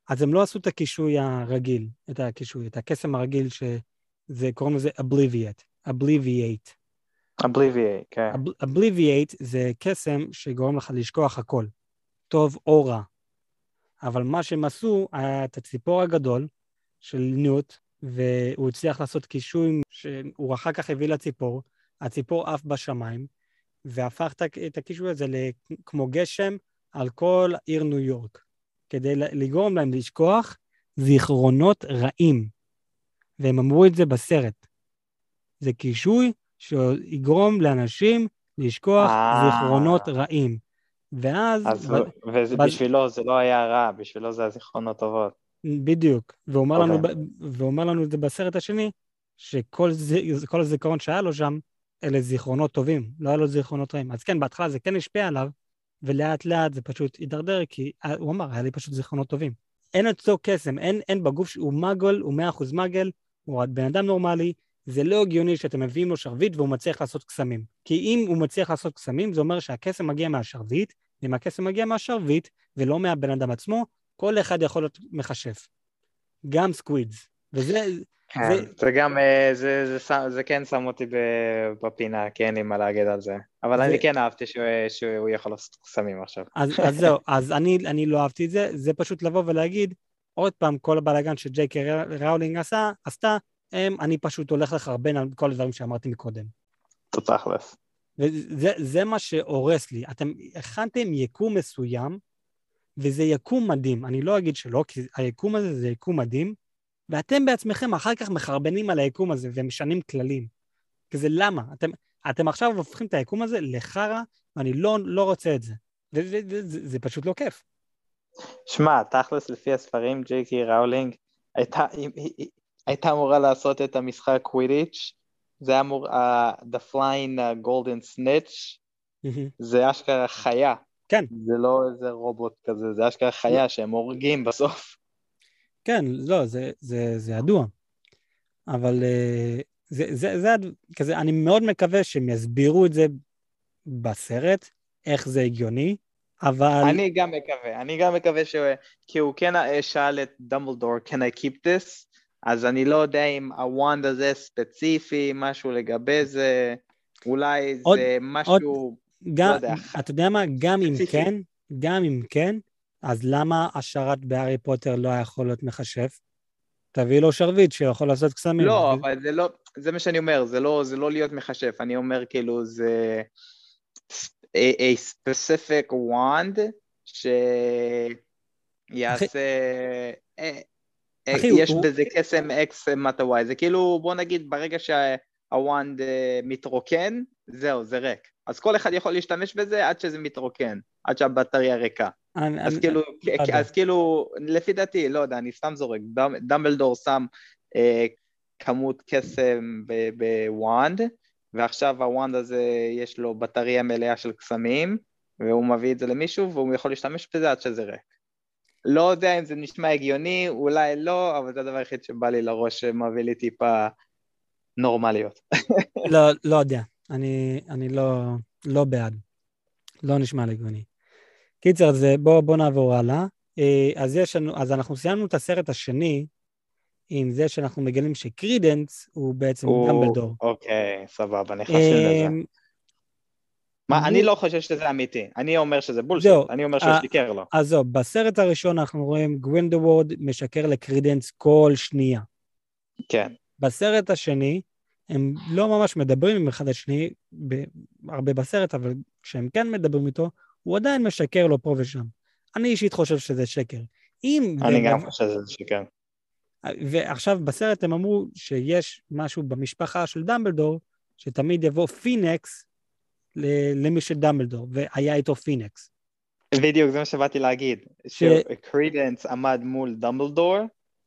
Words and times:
אז 0.10 0.22
הם 0.22 0.34
לא 0.34 0.42
עשו 0.42 0.60
את 0.60 0.68
הקישוי 0.68 1.20
הרגיל, 1.20 1.88
את 2.10 2.20
הקישוי, 2.20 2.68
את 2.68 2.78
הקסם 2.78 3.16
הרגיל 3.16 3.48
שזה, 3.50 4.50
קוראים 4.54 4.76
לזה 4.76 4.90
Obliviate, 4.90 5.90
Obliviate. 5.90 6.74
Obliviate, 7.42 8.06
כן. 8.12 8.32
Obliviate 8.64 9.36
זה 9.40 9.72
קסם 9.80 10.22
שגורם 10.32 10.78
לך 10.78 10.92
לשכוח 10.94 11.40
הכל, 11.40 11.66
טוב 12.28 12.58
או 12.68 12.86
רע. 12.86 13.02
אבל 14.04 14.24
מה 14.24 14.44
שהם 14.44 14.66
עשו, 14.66 15.08
היה 15.12 15.46
את 15.46 15.58
הציפור 15.58 16.02
הגדול 16.02 16.48
של 17.00 17.20
ניוט, 17.20 17.74
והוא 18.04 18.70
הצליח 18.70 19.02
לעשות 19.02 19.26
קישוי 19.26 19.82
שהוא 19.90 20.54
אחר 20.54 20.72
כך 20.72 20.90
הביא 20.90 21.08
לציפור, 21.08 21.62
הציפור 22.02 22.50
עף 22.50 22.64
בשמיים, 22.64 23.28
והפך 23.86 24.34
את 24.68 24.78
הקישוי 24.78 25.10
הזה 25.10 25.26
כמו 25.86 26.08
גשם 26.08 26.58
על 26.92 27.10
כל 27.10 27.54
עיר 27.66 27.84
ניו 27.84 28.00
יורק, 28.00 28.44
כדי 28.90 29.16
לגרום 29.16 29.76
להם 29.76 29.94
לשכוח 29.94 30.58
זיכרונות 30.96 31.86
רעים. 31.86 32.48
והם 33.40 33.60
אמרו 33.60 33.86
את 33.86 33.96
זה 33.96 34.06
בסרט. 34.06 34.68
זה 35.60 35.74
קישוי 35.74 36.32
שיגרום 36.58 37.62
לאנשים 37.62 38.28
לשכוח 38.58 39.10
אה. 39.10 39.50
זיכרונות 39.52 40.02
רעים. 40.08 40.58
ואז... 41.12 41.64
אז 41.68 41.92
ב... 41.92 41.94
ובשבילו 42.26 43.10
זה 43.10 43.24
לא 43.24 43.38
היה 43.38 43.66
רע, 43.66 43.92
בשבילו 43.92 44.32
זה 44.32 44.46
הזיכרונות 44.46 45.00
טובות. 45.00 45.34
בדיוק. 45.64 46.34
והוא 46.48 46.64
אומר, 46.64 46.82
okay. 46.82 46.84
לנו, 46.84 46.96
אוקיי. 46.96 47.16
והוא 47.40 47.68
אומר 47.68 47.84
לנו 47.84 48.04
את 48.04 48.12
זה 48.12 48.18
בסרט 48.18 48.56
השני, 48.56 48.92
שכל 49.38 50.60
הזיכרון 50.62 51.00
שהיה 51.00 51.22
לו 51.22 51.34
שם, 51.34 51.58
אלה 52.04 52.22
זיכרונות 52.22 52.72
טובים, 52.72 53.12
לא 53.20 53.30
היה 53.30 53.38
לו 53.38 53.48
זיכרונות 53.48 53.96
רעים. 53.96 54.12
אז 54.12 54.24
כן, 54.24 54.40
בהתחלה 54.40 54.70
זה 54.70 54.80
כן 54.80 54.96
השפיע 54.96 55.28
עליו, 55.28 55.50
ולאט 56.04 56.46
לאט 56.46 56.74
זה 56.74 56.82
פשוט 56.82 57.18
הידרדר, 57.20 57.66
כי 57.70 57.92
הוא 58.20 58.32
אמר, 58.32 58.52
היה 58.52 58.62
לי 58.62 58.72
פשוט 58.72 58.94
זיכרונות 58.94 59.28
טובים. 59.28 59.54
אין 59.94 60.08
אצלו 60.08 60.38
קסם, 60.42 60.80
אין, 60.80 61.02
אין 61.10 61.24
בגוף, 61.24 61.58
הוא 61.58 61.74
מגל, 61.74 62.20
הוא 62.20 62.34
מאה 62.34 62.50
אחוז 62.50 62.74
מגל, 62.74 63.12
הוא 63.44 63.66
בן 63.66 63.86
אדם 63.86 64.06
נורמלי, 64.06 64.54
זה 64.86 65.04
לא 65.04 65.22
הגיוני 65.22 65.58
שאתם 65.58 65.80
מביאים 65.80 66.10
לו 66.10 66.18
שרביט 66.18 66.56
והוא 66.56 66.70
מצליח 66.70 67.02
לעשות 67.02 67.24
קסמים. 67.24 67.64
כי 67.86 68.00
אם 68.00 68.26
הוא 68.28 68.38
מצליח 68.38 68.70
לעשות 68.70 68.96
קסמים, 68.96 69.34
זה 69.34 69.42
אומר 69.42 69.60
שהקסם 69.60 70.08
מגיע 70.08 70.30
מהשרביט, 70.30 70.94
ואם 71.22 71.34
הקסם 71.34 71.64
מגיע 71.64 71.86
מהשרביט, 71.86 72.48
ולא 72.78 73.00
מהבן 73.00 73.30
אדם 73.30 73.52
עצמו, 73.52 73.86
כל 74.16 74.40
אחד 74.40 74.62
יכול 74.62 74.84
להיות 74.84 75.00
מכשף. 75.12 75.68
גם 76.50 76.74
squibs. 76.74 77.28
וזה... 77.54 77.86
כן, 78.30 78.56
זה... 78.56 78.66
זה 78.78 78.92
גם, 78.92 79.18
אה, 79.18 79.50
זה, 79.54 79.86
זה, 79.86 79.98
זה, 79.98 80.30
זה 80.30 80.44
כן 80.44 80.66
שם 80.66 80.86
אותי 80.86 81.06
בפינה, 81.82 82.30
כי 82.30 82.46
אין 82.46 82.56
לי 82.56 82.64
מה 82.64 82.78
להגיד 82.78 83.08
על 83.08 83.22
זה. 83.22 83.36
אבל 83.64 83.78
זה... 83.78 83.86
אני 83.86 84.00
כן 84.00 84.18
אהבתי 84.18 84.46
שהוא, 84.46 84.66
שהוא 84.90 85.30
יכול 85.30 85.52
לעשות 85.52 85.78
קסמים 85.84 86.24
עכשיו. 86.24 86.46
אז, 86.56 86.70
אז 86.84 86.96
זהו, 86.96 87.18
אז 87.28 87.52
אני, 87.52 87.78
אני 87.86 88.06
לא 88.06 88.22
אהבתי 88.22 88.46
את 88.46 88.52
זה, 88.52 88.70
זה 88.74 88.94
פשוט 88.94 89.24
לבוא 89.24 89.44
ולהגיד, 89.46 89.94
עוד 90.34 90.54
פעם, 90.54 90.78
כל 90.78 90.98
הבלאגן 90.98 91.38
שג'יי 91.38 91.68
קיי 91.68 91.84
רולינג 92.20 92.58
עשה, 92.58 92.92
עשתה, 93.06 93.38
הם, 93.72 93.98
אני 94.00 94.18
פשוט 94.18 94.50
הולך 94.50 94.74
לחרבן 94.74 95.18
על 95.18 95.30
כל 95.36 95.52
הדברים 95.52 95.72
שאמרתי 95.72 96.10
מקודם. 96.10 96.46
תכלס. 97.10 97.76
וזה 98.18 99.04
מה 99.04 99.20
שהורס 99.20 99.92
לי. 99.92 100.04
אתם 100.12 100.32
הכנתם 100.56 101.14
יקום 101.14 101.58
מסוים, 101.58 102.18
וזה 102.98 103.24
יקום 103.24 103.72
מדהים. 103.72 104.06
אני 104.06 104.22
לא 104.22 104.38
אגיד 104.38 104.56
שלא, 104.56 104.84
כי 104.88 105.02
היקום 105.18 105.56
הזה 105.56 105.80
זה 105.80 105.88
יקום 105.88 106.20
מדהים, 106.20 106.54
ואתם 107.10 107.46
בעצמכם 107.46 107.94
אחר 107.94 108.16
כך 108.16 108.30
מחרבנים 108.30 108.90
על 108.90 109.00
היקום 109.00 109.32
הזה 109.32 109.50
ומשנים 109.54 110.02
כללים. 110.02 110.48
כי 111.10 111.18
זה 111.18 111.28
למה? 111.30 111.64
אתם, 111.74 111.90
אתם 112.30 112.48
עכשיו 112.48 112.78
הופכים 112.78 113.08
את 113.08 113.14
היקום 113.14 113.42
הזה 113.42 113.58
לחרא, 113.62 114.22
ואני 114.56 114.74
לא, 114.74 114.98
לא 115.04 115.24
רוצה 115.24 115.56
את 115.56 115.62
זה. 115.62 115.74
וזה 116.14 117.00
פשוט 117.00 117.26
לא 117.26 117.34
כיף. 117.34 117.64
שמע, 118.66 119.04
תכלס 119.04 119.50
לפי 119.50 119.74
הספרים, 119.74 120.24
ג'יי 120.24 120.46
קי 120.46 120.64
ראולינג 120.64 121.16
הייתה, 121.56 121.86
הייתה 122.88 123.12
אמורה 123.12 123.40
לעשות 123.40 123.82
את 123.82 123.96
המשחק 123.96 124.40
קווידיץ', 124.42 125.14
זה 125.60 125.72
היה 125.72 125.82
אמור, 125.82 126.08
uh, 126.08 126.12
The 126.62 126.92
Flying 126.92 127.38
uh, 127.38 127.66
Golden 127.68 128.16
Snitch, 128.16 128.78
זה 129.60 129.92
אשכרה 129.92 130.28
חיה. 130.28 130.76
כן. 131.10 131.26
זה 131.46 131.54
לא 131.58 131.82
איזה 131.92 132.10
רובוט 132.10 132.54
כזה, 132.66 132.94
זה 132.94 133.08
אשכרה 133.08 133.32
חיה 133.32 133.70
שהם 133.70 133.90
הורגים 133.90 134.44
בסוף. 134.44 134.96
כן, 135.84 136.06
לא, 136.08 136.46
זה, 136.46 136.72
זה, 136.80 137.20
זה 137.20 137.32
ידוע. 137.32 137.66
אבל 138.68 139.00
uh, 139.00 139.64
זה, 139.88 140.06
זה, 140.10 140.16
זה, 140.16 140.40
זה 140.42 140.56
כזה, 140.96 141.18
אני 141.18 141.32
מאוד 141.32 141.64
מקווה 141.64 142.04
שהם 142.04 142.30
יסבירו 142.30 142.86
את 142.86 142.94
זה 142.94 143.06
בסרט, 143.86 144.70
איך 145.06 145.30
זה 145.30 145.42
הגיוני, 145.42 145.96
אבל... 146.44 146.82
אני 146.90 147.10
גם 147.10 147.32
מקווה, 147.32 147.82
אני 147.82 147.98
גם 147.98 148.14
מקווה 148.14 148.46
ש... 148.46 148.56
כי 149.08 149.20
הוא 149.20 149.34
כן 149.38 149.54
שאל 149.82 150.20
את 150.20 150.32
דמבלדור, 150.40 150.96
can 151.06 151.18
I 151.18 151.40
keep 151.40 151.54
this? 151.68 152.06
אז 152.44 152.66
אני 152.66 152.86
לא 152.86 152.96
יודע 152.96 153.26
אם 153.26 153.52
הוואנד 153.52 154.06
הזה 154.06 154.32
ספציפי, 154.34 155.32
משהו 155.36 155.72
לגבי 155.72 156.26
זה, 156.26 156.76
אולי 157.26 157.80
עוד, 157.84 158.00
זה 158.00 158.18
משהו, 158.22 158.54
עוד, 158.54 158.62
גם, 159.34 159.50
לא 159.50 159.56
יודע. 159.56 159.74
אתה 160.00 160.12
יודע 160.12 160.30
מה, 160.30 160.44
גם 160.60 160.82
אם 160.82 160.94
כן, 161.12 161.34
גם 161.80 162.04
אם 162.04 162.22
כן, 162.30 162.56
אז 163.04 163.20
למה 163.24 163.70
השרת 163.76 164.26
בהארי 164.26 164.58
פוטר 164.58 164.96
לא 164.96 165.10
יכול 165.10 165.46
להיות 165.46 165.64
מכשף? 165.64 166.20
תביא 166.92 167.20
לו 167.20 167.32
שרביט 167.32 167.72
שיכול 167.72 168.08
לעשות 168.08 168.34
קסמים. 168.34 168.66
לא, 168.66 168.94
אבל 168.94 169.22
זה 169.22 169.32
לא, 169.32 169.50
זה 169.78 169.92
מה 169.92 170.00
שאני 170.00 170.18
אומר, 170.18 170.46
זה 170.46 170.60
לא, 170.60 170.84
זה 170.84 170.98
לא 170.98 171.12
להיות 171.12 171.32
מכשף, 171.32 171.76
אני 171.80 171.96
אומר 171.96 172.26
כאילו 172.26 172.66
זה 172.66 173.22
a, 174.58 174.76
a 174.80 174.98
specific 175.30 175.92
wand 175.92 176.60
שיעשה... 177.06 178.16
אחי... 180.38 180.62
אחי, 181.30 181.48
יש 181.58 181.70
הוא... 181.70 181.84
בזה 181.84 182.04
קסם 182.16 182.52
אקס 182.52 182.90
מטה 182.90 183.26
וואי, 183.26 183.46
זה 183.46 183.56
כאילו, 183.56 184.00
בוא 184.02 184.16
נגיד, 184.16 184.50
ברגע 184.50 184.78
שהוואנד 184.80 186.02
אה, 186.02 186.40
מתרוקן, 186.44 187.22
זהו, 187.48 187.84
זה 187.84 187.98
ריק. 187.98 188.28
אז 188.48 188.60
כל 188.60 188.76
אחד 188.76 188.94
יכול 188.94 189.12
להשתמש 189.12 189.56
בזה 189.56 189.90
עד 189.90 190.00
שזה 190.00 190.20
מתרוקן, 190.20 190.80
עד 191.04 191.18
שהבטריה 191.18 191.76
ריקה. 191.76 192.10
אני, 192.36 192.62
אז, 192.62 192.74
אני, 192.74 192.82
כאילו, 192.82 193.02
אני, 193.40 193.60
אז 193.60 193.72
כאילו, 193.72 194.30
לפי 194.38 194.74
דעתי, 194.74 195.10
לא 195.10 195.20
יודע, 195.20 195.38
אני 195.38 195.52
סתם 195.52 195.76
זורק, 195.76 196.02
דמבלדור 196.42 196.96
שם 196.96 197.26
אה, 197.76 198.06
כמות 198.60 199.04
קסם 199.06 199.84
בוואנד, 200.18 201.02
ועכשיו 201.54 202.04
הוואנד 202.04 202.36
הזה 202.36 202.64
יש 202.98 203.20
לו 203.20 203.36
בטריה 203.36 203.84
מלאה 203.84 204.18
של 204.18 204.32
קסמים, 204.32 204.98
והוא 205.40 205.66
מביא 205.66 205.92
את 205.92 206.00
זה 206.00 206.08
למישהו, 206.08 206.54
והוא 206.54 206.76
יכול 206.76 206.92
להשתמש 206.92 207.28
בזה 207.34 207.52
עד 207.52 207.62
שזה 207.62 207.84
ריק. 207.84 208.02
לא 208.86 209.12
יודע 209.12 209.40
אם 209.40 209.46
זה 209.46 209.56
נשמע 209.56 209.90
הגיוני, 209.90 210.50
אולי 210.50 210.96
לא, 210.96 211.38
אבל 211.38 211.54
זה 211.54 211.60
הדבר 211.60 211.76
היחיד 211.76 212.04
שבא 212.04 212.30
לי 212.30 212.42
לראש 212.42 212.80
שמביא 212.80 213.24
לי 213.24 213.36
טיפה 213.36 213.88
נורמליות. 214.78 215.40
לא, 216.12 216.20
לא 216.44 216.56
יודע, 216.56 216.82
אני, 217.10 217.62
אני 217.70 217.90
לא, 217.90 218.24
לא 218.66 218.84
בעד. 218.84 219.16
לא 220.04 220.18
נשמע 220.18 220.46
לי 220.46 220.52
הגיוני. 220.52 220.84
קיצר, 221.64 221.92
זה, 221.92 222.16
בוא, 222.20 222.42
בוא 222.42 222.58
נעבור 222.58 222.94
הלאה. 222.94 223.26
אה, 223.60 223.92
אז, 223.96 224.16
יש 224.16 224.36
לנו, 224.36 224.58
אז 224.58 224.72
אנחנו 224.72 224.96
סיימנו 224.98 225.26
את 225.26 225.34
הסרט 225.34 225.70
השני 225.70 226.26
עם 227.10 227.32
זה 227.32 227.48
שאנחנו 227.50 227.82
מגלים 227.82 228.16
שקרידנס 228.16 229.10
הוא 229.14 229.36
בעצם 229.36 229.68
הוא- 229.68 229.90
דמבלדור. 229.90 230.36
אוקיי, 230.42 231.04
סבבה, 231.08 231.56
נכנסים 231.56 231.94
לזה. 231.94 232.28
אמ, 232.28 232.44
מה, 233.90 234.00
הוא- 234.00 234.08
אני 234.08 234.24
לא 234.24 234.36
חושב 234.36 234.62
שזה 234.62 234.90
אמיתי. 234.90 235.28
אני 235.38 235.58
אומר 235.58 235.80
שזה 235.80 236.02
bullshit. 236.02 236.32
אני 236.50 236.64
אומר 236.66 236.78
אה, 236.84 236.98
ששיקר 237.00 237.32
לו. 237.34 237.46
אז 237.54 237.68
זהו, 237.68 237.84
בסרט 237.84 238.40
הראשון 238.40 238.80
אנחנו 238.80 239.06
רואים 239.06 239.38
גרינדלוולד 239.38 240.14
משקר 240.20 240.68
לקרידנס 240.68 241.32
כל 241.38 241.72
שנייה. 241.76 242.22
כן. 243.10 243.32
בסרט 243.60 244.10
השני, 244.10 244.62
הם 245.10 245.34
לא 245.52 245.68
ממש 245.68 245.98
מדברים 245.98 246.36
עם 246.36 246.48
אחד 246.48 246.68
השני, 246.68 247.10
הרבה 248.10 248.34
בסרט, 248.34 248.74
אבל 248.76 248.94
כשהם 249.24 249.50
כן 249.54 249.72
מדברים 249.72 250.08
איתו, 250.08 250.30
הוא 250.64 250.78
עדיין 250.78 251.04
משקר 251.04 251.48
לו 251.48 251.62
פה 251.62 251.76
ושם. 251.78 252.04
אני 252.56 252.70
אישית 252.70 252.94
חושב 252.94 253.18
שזה 253.18 253.46
שקר. 253.46 253.82
אם... 254.24 254.56
אני 254.62 254.82
גם 254.90 255.00
חושב 255.06 255.26
שזה 255.26 255.52
שקר. 255.52 255.84
ועכשיו 256.64 257.40
בסרט 257.44 257.84
הם 257.84 257.94
אמרו 257.94 258.26
שיש 258.36 259.02
משהו 259.12 259.44
במשפחה 259.44 260.08
של 260.08 260.24
דמבלדור, 260.24 260.80
שתמיד 261.18 261.64
יבוא 261.64 261.88
פיניקס 261.88 262.66
למי 263.76 264.02
של 264.02 264.16
דמבלדור, 264.16 264.68
והיה 264.72 265.16
איתו 265.16 265.36
פיניקס. 265.36 265.92
בדיוק, 266.56 266.92
זה 266.92 267.00
מה 267.00 267.06
שבאתי 267.06 267.40
להגיד. 267.40 267.80
שקרידנס 268.08 269.26
עמד 269.26 269.62
מול 269.64 269.96
דמבלדור, 269.96 270.58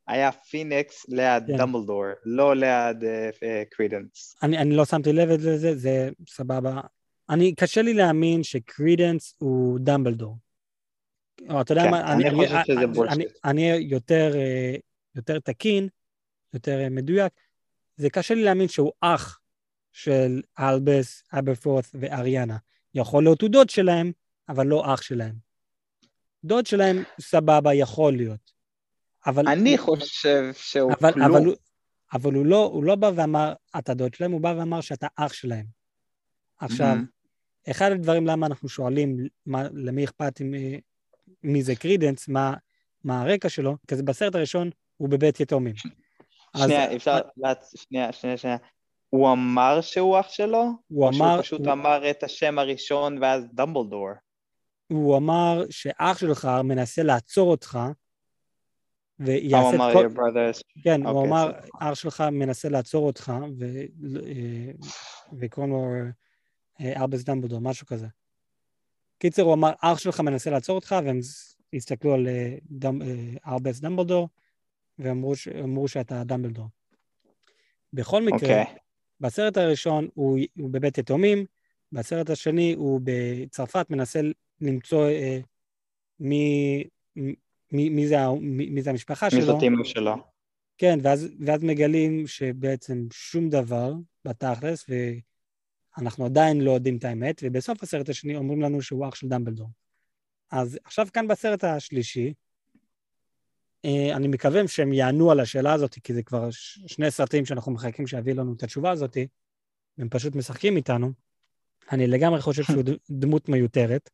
היה 0.06 0.32
פיניקס 0.32 1.08
ליד 1.08 1.46
כן. 1.46 1.56
דמבלדור, 1.56 2.04
לא 2.24 2.56
ליד 2.56 3.04
אה, 3.04 3.30
אה, 3.42 3.62
קרידנס. 3.70 4.36
אני, 4.42 4.58
אני 4.58 4.76
לא 4.76 4.84
שמתי 4.84 5.12
לב 5.12 5.28
לזה, 5.28 5.76
זה 5.76 6.10
סבבה. 6.28 6.80
אני, 7.30 7.54
קשה 7.54 7.82
לי 7.82 7.94
להאמין 7.94 8.42
שקרידנס 8.42 9.34
הוא 9.38 9.78
דמבלדור. 9.82 10.36
או, 11.50 11.60
אתה 11.60 11.72
יודע 11.72 11.82
כן, 11.84 11.90
מה, 11.90 12.12
אני 12.12 12.28
אני-. 12.28 12.46
אני- 13.12 13.24
אני 13.44 13.62
יותר, 13.62 14.32
אה, 14.36 14.74
יותר 15.14 15.38
תקין, 15.38 15.88
יותר 16.54 16.80
אה, 16.80 16.88
מדויק. 16.88 17.32
זה 17.96 18.10
קשה 18.10 18.34
לי 18.34 18.42
להאמין 18.44 18.68
שהוא 18.68 18.92
אח 19.00 19.40
של 19.92 20.42
אלבס, 20.58 21.22
אברפורט 21.32 21.84
ואריאנה. 21.94 22.56
יכול 22.94 23.22
להיות 23.22 23.40
הוא 23.42 23.50
דוד 23.50 23.70
שלהם, 23.70 24.12
אבל 24.48 24.66
לא 24.66 24.94
אח 24.94 25.02
שלהם. 25.02 25.34
דוד 26.44 26.66
שלהם, 26.66 27.02
סבבה, 27.20 27.74
יכול 27.74 28.16
להיות. 28.16 28.52
אבל... 29.26 29.48
אני 29.48 29.78
חושב 29.78 30.44
שהוא 30.54 30.92
אבל, 31.00 31.12
כלום. 31.12 31.26
אבל, 31.36 31.54
אבל 32.12 32.34
הוא, 32.34 32.46
לא, 32.46 32.64
הוא 32.64 32.84
לא 32.84 32.94
בא 32.94 33.10
ואמר, 33.16 33.52
אתה 33.78 33.94
דוד 33.94 34.14
שלהם, 34.14 34.32
הוא 34.32 34.40
בא 34.40 34.54
ואמר 34.58 34.80
שאתה 34.80 35.06
אח 35.16 35.32
שלהם. 35.32 35.66
עכשיו, 36.58 36.96
Mhm. 36.96 37.15
אחד 37.70 37.90
הדברים 37.92 38.26
למה 38.26 38.46
אנחנו 38.46 38.68
שואלים 38.68 39.16
מה, 39.46 39.62
למי 39.74 40.04
אכפת 40.04 40.40
עם, 40.40 40.54
מי 41.42 41.62
זה 41.62 41.76
קרידנס, 41.76 42.28
מה, 42.28 42.54
מה 43.04 43.22
הרקע 43.22 43.48
שלו, 43.48 43.76
כי 43.88 43.96
זה 43.96 44.02
בסרט 44.02 44.34
הראשון 44.34 44.70
הוא 44.96 45.08
בבית 45.08 45.40
יתומים. 45.40 45.74
אז- 46.54 46.62
שנייה, 46.62 46.96
אפשר... 46.96 47.18
להצ- 47.18 47.76
שנייה, 47.76 48.12
שנייה, 48.12 48.36
שנייה. 48.36 48.56
הוא 49.10 49.32
אמר 49.32 49.80
שהוא 49.80 50.20
אח 50.20 50.28
שלו? 50.28 50.64
הוא 50.88 51.06
או 51.06 51.12
שהוא 51.12 51.26
אמר, 51.26 51.42
פשוט 51.42 51.60
הוא, 51.60 51.72
אמר 51.72 52.10
את 52.10 52.22
השם 52.22 52.58
הראשון 52.58 53.18
ואז 53.22 53.44
דמבלדור? 53.54 54.08
הוא 54.86 55.16
אמר 55.16 55.64
שאח 55.70 56.18
שלך 56.18 56.48
מנסה 56.64 57.02
לעצור 57.02 57.50
אותך, 57.50 57.78
הוא 59.18 59.26
ויעשה 59.26 59.76
אמר 59.76 59.90
את 59.90 59.94
כל... 59.94 60.06
your 60.06 60.18
brothers. 60.18 60.82
כן, 60.84 61.06
הוא 61.06 61.10
אוקיי, 61.16 61.30
אמר, 61.30 61.52
סבבה. 61.52 61.90
אח 61.90 61.94
שלך 61.94 62.24
מנסה 62.32 62.68
לעצור 62.68 63.06
אותך, 63.06 63.32
ו... 63.58 63.64
אה, 64.26 64.72
וקוראים 65.40 65.72
לו 65.72 65.84
אה, 66.80 67.02
אלבס 67.02 67.24
דמבלדור, 67.24 67.60
משהו 67.60 67.86
כזה. 67.86 68.06
קיצר, 69.18 69.42
הוא 69.42 69.54
אמר, 69.54 69.72
אח 69.80 69.98
שלך 69.98 70.20
מנסה 70.20 70.50
לעצור 70.50 70.76
אותך, 70.76 70.96
והם 71.04 71.18
הסתכלו 71.72 72.14
על 72.14 72.28
אה, 72.28 72.56
דמ- 72.70 73.02
אה, 73.02 73.54
אלבס 73.54 73.80
דמבלדור, 73.80 74.28
ואמרו 74.98 75.88
שאתה 75.88 76.24
דמבלדור. 76.24 76.66
בכל 77.92 78.22
מקרה, 78.22 78.60
אוקיי. 78.60 78.64
בסרט 79.20 79.56
הראשון 79.56 80.08
הוא, 80.14 80.38
הוא 80.58 80.70
בבית 80.70 80.98
יתומים, 80.98 81.44
בסרט 81.92 82.30
השני 82.30 82.72
הוא 82.72 83.00
בצרפת 83.04 83.90
מנסה 83.90 84.20
למצוא 84.60 85.08
אה, 85.08 85.38
מי, 86.20 86.84
מי, 87.72 87.88
מי, 87.88 88.06
זה, 88.06 88.16
מי, 88.40 88.70
מי 88.70 88.82
זה 88.82 88.90
המשפחה 88.90 89.26
מי 89.26 89.30
שלו. 89.30 89.46
זאת 89.46 89.62
אימא 89.62 89.84
שלו? 89.84 90.14
כן, 90.78 90.98
ואז, 91.02 91.28
ואז 91.40 91.64
מגלים 91.64 92.26
שבעצם 92.26 93.06
שום 93.12 93.48
דבר 93.48 93.92
בתכלס, 94.24 94.86
ואנחנו 95.96 96.24
עדיין 96.24 96.60
לא 96.60 96.70
יודעים 96.70 96.96
את 96.96 97.04
האמת, 97.04 97.40
ובסוף 97.44 97.82
הסרט 97.82 98.08
השני 98.08 98.36
אומרים 98.36 98.62
לנו 98.62 98.82
שהוא 98.82 99.08
אח 99.08 99.14
של 99.14 99.28
דמבלדור. 99.28 99.68
אז 100.50 100.78
עכשיו 100.84 101.06
כאן 101.12 101.28
בסרט 101.28 101.64
השלישי, 101.64 102.34
אה, 103.84 104.16
אני 104.16 104.28
מקווה 104.28 104.68
שהם 104.68 104.92
יענו 104.92 105.30
על 105.30 105.40
השאלה 105.40 105.72
הזאת, 105.72 105.94
כי 106.04 106.14
זה 106.14 106.22
כבר 106.22 106.48
שני 106.86 107.10
סרטים 107.10 107.46
שאנחנו 107.46 107.72
מחכים 107.72 108.06
שיביאו 108.06 108.36
לנו 108.36 108.52
את 108.52 108.62
התשובה 108.62 108.90
הזאת, 108.90 109.16
והם 109.98 110.08
פשוט 110.08 110.34
משחקים 110.34 110.76
איתנו. 110.76 111.12
אני 111.92 112.06
לגמרי 112.06 112.40
חושב 112.40 112.62
שהוא 112.62 112.82
דמות 113.10 113.48
מיותרת, 113.48 114.10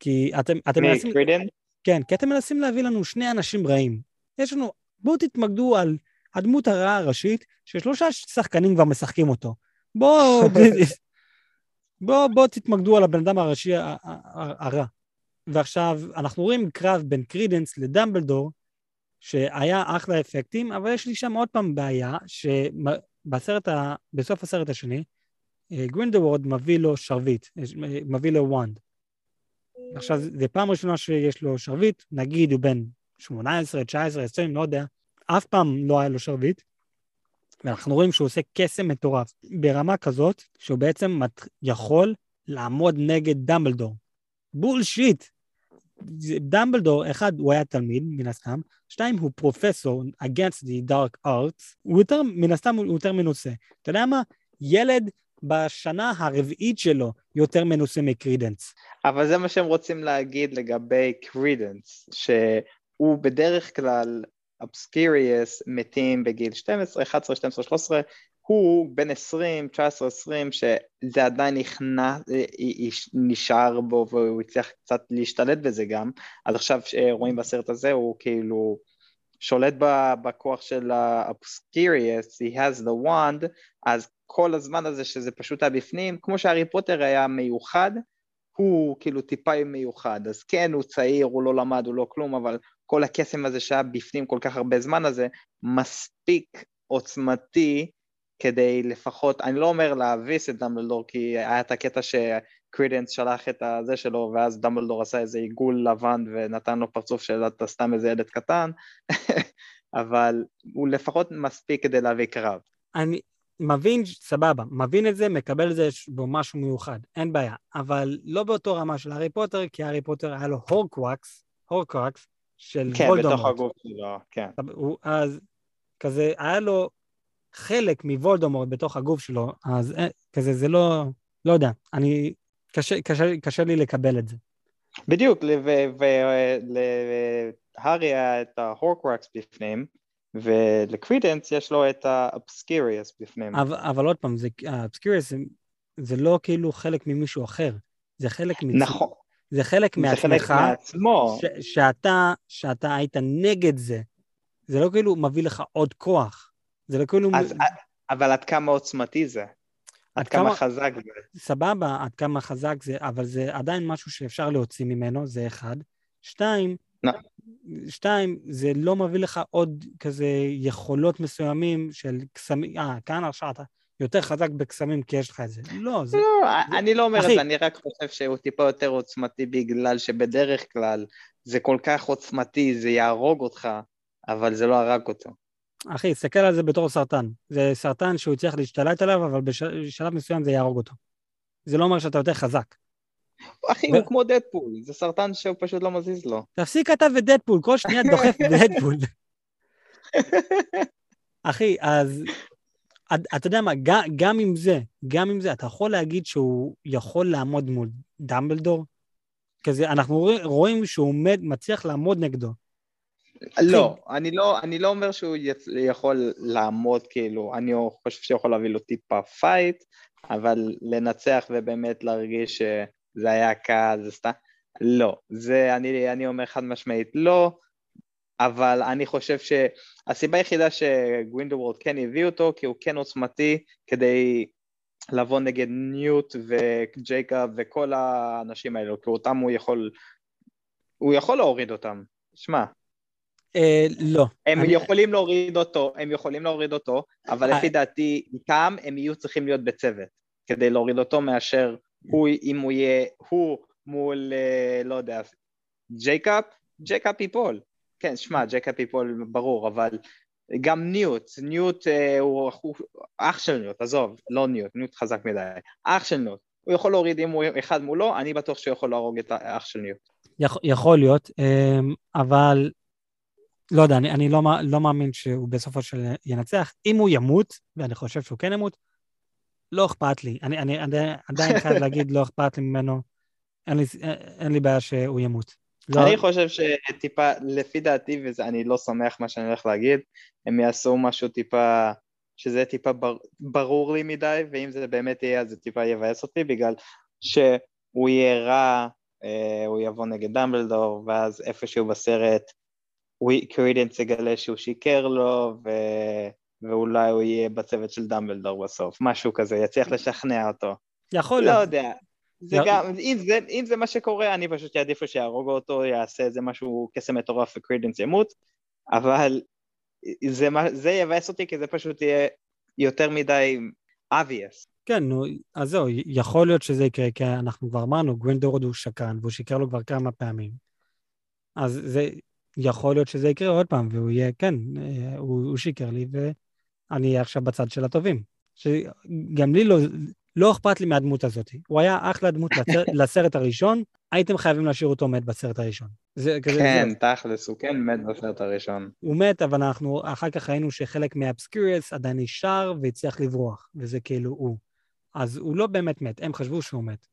כי 0.00 0.30
אתם, 0.40 0.58
אתם 0.70 0.82
מנסים... 0.82 1.12
קרידנס? 1.12 1.48
כן, 1.84 2.02
כי 2.02 2.14
אתם 2.14 2.28
מנסים 2.28 2.60
להביא 2.60 2.82
לנו 2.82 3.04
שני 3.04 3.30
אנשים 3.30 3.66
רעים. 3.66 4.00
יש 4.38 4.52
לנו, 4.52 4.72
בואו 4.98 5.16
תתמקדו 5.16 5.76
על 5.76 5.96
הדמות 6.34 6.68
הרעה 6.68 6.96
הראשית, 6.96 7.44
ששלושה 7.64 8.12
שחקנים 8.12 8.74
כבר 8.74 8.84
משחקים 8.84 9.28
אותו. 9.28 9.54
בואו, 9.98 10.48
בואו 12.00 12.28
בוא 12.34 12.46
תתמקדו 12.46 12.96
על 12.96 13.02
הבן 13.02 13.18
אדם 13.18 13.38
הראשי 13.38 13.74
ה- 13.74 13.84
ה- 13.84 13.96
ה- 14.04 14.66
הרע. 14.66 14.84
ועכשיו, 15.46 16.00
אנחנו 16.16 16.42
רואים 16.42 16.70
קרב 16.70 17.02
בין 17.02 17.22
קרידנס 17.22 17.78
לדמבלדור, 17.78 18.52
שהיה 19.20 19.82
אחלה 19.86 20.20
אפקטים, 20.20 20.72
אבל 20.72 20.92
יש 20.94 21.06
לי 21.06 21.14
שם 21.14 21.32
עוד 21.32 21.48
פעם 21.48 21.74
בעיה, 21.74 22.16
שבסרט, 22.26 23.68
ה... 23.68 23.94
בסוף 24.12 24.42
הסרט 24.42 24.68
השני, 24.68 25.04
אה, 25.72 25.86
גרינדלוולד 25.86 26.46
מביא 26.46 26.78
לו 26.78 26.96
שרביט, 26.96 27.46
אה, 27.58 27.62
מביא 28.06 28.32
לו 28.32 28.48
wand. 28.48 28.80
עכשיו, 29.94 30.20
זו 30.20 30.46
פעם 30.52 30.70
ראשונה 30.70 30.96
שיש 30.96 31.42
לו 31.42 31.58
שרביט, 31.58 32.02
נגיד 32.12 32.52
הוא 32.52 32.60
בן 32.60 32.82
18, 33.18 33.84
19, 33.84 34.22
20, 34.22 34.54
לא 34.54 34.60
יודע, 34.60 34.84
אף 35.26 35.44
פעם 35.44 35.88
לא 35.88 36.00
היה 36.00 36.08
לו 36.08 36.18
שרביט, 36.18 36.62
ואנחנו 37.64 37.94
רואים 37.94 38.12
שהוא 38.12 38.26
עושה 38.26 38.40
קסם 38.54 38.88
מטורף, 38.88 39.32
ברמה 39.60 39.96
כזאת, 39.96 40.42
שהוא 40.58 40.78
בעצם 40.78 41.10
מת... 41.10 41.48
יכול 41.62 42.14
לעמוד 42.48 42.94
נגד 42.98 43.34
דמבלדור. 43.46 43.94
bullshit! 44.54 45.24
דמבלדור, 46.40 47.10
אחד, 47.10 47.38
הוא 47.38 47.52
היה 47.52 47.64
תלמיד, 47.64 48.02
מן 48.06 48.26
הסתם, 48.26 48.60
שתיים, 48.88 49.18
הוא 49.18 49.30
פרופסור 49.34 50.02
against 50.24 50.64
the 50.64 50.90
dark 50.90 51.26
arts, 51.26 51.74
הוא 51.82 51.98
יותר, 51.98 52.22
מן 52.22 52.52
הסתם 52.52 52.76
הוא 52.76 52.86
יותר 52.86 53.12
מנוסה. 53.12 53.50
אתה 53.82 53.90
יודע 53.90 54.06
מה? 54.06 54.22
ילד 54.60 55.10
בשנה 55.42 56.12
הרביעית 56.18 56.78
שלו 56.78 57.12
יותר 57.34 57.64
מנוסה 57.64 58.02
מקרידנס. 58.02 58.74
אבל 59.04 59.28
זה 59.28 59.38
מה 59.38 59.48
שהם 59.48 59.66
רוצים 59.66 60.04
להגיד 60.04 60.54
לגבי 60.54 61.12
קרידנס, 61.22 62.08
שהוא 62.12 63.18
בדרך 63.22 63.76
כלל 63.76 64.22
אבסקיריוס 64.62 65.62
מתים 65.66 66.24
בגיל 66.24 66.52
12, 66.52 67.02
11, 67.02 67.36
12, 67.36 67.64
13, 67.64 68.00
הוא 68.46 68.88
בן 68.94 69.10
20, 69.10 69.68
19, 69.68 70.08
20, 70.08 70.52
שזה 70.52 71.24
עדיין 71.24 71.54
נכנס, 71.54 72.20
נשאר 73.14 73.80
בו 73.80 74.06
והוא 74.10 74.40
הצליח 74.40 74.70
קצת 74.84 75.02
להשתלט 75.10 75.58
בזה 75.58 75.84
גם, 75.84 76.10
אז 76.46 76.54
עכשיו 76.54 76.80
רואים 77.10 77.36
בסרט 77.36 77.70
הזה 77.70 77.92
הוא 77.92 78.16
כאילו 78.18 78.78
שולט 79.40 79.74
בכוח 80.22 80.60
של 80.60 80.90
האבסקיריוס, 80.90 82.42
he 82.42 82.54
has 82.54 82.80
the 82.82 83.06
wand, 83.06 83.46
אז 83.86 84.08
כל 84.26 84.54
הזמן 84.54 84.86
הזה 84.86 85.04
שזה 85.04 85.30
פשוט 85.30 85.62
היה 85.62 85.70
בפנים, 85.70 86.18
כמו 86.22 86.38
שהארי 86.38 86.64
פוטר 86.64 87.02
היה 87.02 87.26
מיוחד, 87.26 87.90
הוא 88.56 88.96
כאילו 89.00 89.20
טיפה 89.20 89.64
מיוחד, 89.64 90.20
אז 90.28 90.42
כן, 90.42 90.72
הוא 90.72 90.82
צעיר, 90.82 91.26
הוא 91.26 91.42
לא 91.42 91.54
למד, 91.54 91.86
הוא 91.86 91.94
לא 91.94 92.06
כלום, 92.08 92.34
אבל 92.34 92.58
כל 92.86 93.04
הקסם 93.04 93.46
הזה 93.46 93.60
שהיה 93.60 93.82
בפנים 93.82 94.26
כל 94.26 94.38
כך 94.40 94.56
הרבה 94.56 94.80
זמן 94.80 95.04
הזה, 95.04 95.26
מספיק 95.62 96.64
עוצמתי 96.86 97.90
כדי 98.38 98.82
לפחות, 98.82 99.40
אני 99.40 99.60
לא 99.60 99.66
אומר 99.66 99.94
להביס 99.94 100.50
את 100.50 100.58
דמבלדור, 100.58 101.04
כי 101.08 101.38
היה 101.38 101.60
את 101.60 101.70
הקטע 101.70 102.00
שקרידנס 102.02 103.10
שלח 103.10 103.48
את 103.48 103.62
הזה 103.62 103.96
שלו, 103.96 104.32
ואז 104.34 104.60
דמבלדור 104.60 105.02
עשה 105.02 105.20
איזה 105.20 105.38
עיגול 105.38 105.86
לבן 105.90 106.24
ונתן 106.34 106.78
לו 106.78 106.92
פרצוף 106.92 107.22
של 107.22 107.46
אתה 107.46 107.66
סתם 107.66 107.94
איזה 107.94 108.10
ילד 108.10 108.30
קטן, 108.30 108.70
אבל 110.00 110.44
הוא 110.74 110.88
לפחות 110.88 111.28
מספיק 111.30 111.82
כדי 111.82 112.00
להביא 112.00 112.26
קרב. 112.26 112.60
אני 112.94 113.20
מבין, 113.60 114.04
סבבה, 114.04 114.64
מבין 114.70 115.06
את 115.06 115.16
זה, 115.16 115.28
מקבל 115.28 115.70
את 115.70 115.76
זה 115.76 115.88
בו 116.08 116.26
משהו 116.26 116.58
מיוחד, 116.58 116.98
אין 117.16 117.32
בעיה, 117.32 117.54
אבל 117.74 118.18
לא 118.24 118.44
באותו 118.44 118.74
רמה 118.74 118.98
של 118.98 119.12
הארי 119.12 119.28
פוטר, 119.28 119.68
כי 119.72 119.82
הארי 119.82 120.00
פוטר 120.00 120.34
היה 120.34 120.48
לו 120.48 120.60
הורקוואקס, 120.68 121.44
הורקוואקס 121.68 122.28
של 122.56 122.90
כן, 122.94 123.08
וולדמורט. 123.08 123.34
בתוך 123.34 123.46
הגוף 123.46 123.72
שלו, 123.82 124.18
כן. 124.30 124.48
הוא, 124.72 124.96
אז 125.02 125.40
כזה, 126.00 126.32
היה 126.38 126.60
לו 126.60 126.90
חלק 127.52 128.04
מוולדמורט 128.04 128.68
בתוך 128.68 128.96
הגוף 128.96 129.20
שלו, 129.20 129.52
אז 129.64 129.92
אה, 129.98 130.06
כזה, 130.32 130.52
זה 130.52 130.68
לא, 130.68 131.04
לא 131.44 131.52
יודע, 131.52 131.70
אני, 131.94 132.32
קשה, 132.72 133.02
קשה, 133.02 133.36
קשה 133.42 133.64
לי 133.64 133.76
לקבל 133.76 134.18
את 134.18 134.28
זה. 134.28 134.36
בדיוק, 135.08 135.38
ולהארי 136.68 138.06
היה 138.06 138.42
את 138.42 138.58
ההורקרקס 138.58 139.28
בפנים, 139.36 139.86
ולקרידנס 140.34 141.52
יש 141.52 141.72
לו 141.72 141.90
את 141.90 142.04
האבסקיריאס 142.04 143.16
בפנים. 143.20 143.54
אבל, 143.54 143.76
אבל 143.76 144.06
עוד 144.06 144.16
פעם, 144.16 144.36
האבסקיריאס 144.66 145.30
זה, 145.30 145.36
זה 145.96 146.16
לא 146.16 146.40
כאילו 146.42 146.72
חלק 146.72 147.06
ממישהו 147.06 147.44
אחר, 147.44 147.72
זה 148.18 148.30
חלק 148.30 148.62
מצ... 148.62 148.74
נכון. 148.74 149.08
זה 149.50 149.64
חלק 149.64 149.96
מעצמך, 149.96 150.42
חלק 150.42 150.50
מעצמו. 150.50 151.38
ש, 151.40 151.74
שאתה, 151.74 152.32
שאתה 152.48 152.94
היית 152.96 153.16
נגד 153.22 153.76
זה. 153.76 154.00
זה 154.66 154.80
לא 154.80 154.90
כאילו 154.92 155.16
מביא 155.16 155.42
לך 155.42 155.62
עוד 155.72 155.94
כוח. 155.94 156.52
זה 156.88 156.98
לא 156.98 157.06
כאילו... 157.06 157.30
אז, 157.34 157.54
אבל 158.10 158.30
עד 158.30 158.44
כמה 158.44 158.72
עוצמתי 158.72 159.28
זה? 159.28 159.44
עד 160.14 160.28
כמה 160.28 160.54
חזק 160.54 160.92
זה? 160.94 161.40
סבבה, 161.40 161.96
עד 162.00 162.14
כמה 162.14 162.40
חזק 162.40 162.82
זה, 162.82 162.96
אבל 163.00 163.24
זה 163.24 163.56
עדיין 163.56 163.86
משהו 163.86 164.10
שאפשר 164.10 164.50
להוציא 164.50 164.84
ממנו, 164.86 165.26
זה 165.26 165.46
אחד. 165.46 165.76
שתיים, 166.22 166.76
לא. 167.02 167.12
שתיים, 167.88 168.38
זה 168.48 168.72
לא 168.76 168.96
מביא 168.96 169.20
לך 169.20 169.40
עוד 169.50 169.84
כזה 170.00 170.26
יכולות 170.48 171.20
מסוימים 171.20 171.88
של 171.92 172.18
קסמים, 172.32 172.78
אה, 172.78 172.98
כאן 173.06 173.24
עכשיו 173.24 173.50
אתה 173.50 173.62
יותר 174.00 174.20
חזק 174.20 174.50
בקסמים 174.50 175.02
כי 175.02 175.16
יש 175.16 175.30
לך 175.30 175.40
את 175.40 175.50
זה. 175.50 175.62
לא, 175.72 176.02
זה... 176.06 176.16
לא, 176.16 176.22
זה... 176.44 176.78
אני 176.78 176.94
לא 176.94 177.04
אומר 177.04 177.18
את 177.18 177.34
זה, 177.34 177.40
אני 177.40 177.56
רק 177.56 177.76
חושב 177.76 178.08
שהוא 178.08 178.36
טיפה 178.36 178.62
יותר 178.62 178.88
עוצמתי 178.88 179.46
בגלל 179.46 179.98
שבדרך 179.98 180.72
כלל 180.72 181.06
זה 181.44 181.60
כל 181.60 181.78
כך 181.82 182.04
עוצמתי, 182.04 182.80
זה 182.80 182.90
יהרוג 182.90 183.40
אותך, 183.40 183.68
אבל 184.28 184.54
זה 184.54 184.66
לא 184.66 184.74
הרג 184.74 185.08
אותו. 185.08 185.30
אחי, 185.88 186.14
תסתכל 186.14 186.38
על 186.38 186.54
זה 186.54 186.62
בתור 186.62 186.88
סרטן. 186.88 187.26
זה 187.48 187.70
סרטן 187.74 188.18
שהוא 188.18 188.36
צריך 188.36 188.54
להשתלט 188.54 189.02
עליו, 189.02 189.24
אבל 189.24 189.40
בשלב 189.40 190.14
מסוים 190.14 190.44
זה 190.44 190.50
יהרוג 190.50 190.76
אותו. 190.76 190.92
זה 191.64 191.78
לא 191.78 191.84
אומר 191.84 191.98
שאתה 191.98 192.18
יותר 192.18 192.34
חזק. 192.34 192.74
אחי, 193.70 193.92
ו... 193.92 193.96
הוא 193.96 194.06
כמו 194.06 194.24
דדפול, 194.24 194.72
זה 194.82 194.92
סרטן 194.92 195.34
שהוא 195.34 195.56
פשוט 195.58 195.82
לא 195.82 195.90
מזיז 195.90 196.26
לו. 196.26 196.44
תפסיק 196.54 196.90
אתה 196.90 197.06
ודדפול, 197.16 197.60
כל 197.62 197.78
שנייה 197.78 198.02
דוחף 198.02 198.36
דדפול. 198.60 198.94
אחי, 201.42 201.76
אז 201.80 202.22
אתה 203.14 203.46
יודע 203.46 203.60
מה, 203.60 203.72
גם, 203.82 204.02
גם 204.16 204.38
עם 204.38 204.56
זה, 204.56 204.80
גם 205.08 205.30
עם 205.30 205.40
זה, 205.40 205.52
אתה 205.52 205.66
יכול 205.66 205.90
להגיד 205.90 206.26
שהוא 206.26 206.76
יכול 206.84 207.30
לעמוד 207.30 207.70
מול 207.70 207.88
דמבלדור? 208.20 208.84
כזה, 209.64 209.90
אנחנו 209.90 210.28
רואים 210.44 210.86
שהוא 210.86 211.08
עומד, 211.08 211.40
מצליח 211.42 211.84
לעמוד 211.84 212.18
נגדו. 212.18 212.48
לא, 213.62 213.96
אני 214.10 214.30
לא, 214.30 214.60
אני 214.60 214.78
לא 214.78 214.88
אומר 214.88 215.10
שהוא 215.10 215.36
יכול 215.76 216.32
לעמוד, 216.36 217.06
כאילו, 217.10 217.54
אני 217.54 217.72
חושב 218.02 218.22
שיכול 218.22 218.50
להביא 218.50 218.70
לו 218.70 218.78
טיפה 218.78 219.22
fight, 219.22 219.84
אבל 220.30 220.58
לנצח 220.82 221.46
ובאמת 221.50 222.04
להרגיש 222.04 222.58
שזה 222.58 223.30
היה 223.30 223.54
קל, 223.54 224.00
זה 224.04 224.10
סתם, 224.10 224.30
לא. 224.80 225.16
זה, 225.28 225.76
אני, 225.76 226.12
אני 226.12 226.26
אומר 226.26 226.46
חד 226.46 226.64
משמעית 226.64 227.08
לא, 227.14 227.58
אבל 228.40 228.82
אני 228.82 229.06
חושב 229.06 229.38
שהסיבה 229.38 230.38
היחידה 230.38 230.70
שגרינדלוולד 230.70 231.76
כן 231.80 231.98
הביא 231.98 232.24
אותו, 232.24 232.52
כי 232.56 232.66
הוא 232.66 232.76
כן 232.80 232.96
עוצמתי 232.96 233.64
כדי 233.86 234.46
לבוא 235.12 235.40
נגד 235.40 235.66
ניוט 235.68 236.36
וג'ייקוב 236.48 237.46
וכל 237.56 237.92
האנשים 237.92 238.76
האלו, 238.76 239.00
כי 239.00 239.10
אותם 239.10 239.36
הוא 239.36 239.50
יכול, 239.50 239.90
הוא 240.98 241.14
יכול 241.14 241.36
להוריד 241.36 241.70
אותם, 241.70 242.02
שמע. 242.34 242.64
אה, 243.56 243.86
לא. 244.00 244.26
הם 244.46 244.60
אני... 244.60 244.72
יכולים 244.72 245.12
להוריד 245.12 245.56
אותו, 245.56 245.92
הם 245.96 246.10
יכולים 246.10 246.42
להוריד 246.42 246.72
אותו, 246.72 247.04
אבל 247.28 247.56
לפי 247.56 247.66
אה. 247.66 247.72
דעתי, 247.72 248.28
איתם 248.32 248.76
הם 248.82 248.98
יהיו 248.98 249.16
צריכים 249.16 249.46
להיות 249.46 249.64
בצוות, 249.64 250.08
כדי 250.46 250.70
להוריד 250.70 250.98
אותו 250.98 251.20
מאשר 251.20 251.76
הוא, 252.10 252.28
אם 252.42 252.60
הוא 252.60 252.72
יהיה, 252.72 253.06
הוא 253.30 253.58
מול, 253.86 254.32
אה, 254.32 254.82
לא 254.84 254.94
יודע, 254.94 255.22
ג'ייקוב, 255.92 256.44
ג'ייקוב 256.80 257.20
ייפול. 257.20 257.60
כן, 258.00 258.16
שמע, 258.16 258.44
ג'ייקוב 258.44 258.78
ייפול 258.78 259.24
ברור, 259.28 259.68
אבל 259.68 259.98
גם 260.60 260.92
ניוט, 260.92 261.30
ניוט 261.42 261.86
אה, 261.86 262.18
הוא, 262.20 262.50
הוא 262.60 262.74
אח 263.18 263.38
של 263.38 263.58
ניוט, 263.58 263.82
עזוב, 263.82 264.20
לא 264.30 264.48
ניוט, 264.48 264.70
ניוט 264.74 264.94
חזק 264.94 265.24
מדי, 265.24 265.40
אח 265.84 266.04
של 266.04 266.16
ניוט. 266.16 266.40
הוא 266.64 266.74
יכול 266.74 266.92
להוריד 266.92 267.20
אם 267.20 267.30
הוא 267.30 267.44
אחד 267.58 267.82
מולו, 267.82 268.18
אני 268.18 268.34
בטוח 268.34 268.58
שהוא 268.58 268.72
יכול 268.72 268.90
להרוג 268.90 269.18
את 269.18 269.30
האח 269.30 269.66
של 269.66 269.78
ניוט. 269.78 269.98
יכול, 270.38 270.62
יכול 270.64 270.98
להיות, 270.98 271.30
אמ, 271.38 271.94
אבל 272.14 272.70
לא 273.70 273.82
יודע, 273.82 273.96
אני, 273.96 274.10
אני 274.10 274.28
לא, 274.28 274.42
לא 274.62 274.80
מאמין 274.80 275.12
שהוא 275.12 275.48
בסופו 275.48 275.82
של 275.82 276.04
ינצח. 276.26 276.72
אם 276.86 276.96
הוא 276.96 277.08
ימות, 277.08 277.54
ואני 277.76 277.94
חושב 277.94 278.22
שהוא 278.22 278.38
כן 278.38 278.52
ימות, 278.52 278.76
לא 279.72 279.86
אכפת 279.86 280.24
לי. 280.24 280.38
אני, 280.42 280.58
אני, 280.58 280.78
אני 280.78 280.96
עדיין 281.28 281.58
חייב 281.60 281.76
להגיד, 281.76 282.10
לא 282.10 282.22
אכפת 282.22 282.58
לי 282.58 282.62
ממנו. 282.62 283.02
אין 283.66 283.76
לי, 283.76 283.84
אין 284.38 284.52
לי 284.52 284.60
בעיה 284.60 284.80
שהוא 284.80 285.20
ימות. 285.20 285.65
לא. 285.88 286.06
אני 286.06 286.16
חושב 286.16 286.48
שטיפה, 286.48 287.32
לפי 287.46 287.80
דעתי, 287.80 288.22
ואני 288.38 288.64
לא 288.64 288.78
שמח 288.78 289.16
מה 289.20 289.28
שאני 289.28 289.46
הולך 289.46 289.66
להגיד, 289.66 290.00
הם 290.46 290.60
יעשו 290.60 290.96
משהו 290.96 291.28
טיפה, 291.28 291.90
שזה 292.36 292.64
טיפה 292.64 292.92
בר, 292.92 293.16
ברור 293.40 293.92
לי 293.92 294.02
מדי, 294.02 294.42
ואם 294.52 294.70
זה 294.70 294.86
באמת 294.86 295.22
יהיה, 295.22 295.40
אז 295.40 295.48
זה 295.48 295.56
טיפה 295.56 295.84
יבאס 295.84 296.22
אותי, 296.22 296.44
בגלל 296.44 296.74
שהוא 297.20 298.08
יהיה 298.08 298.38
רע, 298.38 298.88
אה, 299.24 299.66
הוא 299.66 299.80
יבוא 299.80 300.06
נגד 300.06 300.32
דמבלדור, 300.32 301.04
ואז 301.06 301.40
איפשהו 301.40 301.86
בסרט, 301.86 302.42
קרידנס 303.50 303.98
יגלה 303.98 304.36
שהוא 304.36 304.56
שיקר 304.56 305.06
לו, 305.08 305.58
ו... 305.64 305.70
ואולי 306.62 307.10
הוא 307.10 307.22
יהיה 307.22 307.48
בצוות 307.48 307.90
של 307.90 308.06
דמבלדור 308.06 308.64
בסוף, 308.64 308.98
משהו 309.00 309.32
כזה, 309.32 309.56
יצליח 309.56 309.88
לשכנע 309.88 310.48
אותו. 310.48 310.74
יכול 311.14 311.42
להיות. 311.42 311.54
לא 311.54 311.60
יודע, 311.60 311.92
זה 312.40 312.56
גם, 312.66 312.84
אם 312.98 313.16
זה, 313.26 313.38
אם 313.48 313.64
זה 313.66 313.76
מה 313.76 313.86
שקורה, 313.86 314.34
אני 314.34 314.48
פשוט 314.48 314.76
אעדיף 314.76 315.04
שיהרוג 315.04 315.48
אותו, 315.48 315.84
יעשה 315.84 316.24
איזה 316.24 316.40
משהו, 316.40 316.90
קסם 316.94 317.14
מטורף 317.14 317.54
וקרידנס 317.56 317.98
ימות, 317.98 318.32
אבל 318.92 319.40
זה, 320.28 320.48
זה 320.72 320.90
יבאס 320.90 321.28
אותי 321.28 321.46
כי 321.46 321.58
זה 321.58 321.66
פשוט 321.66 322.02
יהיה 322.02 322.28
יותר 322.78 323.10
מדי 323.10 323.58
obvious. 324.14 324.66
כן, 324.86 325.04
נו, 325.04 325.24
אז 325.54 325.70
זהו, 325.70 325.86
יכול 326.06 326.46
להיות 326.46 326.62
שזה 326.62 326.84
יקרה, 326.84 327.10
כי 327.10 327.24
אנחנו 327.24 327.70
כבר 327.70 327.82
אמרנו, 327.82 328.16
גווינדורד 328.16 328.64
הוא 328.64 328.74
שקרן, 328.74 329.18
והוא 329.20 329.30
שיקר 329.30 329.58
לו 329.58 329.68
כבר 329.68 329.82
כמה 329.82 330.12
פעמים. 330.12 330.50
אז 331.56 331.80
זה, 331.84 332.08
יכול 332.56 332.96
להיות 332.96 333.08
שזה 333.08 333.28
יקרה 333.28 333.48
עוד 333.48 333.66
פעם, 333.66 333.88
והוא 333.92 334.10
יהיה, 334.10 334.32
כן, 334.38 334.54
אה, 334.76 335.18
הוא, 335.18 335.48
הוא 335.48 335.56
שיקר 335.56 335.90
לי, 335.90 336.06
ואני 336.10 337.08
אהיה 337.08 337.20
עכשיו 337.20 337.42
בצד 337.42 337.70
של 337.70 337.84
הטובים. 337.84 338.22
שגם 338.54 339.54
לי 339.54 339.64
לא, 339.64 339.76
לא 340.36 340.52
אכפת 340.52 340.80
לי 340.80 340.86
מהדמות 340.86 341.24
הזאת. 341.24 341.50
הוא 341.68 341.80
היה 341.80 341.98
אחלה 342.02 342.30
דמות 342.30 342.50
לסרט 343.00 343.36
הראשון, 343.36 343.82
הייתם 344.12 344.36
חייבים 344.36 344.64
להשאיר 344.64 344.90
אותו 344.90 345.08
מת 345.08 345.24
בסרט 345.24 345.58
הראשון. 345.58 345.88
זה, 346.14 346.38
כזה, 346.42 346.58
כן, 346.58 346.88
זה... 346.90 346.94
תכלס, 346.94 347.48
הוא 347.48 347.56
כן 347.58 347.76
מת 347.76 348.00
בסרט 348.04 348.40
הראשון. 348.40 348.90
הוא 349.00 349.16
מת, 349.16 349.42
אבל 349.42 349.62
אנחנו 349.62 350.02
אחר 350.04 350.30
כך 350.30 350.50
ראינו 350.50 350.70
שחלק 350.70 351.16
מהאבסקיריאס 351.16 351.92
עדיין 351.92 352.16
נשאר 352.18 352.74
והצליח 352.82 353.20
לברוח, 353.20 353.68
וזה 353.74 354.00
כאילו 354.00 354.30
הוא. 354.30 354.56
אז 355.14 355.36
הוא 355.36 355.56
לא 355.56 355.66
באמת 355.66 356.02
מת, 356.02 356.22
הם 356.22 356.34
חשבו 356.34 356.62
שהוא 356.62 356.84
מת. 356.84 357.06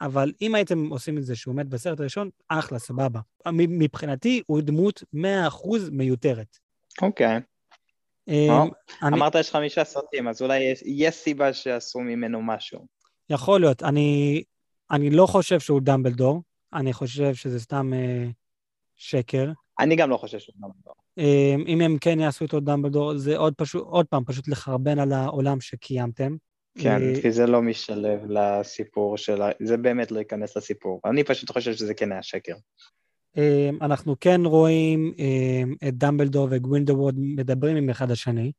אבל 0.00 0.32
אם 0.42 0.54
הייתם 0.54 0.88
עושים 0.88 1.18
את 1.18 1.24
זה 1.24 1.36
שהוא 1.36 1.54
מת 1.54 1.66
בסרט 1.68 2.00
הראשון, 2.00 2.30
אחלה, 2.48 2.78
סבבה. 2.78 3.20
מבחינתי 3.52 4.42
הוא 4.46 4.60
דמות 4.60 5.02
100% 5.14 5.18
מיותרת. 5.92 6.58
אוקיי. 7.02 7.38
Okay. 7.38 7.40
אמ, 8.28 8.68
אמרת 9.06 9.34
יש 9.34 9.50
חמישה 9.50 9.84
סרטים, 9.84 10.28
אז 10.28 10.42
אולי 10.42 10.74
יש 10.84 11.14
סיבה 11.14 11.52
שעשו 11.52 12.00
ממנו 12.00 12.42
משהו. 12.42 12.86
יכול 13.30 13.60
להיות. 13.60 13.82
אני, 13.82 15.10
לא 15.10 15.26
חושב 15.26 15.60
שהוא 15.60 15.80
דמבלדור, 15.80 16.42
אני 16.72 16.92
חושב 16.92 17.34
שזה 17.34 17.60
סתם 17.60 17.92
אה, 17.94 18.26
שקר. 18.96 19.52
אני 19.78 19.96
גם 19.96 20.10
לא 20.10 20.16
חושב 20.16 20.38
שהוא 20.38 20.54
דמבלדור. 20.58 20.94
אה, 21.18 21.54
אם 21.66 21.80
הם 21.80 21.98
כן 22.00 22.20
יעשו 22.20 22.44
אותו 22.44 22.60
דמבלדור, 22.60 23.18
זה 23.18 23.36
עוד, 23.36 23.54
פשוט, 23.56 23.82
עוד 23.86 24.06
פעם, 24.06 24.24
פשוט 24.24 24.48
לחרבן 24.48 24.98
על 24.98 25.12
העולם 25.12 25.60
שקיימתם. 25.60 26.36
כן, 26.78 27.02
אה, 27.02 27.22
כי 27.22 27.32
זה 27.32 27.46
לא 27.46 27.62
משלב 27.62 28.20
לסיפור 28.28 29.16
של. 29.16 29.42
זה 29.62 29.76
באמת 29.76 30.12
לא 30.12 30.18
ייכנס 30.18 30.56
לסיפור. 30.56 31.00
אני 31.04 31.24
פשוט 31.24 31.50
חושב 31.50 31.72
שזה 31.74 31.94
כן 31.94 32.12
היה 32.12 32.22
שקר. 32.22 32.54
אמ, 33.36 33.78
אנחנו 33.80 34.16
כן 34.20 34.40
רואים 34.44 35.12
אמ, 35.18 35.74
את 35.88 35.94
דמבלדור 35.94 36.48
וגווינדוורד 36.50 37.14
מדברים 37.18 37.76
עם 37.76 37.90
אחד 37.90 38.10
השני, 38.10 38.52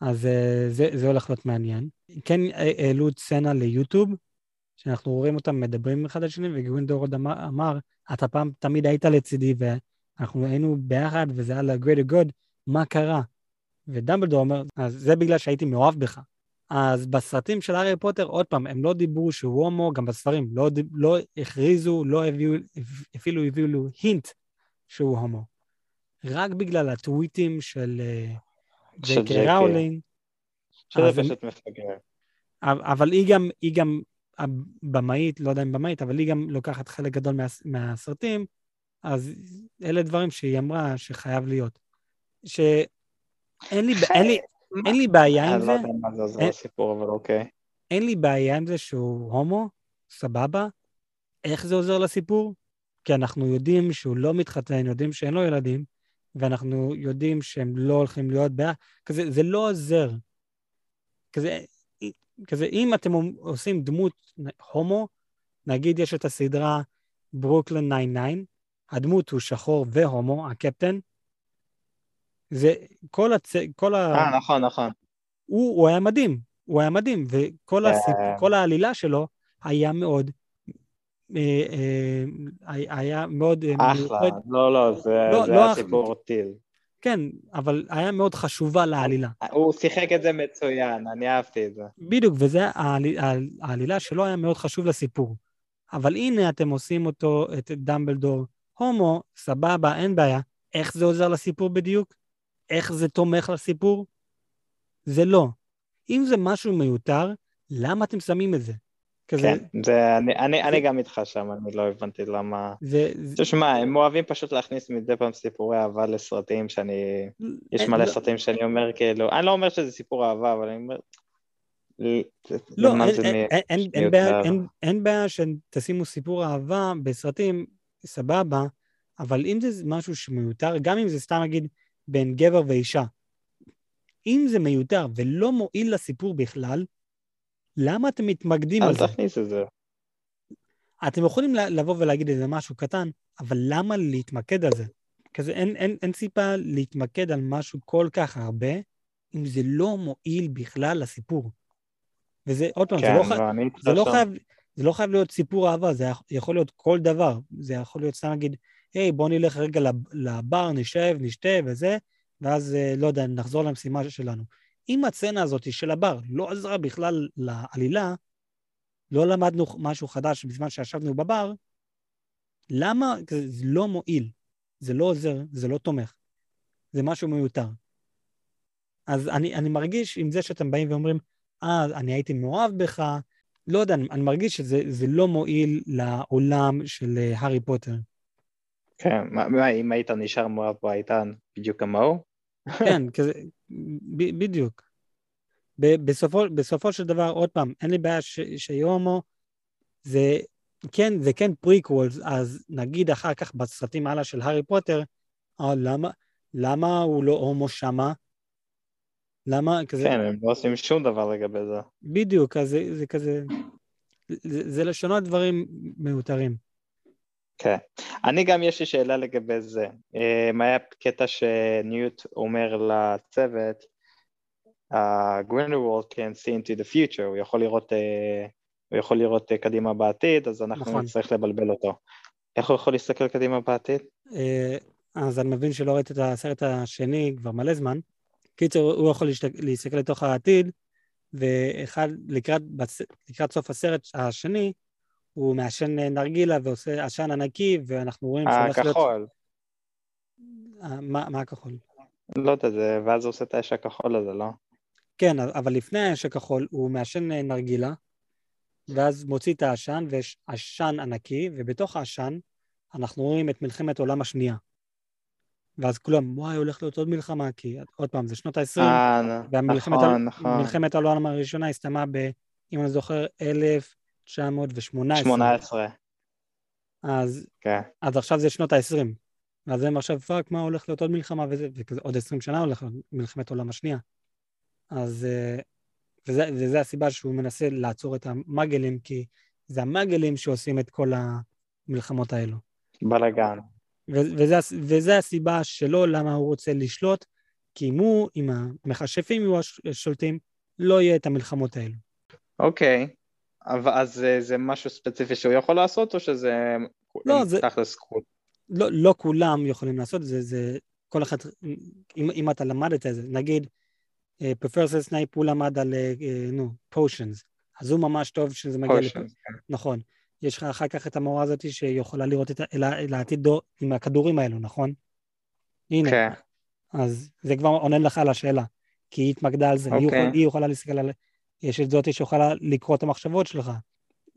אז 0.00 0.26
אה, 0.26 0.66
זה, 0.70 0.88
זה 0.94 1.06
הולך 1.06 1.30
להיות 1.30 1.46
מעניין. 1.46 1.88
כן 2.24 2.40
אה, 2.40 2.72
העלו 2.78 3.08
את 3.08 3.18
סצנה 3.18 3.52
ליוטיוב, 3.52 4.10
שאנחנו 4.76 5.12
רואים 5.12 5.34
אותם 5.34 5.60
מדברים 5.60 5.98
עם 5.98 6.04
אחד 6.04 6.22
השני, 6.22 6.48
וגרינדלוולד 6.54 7.14
אמר, 7.14 7.46
אמר, 7.48 7.78
אתה 8.12 8.28
פעם 8.28 8.50
תמיד 8.58 8.86
היית 8.86 9.04
לצידי, 9.04 9.54
ואנחנו 9.58 10.46
היינו 10.46 10.76
ביחד, 10.80 11.26
וזה 11.30 11.52
היה 11.52 11.62
ל- 11.62 11.73
greater 11.73 12.12
good, 12.12 12.30
מה 12.66 12.84
קרה? 12.84 13.22
ודמבלדור 13.88 14.40
אומר, 14.40 14.62
אז 14.76 14.94
זה 14.94 15.16
בגלל 15.16 15.38
שהייתי 15.38 15.64
מאוהב 15.64 15.94
בך. 15.94 16.20
אז 16.74 17.06
בסרטים 17.06 17.60
של 17.60 17.74
הארי 17.74 17.96
פוטר, 17.96 18.24
עוד 18.24 18.46
פעם, 18.46 18.66
הם 18.66 18.84
לא 18.84 18.92
דיברו 18.92 19.32
שהוא 19.32 19.64
הומו, 19.64 19.92
גם 19.92 20.04
בספרים, 20.04 20.48
לא, 20.52 20.68
לא 20.92 21.16
הכריזו, 21.36 22.04
לא 22.04 22.26
הביאו, 22.26 22.52
אפילו 23.16 23.44
הביאו 23.44 23.66
לו 23.66 23.88
hint 24.02 24.28
שהוא 24.88 25.18
הומו. 25.18 25.44
רק 26.24 26.50
בגלל 26.50 26.88
הטוויטים 26.88 27.60
של 27.60 28.00
אה, 28.00 28.34
ג'יי 28.98 29.24
קיי 29.26 29.46
ראולינג. 29.46 30.00
שזה 30.88 31.22
פשוט 31.22 31.44
מפגר. 31.44 31.96
אבל 32.62 33.12
היא 33.12 33.26
גם, 33.28 33.50
היא 33.62 33.74
גם 33.74 34.00
הבמאית, 34.38 35.40
לא 35.40 35.50
יודע 35.50 35.62
אם 35.62 35.72
במאית, 35.72 36.02
אבל 36.02 36.18
היא 36.18 36.30
גם 36.30 36.50
לוקחת 36.50 36.88
חלק 36.88 37.12
גדול 37.12 37.34
מה, 37.34 37.46
מהסרטים, 37.64 38.46
אז 39.02 39.32
אלה 39.82 40.02
דברים 40.02 40.30
שהיא 40.30 40.58
אמרה 40.58 40.98
שחייב 40.98 41.46
להיות. 41.46 41.78
שאין 42.44 43.86
לי, 43.86 43.94
אין 44.14 44.26
לי, 44.26 44.38
אין 44.86 44.96
לי 44.96 45.08
בעיה 45.08 45.54
עם 45.54 45.60
זה. 45.60 45.74
אני 45.74 45.82
לא 45.82 45.88
יודע 45.88 45.98
מה 46.00 46.14
זה 46.14 46.22
עוזר 46.22 46.48
לסיפור, 46.48 46.92
אבל 46.92 47.10
אוקיי. 47.10 47.48
אין 47.90 48.06
לי 48.06 48.16
בעיה 48.16 48.56
עם 48.56 48.66
זה 48.66 48.78
שהוא 48.78 49.32
הומו, 49.32 49.68
סבבה. 50.10 50.66
איך 51.44 51.66
זה 51.66 51.74
עוזר 51.74 51.98
לסיפור? 51.98 52.54
כי 53.04 53.14
אנחנו 53.14 53.46
יודעים 53.46 53.92
שהוא 53.92 54.16
לא 54.16 54.34
מתחתן, 54.34 54.86
יודעים 54.86 55.12
שאין 55.12 55.34
לו 55.34 55.42
ילדים, 55.42 55.84
ואנחנו 56.34 56.94
יודעים 56.94 57.42
שהם 57.42 57.76
לא 57.76 57.94
הולכים 57.94 58.30
להיות 58.30 58.52
בעיה. 58.52 58.72
כזה, 59.06 59.30
זה 59.30 59.42
לא 59.42 59.70
עוזר. 59.70 60.10
כזה, 61.32 61.60
כזה, 62.46 62.64
אם 62.64 62.94
אתם 62.94 63.12
עושים 63.38 63.82
דמות 63.82 64.32
הומו, 64.72 65.08
נגיד 65.66 65.98
יש 65.98 66.14
את 66.14 66.24
הסדרה 66.24 66.82
ברוקלין 67.32 67.88
99, 67.88 68.42
הדמות 68.90 69.30
הוא 69.30 69.40
שחור 69.40 69.86
והומו, 69.88 70.50
הקפטן, 70.50 70.98
זה 72.52 72.74
כל 73.10 73.32
הצ... 73.32 73.52
כל 73.76 73.94
ה... 73.94 74.14
אה, 74.14 74.36
נכון, 74.36 74.64
נכון. 74.64 74.90
הוא, 75.46 75.76
הוא 75.76 75.88
היה 75.88 76.00
מדהים, 76.00 76.38
הוא 76.64 76.80
היה 76.80 76.90
מדהים, 76.90 77.24
וכל 77.28 77.86
הסיפ... 77.86 78.14
אה. 78.14 78.38
כל 78.38 78.54
העלילה 78.54 78.94
שלו 78.94 79.28
היה 79.64 79.92
מאוד... 79.92 80.30
אה, 81.36 81.62
אה, 81.72 82.24
היה 82.98 83.26
מאוד... 83.26 83.64
אחלה, 83.78 84.20
לא, 84.46 84.72
לא, 84.72 84.92
זה, 84.92 85.28
לא, 85.32 85.46
זה 85.46 85.52
לא 85.52 85.64
היה 85.64 85.74
סיפור 85.74 86.14
טיל. 86.14 86.46
כן, 87.00 87.20
אבל 87.54 87.86
היה 87.90 88.12
מאוד 88.12 88.34
חשובה 88.34 88.86
לעלילה. 88.86 89.28
הוא 89.50 89.72
שיחק 89.72 90.12
את 90.12 90.22
זה 90.22 90.32
מצוין, 90.32 91.08
אני 91.08 91.28
אהבתי 91.28 91.66
את 91.66 91.74
זה. 91.74 91.82
בדיוק, 91.98 92.34
וזה, 92.38 92.68
העלילה 93.62 94.00
שלו 94.00 94.24
היה 94.24 94.36
מאוד 94.36 94.56
חשוב 94.56 94.86
לסיפור. 94.86 95.36
אבל 95.92 96.16
הנה 96.16 96.48
אתם 96.48 96.70
עושים 96.70 97.06
אותו, 97.06 97.46
את 97.58 97.70
דמבלדור, 97.70 98.44
הומו, 98.78 99.22
סבבה, 99.36 99.96
אין 99.96 100.16
בעיה. 100.16 100.40
איך 100.74 100.94
זה 100.94 101.04
עוזר 101.04 101.28
לסיפור 101.28 101.70
בדיוק? 101.70 102.21
איך 102.72 102.92
זה 102.92 103.08
תומך 103.08 103.50
לסיפור? 103.54 104.06
זה 105.04 105.24
לא. 105.24 105.48
אם 106.10 106.24
זה 106.28 106.36
משהו 106.36 106.72
מיותר, 106.72 107.32
למה 107.70 108.04
אתם 108.04 108.20
שמים 108.20 108.54
את 108.54 108.62
זה? 108.62 108.72
כזה... 109.28 109.42
כן, 109.42 109.82
זה, 109.84 110.18
אני, 110.18 110.36
אני, 110.36 110.56
זה... 110.62 110.68
אני 110.68 110.80
גם 110.80 110.98
איתך 110.98 111.20
שם, 111.24 111.48
אני 111.52 111.76
לא 111.76 111.88
הבנתי 111.88 112.24
למה... 112.24 112.74
זה... 112.80 113.12
תשמע, 113.36 113.76
הם 113.76 113.96
אוהבים 113.96 114.24
פשוט 114.24 114.52
להכניס 114.52 114.90
מדי 114.90 115.16
פעם 115.16 115.32
סיפורי 115.32 115.78
אהבה 115.78 116.06
לסרטים 116.06 116.68
שאני... 116.68 117.28
יש 117.72 117.88
מלא 117.88 118.04
לא... 118.04 118.10
סרטים 118.10 118.38
שאני 118.38 118.64
אומר 118.64 118.92
כאילו... 118.94 119.30
אני 119.30 119.46
לא 119.46 119.50
אומר 119.50 119.68
שזה 119.68 119.92
סיפור 119.92 120.26
אהבה, 120.26 120.52
אבל 120.52 120.68
אני 120.68 120.76
אומר... 120.76 120.96
לא, 122.78 122.94
אין 124.82 125.02
בעיה 125.02 125.26
שתשימו 125.28 126.04
סיפור 126.04 126.44
אהבה 126.44 126.92
בסרטים, 127.02 127.66
סבבה, 128.06 128.62
אבל 129.18 129.46
אם 129.46 129.58
זה 129.60 129.82
משהו 129.86 130.16
שמיותר, 130.16 130.78
גם 130.78 130.98
אם 130.98 131.08
זה 131.08 131.20
סתם 131.20 131.40
נגיד 131.42 131.68
בין 132.08 132.36
גבר 132.36 132.62
ואישה, 132.66 133.02
אם 134.26 134.46
זה 134.50 134.58
מיותר 134.58 135.06
ולא 135.14 135.52
מועיל 135.52 135.94
לסיפור 135.94 136.34
בכלל, 136.34 136.84
למה 137.76 138.08
אתם 138.08 138.26
מתמקדים 138.26 138.82
על 138.82 138.94
זה? 138.94 139.04
אל 139.04 139.08
תכניס 139.08 139.38
את 139.38 139.48
זה. 139.48 139.64
אתם 141.08 141.24
יכולים 141.24 141.54
לבוא 141.54 141.96
ולהגיד 141.98 142.28
איזה 142.28 142.46
משהו 142.46 142.74
קטן, 142.74 143.08
אבל 143.40 143.56
למה 143.60 143.96
להתמקד 143.96 144.64
על 144.64 144.72
זה? 144.76 144.84
כזה 145.34 145.52
אין, 145.52 145.76
אין, 145.76 145.96
אין 146.02 146.12
סיבה 146.12 146.56
להתמקד 146.56 147.30
על 147.30 147.40
משהו 147.40 147.78
כל 147.84 148.08
כך 148.12 148.36
הרבה, 148.36 148.72
אם 149.34 149.46
זה 149.46 149.60
לא 149.64 149.96
מועיל 149.96 150.48
בכלל 150.52 150.98
לסיפור. 150.98 151.50
וזה, 152.46 152.68
עוד 152.74 152.88
פעם, 152.88 153.00
כן, 153.00 153.06
זה, 153.06 153.34
לא, 153.34 153.36
לא, 153.38 153.68
זה, 153.82 153.92
לא 153.92 154.04
חייב, 154.12 154.28
זה 154.74 154.84
לא 154.84 154.92
חייב 154.92 155.10
להיות 155.10 155.30
סיפור 155.30 155.70
אהבה, 155.70 155.94
זה 155.94 156.04
יכול 156.30 156.54
להיות 156.54 156.72
כל 156.76 156.98
דבר. 156.98 157.38
זה 157.60 157.74
יכול 157.74 158.02
להיות 158.02 158.14
סתם 158.14 158.30
להגיד, 158.30 158.56
היי, 158.94 159.12
בוא 159.12 159.28
נלך 159.28 159.56
רגע 159.56 159.80
לבר, 160.12 160.72
נשב, 160.72 161.16
נשתה 161.20 161.48
וזה, 161.64 161.98
ואז, 162.40 162.74
אה, 162.74 162.94
לא 162.96 163.06
יודע, 163.06 163.26
נחזור 163.26 163.64
למשימה 163.64 164.10
שלנו. 164.10 164.44
אם 164.88 165.04
הצצנה 165.04 165.42
הזאת 165.42 165.72
של 165.72 165.90
הבר 165.90 166.18
לא 166.28 166.50
עזרה 166.50 166.78
בכלל 166.78 167.28
לעלילה, 167.36 168.14
לא 169.10 169.26
למדנו 169.26 169.66
משהו 169.78 170.08
חדש 170.08 170.44
בזמן 170.44 170.70
שישבנו 170.70 171.14
בבר, 171.14 171.52
למה? 172.70 173.16
זה 173.46 173.64
לא 173.64 173.88
מועיל, 173.88 174.30
זה 174.80 174.94
לא 174.94 175.04
עוזר, 175.04 175.36
זה 175.52 175.68
לא 175.68 175.78
תומך, 175.78 176.14
זה 176.92 177.02
משהו 177.02 177.28
מיותר. 177.28 177.66
אז 179.06 179.28
אני, 179.28 179.54
אני 179.54 179.68
מרגיש 179.68 180.18
עם 180.18 180.30
זה 180.30 180.42
שאתם 180.42 180.70
באים 180.70 180.90
ואומרים, 180.90 181.18
אה, 181.62 181.84
אני 181.84 182.12
הייתי 182.12 182.32
מאוהב 182.32 182.72
בך, 182.82 183.18
לא 183.66 183.78
יודע, 183.78 183.94
אני, 183.94 184.08
אני 184.10 184.22
מרגיש 184.22 184.56
שזה 184.56 185.06
לא 185.06 185.28
מועיל 185.28 185.82
לעולם 185.86 186.86
של 186.86 187.18
אה, 187.18 187.38
הארי 187.38 187.60
פוטר. 187.60 187.94
כן, 189.02 189.22
מה, 189.30 189.68
אם 189.68 189.92
היית 189.92 190.10
נשאר 190.10 190.48
מאוהב 190.48 190.76
בו, 190.82 190.90
היית 190.90 191.10
בדיוק 191.58 191.80
כמוהו? 191.80 192.24
כן, 192.78 193.10
כזה, 193.10 193.32
ב, 194.16 194.38
בדיוק. 194.38 194.82
ב, 195.78 195.86
בסופו, 196.04 196.44
בסופו 196.54 196.92
של 196.92 197.04
דבר, 197.04 197.30
עוד 197.30 197.50
פעם, 197.50 197.72
אין 197.80 197.90
לי 197.90 197.98
בעיה 197.98 198.22
שיהיה 198.56 198.86
הומו, 198.86 199.22
זה 200.02 200.38
כן, 200.92 201.22
זה 201.22 201.32
כן 201.32 201.54
prequels, 201.54 202.18
אז 202.24 202.64
נגיד 202.68 203.10
אחר 203.10 203.34
כך 203.34 203.54
בסרטים 203.54 204.06
הלאה 204.06 204.24
של 204.24 204.40
הארי 204.40 204.62
פוטר, 204.62 205.02
אה, 205.60 205.74
למה, 205.76 206.10
למה 206.54 207.02
הוא 207.02 207.24
לא 207.24 207.32
הומו 207.32 207.68
שמה? 207.68 208.12
למה 209.46 209.80
כזה... 209.88 210.04
כן, 210.04 210.20
הם 210.20 210.36
לא 210.42 210.50
עושים 210.50 210.76
שום 210.76 211.02
דבר 211.02 211.30
לגבי 211.30 211.58
זה. 211.66 211.80
בדיוק, 212.02 212.56
אז 212.56 212.68
זה, 212.68 212.96
זה 212.96 213.06
כזה... 213.06 213.44
זה, 214.28 214.70
זה 214.70 214.84
לשנות 214.84 215.24
דברים 215.24 215.66
מיותרים. 215.96 216.71
כן. 217.58 217.76
אני 218.24 218.44
גם 218.44 218.62
יש 218.62 218.80
לי 218.80 218.86
שאלה 218.86 219.16
לגבי 219.16 219.60
זה. 219.60 219.86
מה 220.54 220.64
היה 220.64 220.78
קטע 220.78 221.26
שניוט 221.26 222.22
אומר 222.36 222.76
לצוות, 222.76 223.76
גרינדוולד 225.48 226.04
can 226.04 226.36
see 226.36 226.52
into 226.52 226.78
the 226.78 226.84
future, 226.84 227.22
הוא 227.22 227.36
יכול 227.36 227.60
לראות, 227.60 227.92
uh, 227.92 227.96
הוא 228.88 228.98
יכול 228.98 229.18
לראות 229.18 229.52
קדימה 229.52 229.94
בעתיד, 229.94 230.48
אז 230.48 230.62
אנחנו 230.62 230.90
נכון. 230.90 231.04
נצטרך 231.04 231.32
לבלבל 231.32 231.70
אותו. 231.70 231.94
איך 232.56 232.68
הוא 232.68 232.74
יכול 232.74 232.92
להסתכל 232.92 233.28
קדימה 233.28 233.60
בעתיד? 233.60 234.02
אז 235.14 235.38
אני 235.38 235.48
מבין 235.48 235.72
שלא 235.72 235.92
ראית 235.92 236.10
את 236.10 236.18
הסרט 236.18 236.62
השני 236.62 237.34
כבר 237.36 237.52
מלא 237.52 237.74
זמן. 237.74 237.98
קיצור, 238.56 238.92
הוא 238.92 239.10
יכול. 239.10 239.28
להסתכל 239.54 239.96
לתוך 239.96 240.22
העתיד, 240.22 240.70
ואחד, 241.32 242.08
לקראת. 242.28 242.62
לקראת 243.30 243.52
סוף 243.52 243.70
הסרט 243.70 244.08
השני, 244.14 244.72
הוא 245.32 245.56
מעשן 245.56 245.98
נרגילה 245.98 246.56
ועושה 246.62 247.04
עשן 247.04 247.30
ענקי, 247.30 247.78
ואנחנו 247.86 248.28
רואים 248.28 248.48
שהוא 248.50 248.62
הולך 248.62 248.78
להיות... 248.78 248.96
הכחול. 248.96 249.26
מה, 251.00 251.28
מה 251.28 251.40
הכחול? 251.40 251.72
לא 252.38 252.50
יודע, 252.50 252.70
זה... 252.70 253.00
ואז 253.06 253.24
הוא 253.24 253.28
עושה 253.28 253.44
את 253.44 253.54
האש 253.54 253.72
הכחול 253.72 254.16
הזה, 254.16 254.32
לא? 254.32 254.50
כן, 255.18 255.38
אבל 255.40 255.72
לפני 255.72 255.98
האש 255.98 256.24
הכחול 256.24 256.68
הוא 256.70 256.90
מעשן 256.90 257.32
נרגילה, 257.32 257.92
ואז 258.88 259.24
מוציא 259.24 259.54
את 259.54 259.62
העשן, 259.62 260.06
ויש 260.10 260.36
עשן 260.46 260.96
ענקי, 261.00 261.50
ובתוך 261.56 261.96
העשן 261.96 262.38
אנחנו 262.94 263.22
רואים 263.22 263.50
את 263.50 263.62
מלחמת 263.62 263.98
העולם 263.98 264.20
השנייה. 264.20 264.56
ואז 265.78 265.98
כולם, 265.98 266.38
וואי, 266.38 266.56
הולך 266.56 266.82
להיות 266.82 266.96
עוד 266.96 267.08
מלחמה, 267.08 267.52
כי 267.52 267.76
עוד 267.96 268.08
פעם, 268.08 268.26
זה 268.26 268.36
שנות 268.36 268.56
ה-20, 268.56 268.80
אה, 268.80 269.42
והמלחמת 269.50 269.98
נכון, 269.98 270.24
נכון. 270.24 270.58
מלחמת 270.58 270.94
העולם 270.94 271.26
הראשונה 271.26 271.68
הסתיימה 271.68 272.04
ב, 272.10 272.30
אם 272.72 272.80
אני 272.80 272.88
זוכר, 272.88 273.26
1918. 274.28 275.24
18. 275.24 275.86
אז, 277.02 277.46
כן. 277.60 277.80
אז 278.02 278.16
עכשיו 278.16 278.38
זה 278.38 278.50
שנות 278.50 278.72
ה-20. 278.72 279.06
ואז 279.66 279.82
הם 279.82 279.96
עכשיו, 279.96 280.20
fuck, 280.20 280.50
מה 280.50 280.60
הולך 280.60 280.88
להיות 280.88 281.00
עוד 281.00 281.10
מלחמה 281.10 281.46
וזה, 281.50 281.68
וכזה 281.74 282.00
עוד 282.02 282.16
20 282.16 282.40
שנה 282.40 282.60
הולך 282.60 282.82
להיות 282.82 282.94
מלחמת 283.12 283.50
העולם 283.50 283.68
השנייה. 283.68 283.98
אז, 284.90 285.26
אה, 285.30 285.58
וזה, 286.28 286.50
וזה 286.52 286.80
הסיבה 286.80 287.10
שהוא 287.10 287.34
מנסה 287.34 287.68
לעצור 287.70 288.16
את 288.16 288.26
המאגלים, 288.26 288.98
כי 288.98 289.26
זה 289.66 289.82
המאגלים 289.82 290.36
שעושים 290.36 290.78
את 290.78 290.90
כל 290.90 291.12
המלחמות 291.88 292.32
האלו. 292.32 292.56
בלאגן. 293.02 293.58
וזה, 294.08 294.58
וזה 294.80 295.18
הסיבה 295.18 295.64
שלו 295.64 296.06
למה 296.06 296.34
הוא 296.34 296.46
רוצה 296.46 296.72
לשלוט, 296.74 297.24
כי 297.74 297.88
אם 297.88 297.98
הוא, 297.98 298.28
אם 298.36 298.50
המכשפים 298.84 299.42
יהיו 299.42 299.60
השולטים, 299.90 300.38
לא 300.78 301.02
יהיה 301.02 301.16
את 301.16 301.26
המלחמות 301.26 301.76
האלו. 301.76 301.94
אוקיי, 302.58 303.08
אבל 303.66 303.92
אז 303.92 304.24
זה 304.38 304.58
משהו 304.58 304.90
ספציפי 304.90 305.34
שהוא 305.34 305.52
יכול 305.52 305.76
לעשות, 305.76 306.14
או 306.14 306.20
שזה 306.20 306.76
לא, 307.26 307.44
זה... 307.44 307.60
תכלס 307.60 307.92
כזה? 307.92 308.22
לא, 308.68 308.88
לא 308.92 309.14
כולם 309.18 309.66
יכולים 309.66 309.98
לעשות 309.98 310.22
זה, 310.22 310.42
זה 310.42 310.78
כל 311.08 311.22
אחד, 311.22 311.36
אם, 312.16 312.30
אם 312.30 312.50
אתה 312.50 312.64
למדת 312.64 313.06
את 313.06 313.14
זה, 313.14 313.22
נגיד, 313.28 313.66
פרופסור 314.58 315.02
סנייפ 315.02 315.36
הוא 315.36 315.44
למד 315.44 315.78
על, 315.78 315.94
uh, 315.94 316.22
נו, 316.52 316.70
potions, 316.88 317.44
אז 317.80 317.90
הוא 317.90 318.00
ממש 318.00 318.30
טוב 318.30 318.52
שזה 318.52 318.78
מגיע 318.78 319.00
לפה. 319.00 319.18
כן. 319.18 319.52
נכון. 319.68 320.00
יש 320.42 320.56
לך 320.56 320.62
אחר 320.62 320.88
כך 320.88 321.06
את 321.06 321.16
המורה 321.16 321.42
הזאת 321.42 321.72
שיכולה 321.72 322.26
לראות 322.26 322.50
את, 322.50 322.60
העתיד 323.12 323.42
דור 323.42 323.62
עם 323.80 323.92
הכדורים 323.92 324.38
האלו, 324.38 324.58
נכון? 324.58 324.92
הנה. 325.90 326.10
כן. 326.10 326.28
אז 326.92 327.30
זה 327.42 327.56
כבר 327.56 327.68
עונה 327.68 327.98
לך 327.98 328.18
על 328.18 328.28
השאלה, 328.28 328.64
כי 329.10 329.22
היא 329.22 329.30
התמקדה 329.30 329.70
על 329.70 329.78
זה. 329.78 329.90
Okay. 329.90 329.94
היא, 329.94 330.06
אוקיי. 330.06 330.30
היא 330.32 330.46
יכולה 330.46 330.66
להסתכל 330.66 330.98
על... 330.98 331.10
יש 331.62 331.80
את 331.80 331.90
זאתי 331.90 332.12
שיכולה 332.12 332.52
לקרוא 332.60 332.96
את 332.96 333.02
המחשבות 333.02 333.46
שלך. 333.46 333.70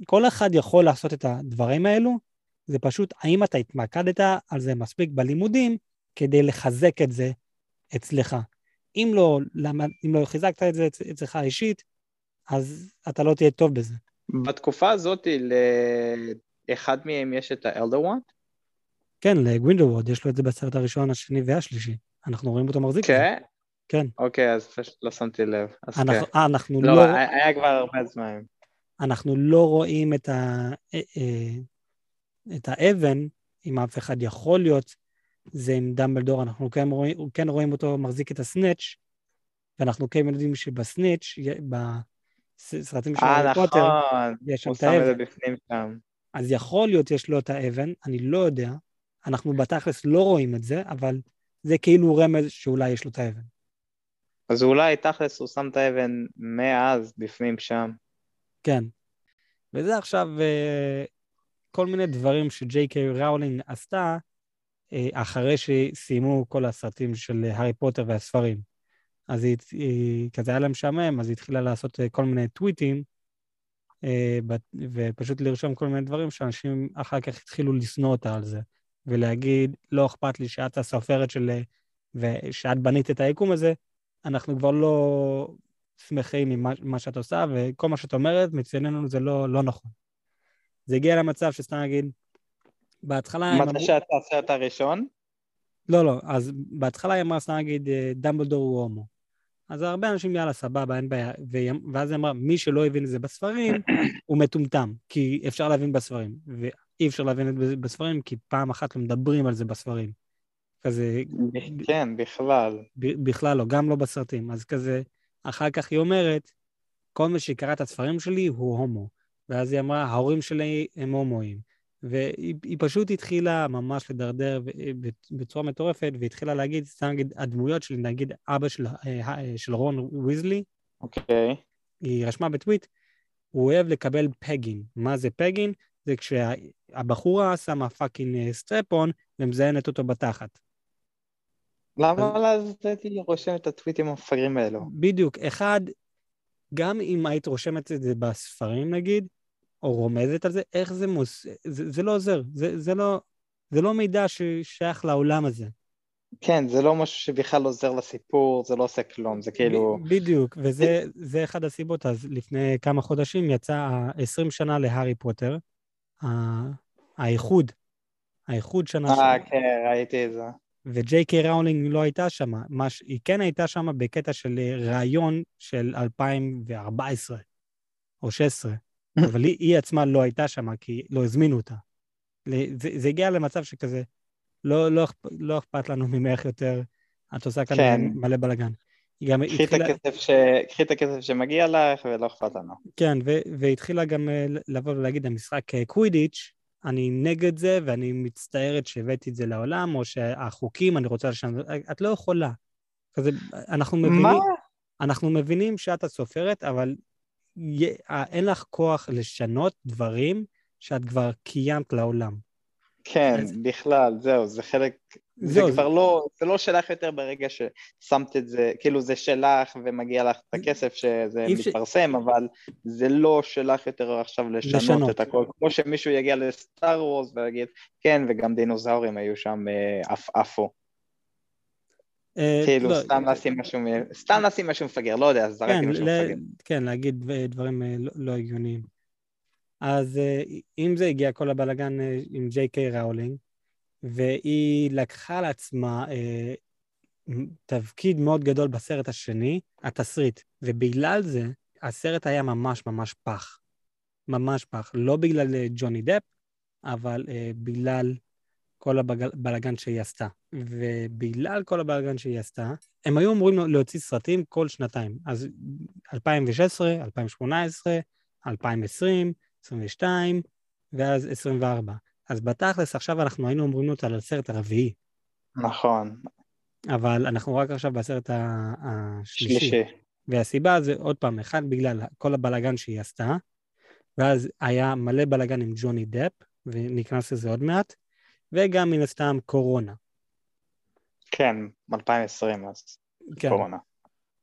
כל 0.05 0.27
אחד 0.27 0.49
יכול 0.53 0.85
לעשות 0.85 1.13
את 1.13 1.25
הדברים 1.25 1.85
האלו, 1.85 2.19
זה 2.65 2.79
פשוט 2.79 3.13
האם 3.21 3.43
אתה 3.43 3.57
התמקדת 3.57 4.19
על 4.49 4.59
זה 4.59 4.75
מספיק 4.75 5.09
בלימודים 5.13 5.77
כדי 6.15 6.43
לחזק 6.43 7.01
את 7.01 7.11
זה 7.11 7.31
אצלך. 7.95 8.35
אם 8.95 9.11
לא, 9.13 9.39
אם 10.05 10.15
לא 10.15 10.25
חיזקת 10.25 10.63
את 10.63 10.75
זה 10.75 10.87
אצלך 11.11 11.39
אישית, 11.43 11.83
אז 12.49 12.93
אתה 13.09 13.23
לא 13.23 13.33
תהיה 13.33 13.51
טוב 13.51 13.73
בזה. 13.73 13.93
בתקופה 14.45 14.91
הזאת 14.91 15.27
לאחד 16.69 16.97
מהם 17.05 17.33
יש 17.33 17.51
את 17.51 17.65
האלדר 17.65 18.01
וואט? 18.01 18.31
כן, 19.21 19.37
לגווינדווד, 19.37 20.09
יש 20.09 20.25
לו 20.25 20.31
את 20.31 20.35
זה 20.35 20.43
בסרט 20.43 20.75
הראשון, 20.75 21.11
השני 21.11 21.41
והשלישי. 21.45 21.97
אנחנו 22.27 22.51
רואים 22.51 22.67
אותו 22.67 22.79
מחזיק. 22.79 23.05
כן? 23.05 23.37
כן. 23.87 24.07
אוקיי, 24.17 24.53
אז 24.53 24.67
פשוט 24.67 24.95
לא 25.01 25.11
שמתי 25.11 25.45
לב. 25.45 25.69
אנחנו, 25.87 26.25
כן. 26.25 26.39
אנחנו 26.39 26.81
לא... 26.81 26.95
לא... 26.95 27.01
היה 27.03 27.53
כבר 27.53 27.67
הרבה 27.67 28.03
זמן. 28.03 28.41
אנחנו 28.99 29.35
לא 29.35 29.67
רואים 29.67 30.13
את, 30.13 30.29
ה... 30.29 30.69
אה, 30.93 31.01
אה, 31.17 32.55
את 32.55 32.69
האבן, 32.69 33.17
אם 33.65 33.79
אף 33.79 33.97
אחד 33.97 34.21
יכול 34.21 34.59
להיות, 34.59 34.95
זה 35.51 35.73
עם 35.73 35.93
דמבלדור, 35.93 36.43
אנחנו 36.43 36.69
כן 36.69 36.89
רואים, 36.89 37.29
כן 37.33 37.49
רואים 37.49 37.71
אותו 37.71 37.97
מחזיק 37.97 38.31
את 38.31 38.39
הסנאץ', 38.39 38.95
ואנחנו 39.79 40.09
כן 40.09 40.27
יודעים 40.27 40.55
שבסנאץ', 40.55 41.25
בסרטים 41.69 43.15
של 43.15 43.25
הארי 43.25 43.53
פוטר, 43.53 43.87
יש 44.47 44.61
שם 44.61 44.71
את 44.71 44.83
האבן. 44.83 44.95
הוא 44.95 45.03
שם 45.05 45.11
את 45.11 45.17
זה 45.17 45.23
בפנים 45.23 45.55
שם. 45.67 45.97
אז 46.33 46.51
יכול 46.51 46.87
להיות 46.87 47.11
יש 47.11 47.29
לו 47.29 47.39
את 47.39 47.49
האבן, 47.49 47.93
אני 48.05 48.19
לא 48.19 48.37
יודע, 48.37 48.71
אנחנו 49.27 49.53
בתכלס 49.53 50.05
לא 50.05 50.23
רואים 50.23 50.55
את 50.55 50.63
זה, 50.63 50.81
אבל 50.85 51.21
זה 51.63 51.77
כאילו 51.77 52.15
רמז 52.15 52.45
שאולי 52.49 52.89
יש 52.89 53.05
לו 53.05 53.11
את 53.11 53.19
האבן. 53.19 53.41
אז 54.49 54.63
אולי 54.63 54.97
תכלס 54.97 55.39
הוא 55.39 55.47
שם 55.47 55.69
את 55.71 55.77
האבן 55.77 56.11
מאז 56.37 57.13
בפנים 57.17 57.57
שם. 57.57 57.91
כן. 58.63 58.83
וזה 59.73 59.97
עכשיו 59.97 60.27
uh, 60.37 61.07
כל 61.71 61.87
מיני 61.87 62.07
דברים 62.07 62.49
שג'יי 62.49 62.87
קיי 62.87 63.09
ראולינג 63.09 63.61
עשתה 63.67 64.17
uh, 64.93 64.95
אחרי 65.13 65.55
שסיימו 65.57 66.45
כל 66.49 66.65
הסרטים 66.65 67.15
של 67.15 67.51
הארי 67.53 67.73
פוטר 67.73 68.03
והספרים. 68.07 68.57
אז 69.27 69.43
היא, 69.43 69.57
היא 69.71 70.29
כזה 70.33 70.51
היה 70.51 70.59
לה 70.59 70.67
משעמם, 70.67 71.19
אז 71.19 71.27
היא 71.27 71.33
התחילה 71.33 71.61
לעשות 71.61 71.99
uh, 71.99 72.03
כל 72.11 72.25
מיני 72.25 72.47
טוויטים, 72.47 73.03
ופשוט 74.93 75.41
לרשום 75.41 75.75
כל 75.75 75.87
מיני 75.87 76.01
דברים 76.01 76.31
שאנשים 76.31 76.89
אחר 76.95 77.19
כך 77.19 77.37
התחילו 77.37 77.73
לשנוא 77.73 78.11
אותה 78.11 78.35
על 78.35 78.43
זה, 78.43 78.59
ולהגיד, 79.05 79.75
לא 79.91 80.05
אכפת 80.05 80.39
לי 80.39 80.47
שאת 80.47 80.77
הסופרת 80.77 81.29
של... 81.29 81.59
ושאת 82.15 82.79
בנית 82.79 83.11
את 83.11 83.19
היקום 83.19 83.51
הזה, 83.51 83.73
אנחנו 84.25 84.57
כבר 84.57 84.71
לא 84.71 85.47
שמחים 85.97 86.49
ממה 86.49 86.99
שאת 86.99 87.17
עושה, 87.17 87.45
וכל 87.53 87.89
מה 87.89 87.97
שאת 87.97 88.13
אומרת, 88.13 88.53
מציינינו 88.53 89.07
זה 89.07 89.19
לא, 89.19 89.49
לא 89.49 89.63
נכון. 89.63 89.91
זה 90.85 90.95
הגיע 90.95 91.15
למצב 91.15 91.51
שסתם 91.51 91.75
נגיד, 91.75 92.11
בהתחלה... 93.03 93.45
הם 93.45 93.61
אמרו... 93.61 93.73
מתי 93.73 93.83
שאתה 93.83 94.05
הסרט 94.17 94.49
הראשון? 94.49 95.07
לא, 95.89 96.05
לא, 96.05 96.19
אז 96.23 96.51
בהתחלה 96.55 97.13
היא 97.13 97.21
אמרה, 97.21 97.39
סתם 97.39 97.53
נגיד, 97.53 97.89
אה, 97.89 98.11
דמבלדור 98.15 98.63
הוא 98.63 98.81
הומו. 98.81 99.05
אז 99.69 99.81
הרבה 99.81 100.11
אנשים, 100.11 100.35
יאללה, 100.35 100.53
סבבה, 100.53 100.95
אין 100.97 101.09
בעיה. 101.09 101.31
ואז 101.93 102.09
היא 102.09 102.15
אמרה, 102.15 102.33
מי 102.33 102.57
שלא 102.57 102.85
הבין 102.85 103.03
את 103.03 103.09
זה 103.09 103.19
בספרים, 103.19 103.75
הוא 104.25 104.37
מטומטם, 104.37 104.93
כי 105.09 105.41
אפשר 105.47 105.67
להבין 105.67 105.91
בספרים. 105.91 106.35
ואי 106.47 107.07
אפשר 107.07 107.23
להבין 107.23 107.49
את 107.49 107.57
זה 107.57 107.75
בספרים, 107.75 108.21
כי 108.21 108.35
פעם 108.47 108.69
אחת 108.69 108.95
לא 108.95 109.01
מדברים 109.01 109.45
על 109.45 109.53
זה 109.53 109.65
בספרים. 109.65 110.24
כזה... 110.85 111.23
כן, 111.87 112.17
בכלל. 112.17 112.79
בכלל 112.97 113.57
לא, 113.57 113.65
גם 113.65 113.89
לא 113.89 113.95
בסרטים. 113.95 114.51
אז 114.51 114.63
כזה, 114.63 115.01
אחר 115.43 115.69
כך 115.69 115.91
היא 115.91 115.99
אומרת, 115.99 116.51
כל 117.13 117.27
מי 117.27 117.39
שקרא 117.39 117.73
את 117.73 117.81
הספרים 117.81 118.19
שלי 118.19 118.47
הוא 118.47 118.77
הומו. 118.77 119.09
ואז 119.49 119.71
היא 119.71 119.79
אמרה, 119.79 120.03
ההורים 120.03 120.41
שלי 120.41 120.87
הם 120.95 121.11
הומואים. 121.11 121.57
והיא 122.03 122.77
פשוט 122.79 123.11
התחילה 123.11 123.67
ממש 123.67 124.11
לדרדר 124.11 124.61
בצורה 125.31 125.65
מטורפת, 125.65 126.11
והתחילה 126.19 126.53
להגיד, 126.53 126.85
סתם 126.85 127.05
נגיד, 127.05 127.33
הדמויות 127.37 127.83
שלי, 127.83 127.97
נגיד 127.97 128.33
אבא 128.47 128.67
של, 128.67 128.87
אה, 128.87 128.93
אה, 129.05 129.57
של 129.57 129.75
רון 129.75 130.09
ויזלי, 130.25 130.63
אוקיי. 131.01 131.23
Okay. 131.51 131.55
היא 132.01 132.27
רשמה 132.27 132.49
בטוויט, 132.49 132.85
הוא 133.51 133.65
אוהב 133.65 133.87
לקבל 133.87 134.27
pegging. 134.39 134.83
מה 134.95 135.17
זה 135.17 135.29
pegging? 135.29 135.73
זה 136.05 136.15
כשהבחורה 136.15 137.57
שמה 137.57 137.89
fucking 137.89 138.51
strap-on 138.51 139.11
ומזיינת 139.39 139.87
אותו 139.87 140.03
בתחת. 140.03 140.59
למה 141.97 142.53
אז 142.53 142.75
היא 142.83 143.19
תרשום 143.27 143.55
את 143.55 143.67
הטוויטים 143.67 144.07
המפגרים 144.07 144.57
האלו? 144.57 144.85
בדיוק. 144.93 145.39
אחד, 145.39 145.81
גם 146.73 147.01
אם 147.01 147.25
היית 147.25 147.47
רושמת 147.47 147.91
את 147.91 148.01
זה 148.01 148.15
בספרים 148.15 148.93
נגיד, 148.93 149.27
או 149.83 149.93
רומזת 149.93 150.45
על 150.45 150.51
זה, 150.51 150.61
איך 150.73 150.93
זה 150.93 151.07
מוס... 151.07 151.45
זה, 151.63 151.91
זה 151.91 152.03
לא 152.03 152.15
עוזר. 152.15 152.41
זה, 152.53 152.79
זה, 152.79 152.95
לא, 152.95 153.19
זה 153.71 153.81
לא 153.81 153.93
מידע 153.93 154.27
ששייך 154.27 155.05
לעולם 155.05 155.45
הזה. 155.45 155.65
כן, 156.41 156.67
זה 156.67 156.81
לא 156.81 156.95
משהו 156.95 157.19
שבכלל 157.19 157.63
עוזר 157.63 157.93
לסיפור, 157.93 158.63
זה 158.65 158.75
לא 158.75 158.83
עושה 158.83 159.03
כלום, 159.03 159.41
זה 159.41 159.51
כאילו... 159.51 159.97
בדיוק, 160.09 160.57
וזה 160.61 161.43
אחד 161.43 161.63
הסיבות. 161.63 162.05
אז 162.05 162.27
לפני 162.31 162.77
כמה 162.81 163.01
חודשים 163.01 163.49
יצא 163.49 163.89
20 164.17 164.51
שנה 164.51 164.79
להארי 164.79 165.15
פוטר, 165.15 165.57
האיחוד, 167.17 167.71
האיחוד 168.47 168.87
שנה... 168.87 169.13
אה, 169.13 169.39
כן, 169.39 169.83
ראיתי 169.89 170.25
את 170.25 170.33
זה. 170.33 170.43
וג'יי 170.85 171.25
קיי 171.25 171.41
ראולינג 171.41 171.91
לא 171.91 172.01
הייתה 172.01 172.29
שם. 172.29 172.51
ש... 172.89 173.01
היא 173.07 173.19
כן 173.25 173.41
הייתה 173.41 173.67
שם 173.67 173.87
בקטע 173.97 174.33
של 174.33 174.59
ראיון 174.79 175.43
של 175.59 175.93
2014 175.95 177.37
או 178.23 178.31
16, 178.31 178.73
אבל 179.25 179.43
היא, 179.43 179.57
היא 179.59 179.77
עצמה 179.77 180.05
לא 180.05 180.21
הייתה 180.21 180.47
שם 180.47 180.75
כי 180.75 181.03
לא 181.09 181.23
הזמינו 181.23 181.55
אותה. 181.55 181.75
זה, 182.75 182.89
זה 182.95 183.07
הגיע 183.07 183.29
למצב 183.29 183.63
שכזה, 183.63 184.03
לא, 184.63 184.91
לא, 184.91 185.05
לא 185.31 185.57
אכפת 185.57 185.89
לנו 185.89 186.07
ממך 186.07 186.45
יותר, 186.45 186.81
את 187.35 187.45
עושה 187.45 187.65
כאן 187.65 187.77
כן. 187.77 188.01
מלא 188.13 188.37
בלאגן. 188.37 188.71
גם 189.23 189.43
קחי 189.45 189.63
התחילה... 189.63 189.85
ש... 190.13 190.29
את 190.81 190.91
הכסף 190.91 191.19
שמגיע 191.19 191.67
לך 191.67 192.05
ולא 192.05 192.27
אכפת 192.27 192.55
לנו. 192.55 192.73
כן, 192.95 193.17
ו... 193.25 193.31
והתחילה 193.59 194.05
גם 194.05 194.29
אה, 194.29 194.45
לבוא 194.67 194.91
ולהגיד, 194.91 195.25
המשחק 195.25 195.63
קווידיץ', 195.87 196.51
אני 196.85 197.09
נגד 197.09 197.57
זה 197.57 197.79
ואני 197.85 198.11
מצטערת 198.11 198.87
שהבאתי 198.87 199.29
את 199.29 199.35
זה 199.35 199.45
לעולם, 199.45 199.95
או 199.95 200.05
שהחוקים, 200.05 200.97
אני 200.97 201.07
רוצה 201.07 201.29
לשנות, 201.29 201.65
את 201.91 202.01
לא 202.01 202.09
יכולה. 202.09 202.51
כזה, 203.13 203.29
אנחנו 203.53 203.97
מבינים... 203.97 204.21
מה? 204.21 204.33
אנחנו 205.01 205.29
מבינים 205.29 205.77
שאת 205.77 206.03
הסופרת, 206.03 206.63
אבל 206.63 206.95
אין 208.09 208.45
לך 208.45 208.63
כוח 208.69 209.09
לשנות 209.09 209.75
דברים 209.85 210.45
שאת 210.79 211.05
כבר 211.05 211.31
קיימת 211.43 211.93
לעולם. 211.93 212.44
כן, 213.05 213.39
אז... 213.39 213.57
בכלל, 213.61 214.13
זהו, 214.19 214.47
זה 214.47 214.63
חלק 214.63 214.93
זה 215.37 215.61
כבר 215.71 215.87
לא, 215.87 216.25
זה 216.39 216.45
לא 216.45 216.57
שלך 216.57 216.89
יותר 216.89 217.11
ברגע 217.11 217.47
ששמת 217.49 218.35
את 218.35 218.47
זה, 218.47 218.71
כאילו 218.79 219.01
זה 219.01 219.15
שלך 219.15 219.77
ומגיע 219.85 220.23
לך 220.23 220.37
את 220.37 220.59
הכסף 220.59 220.93
שזה 220.93 221.45
מתפרסם, 221.49 222.11
ש... 222.11 222.15
אבל 222.15 222.47
זה 222.83 223.09
לא 223.09 223.41
שלך 223.43 223.87
יותר 223.87 224.19
עכשיו 224.19 224.49
לשנות, 224.49 224.75
לשנות 224.75 225.09
את 225.09 225.19
הכל, 225.19 225.45
כמו 225.59 225.71
שמישהו 225.71 226.11
יגיע 226.11 226.35
לסטאר 226.35 227.03
וורס 227.03 227.31
ויגיד, 227.35 227.67
כן, 228.01 228.21
וגם 228.29 228.55
דינוזאורים 228.55 229.17
היו 229.17 229.35
שם 229.35 229.65
אה, 229.67 230.13
עף 230.13 230.29
עפו. 230.33 230.69
אה, 232.37 232.61
כאילו, 232.65 232.89
לא, 232.89 232.95
סתם 232.95 233.25
לשים 233.29 233.59
משהו, 233.59 233.79
סתם 234.13 234.41
לשים 234.43 234.67
משהו 234.67 234.85
מפגר, 234.85 235.15
לא 235.15 235.25
יודע, 235.25 235.51
זרקתי 235.51 235.73
כן, 235.73 235.89
משהו 235.89 236.05
מפגר. 236.05 236.35
כן, 236.65 236.83
להגיד 236.83 237.31
דברים 237.49 237.83
אה, 237.83 237.95
לא, 237.99 238.11
לא 238.15 238.31
הגיוניים. 238.31 238.94
אז 239.81 240.19
אם 240.77 240.93
זה 240.97 241.05
הגיע 241.05 241.31
כל 241.31 241.49
הבלאגן 241.49 241.97
עם 242.29 242.49
ג'יי 242.49 242.67
קיי 242.67 242.89
ראולינג, 242.89 243.37
והיא 244.03 244.91
לקחה 244.91 245.41
לעצמה 245.41 246.05
אה, 246.11 246.53
תפקיד 247.65 248.19
מאוד 248.19 248.43
גדול 248.43 248.67
בסרט 248.67 249.09
השני, 249.09 249.59
התסריט, 249.83 250.39
ובגלל 250.61 251.21
זה 251.21 251.43
הסרט 251.81 252.27
היה 252.27 252.43
ממש 252.43 252.85
ממש 252.85 253.15
פח. 253.23 253.59
ממש 254.27 254.65
פח. 254.65 254.91
לא 254.93 255.17
בגלל 255.17 255.55
אה, 255.55 255.67
ג'וני 255.69 256.01
דפ, 256.01 256.21
אבל 256.83 257.25
אה, 257.29 257.51
בגלל 257.55 258.13
כל 258.77 258.99
הבלאגן 258.99 259.77
שהיא 259.77 260.01
עשתה. 260.01 260.27
ובגלל 260.53 261.63
כל 261.63 261.79
הבלאגן 261.79 262.17
שהיא 262.17 262.39
עשתה, 262.39 262.73
הם 263.05 263.17
היו 263.17 263.33
אמורים 263.33 263.59
להוציא 263.59 263.99
סרטים 263.99 264.43
כל 264.49 264.67
שנתיים. 264.67 265.17
אז 265.25 265.47
2016, 266.13 266.91
2018, 266.91 267.99
2020, 268.47 269.33
2022, 269.65 270.41
ואז 270.93 271.25
24. 271.25 271.93
אז 272.29 272.41
בתכלס 272.41 272.95
עכשיו 272.95 273.21
אנחנו 273.21 273.47
היינו 273.47 273.63
אומרים 273.63 273.89
אותה 273.89 274.07
על 274.07 274.15
הסרט 274.15 274.49
הרביעי. 274.49 274.93
נכון. 275.55 276.21
אבל 276.95 277.27
אנחנו 277.27 277.55
רק 277.55 277.71
עכשיו 277.71 277.93
בסרט 277.93 278.29
השלישי. 278.29 279.59
שלישי. 279.59 279.83
והסיבה 280.27 280.81
זה 280.81 280.93
עוד 280.99 281.17
פעם, 281.17 281.39
אחד 281.39 281.69
בגלל 281.69 282.01
כל 282.17 282.33
הבלגן 282.33 282.77
שהיא 282.77 282.99
עשתה, 282.99 283.35
ואז 284.17 284.49
היה 284.61 284.95
מלא 284.95 285.25
בלגן 285.25 285.61
עם 285.61 285.73
ג'וני 285.75 286.05
דפ, 286.05 286.31
ונכנס 286.65 287.31
לזה 287.31 287.49
עוד 287.49 287.63
מעט, 287.63 287.93
וגם 288.51 288.91
מן 288.91 289.01
הסתם 289.01 289.37
קורונה. 289.45 289.93
כן, 291.31 291.55
2020 291.93 292.67
אז 292.67 292.97
כן. 293.39 293.49
קורונה. 293.49 293.77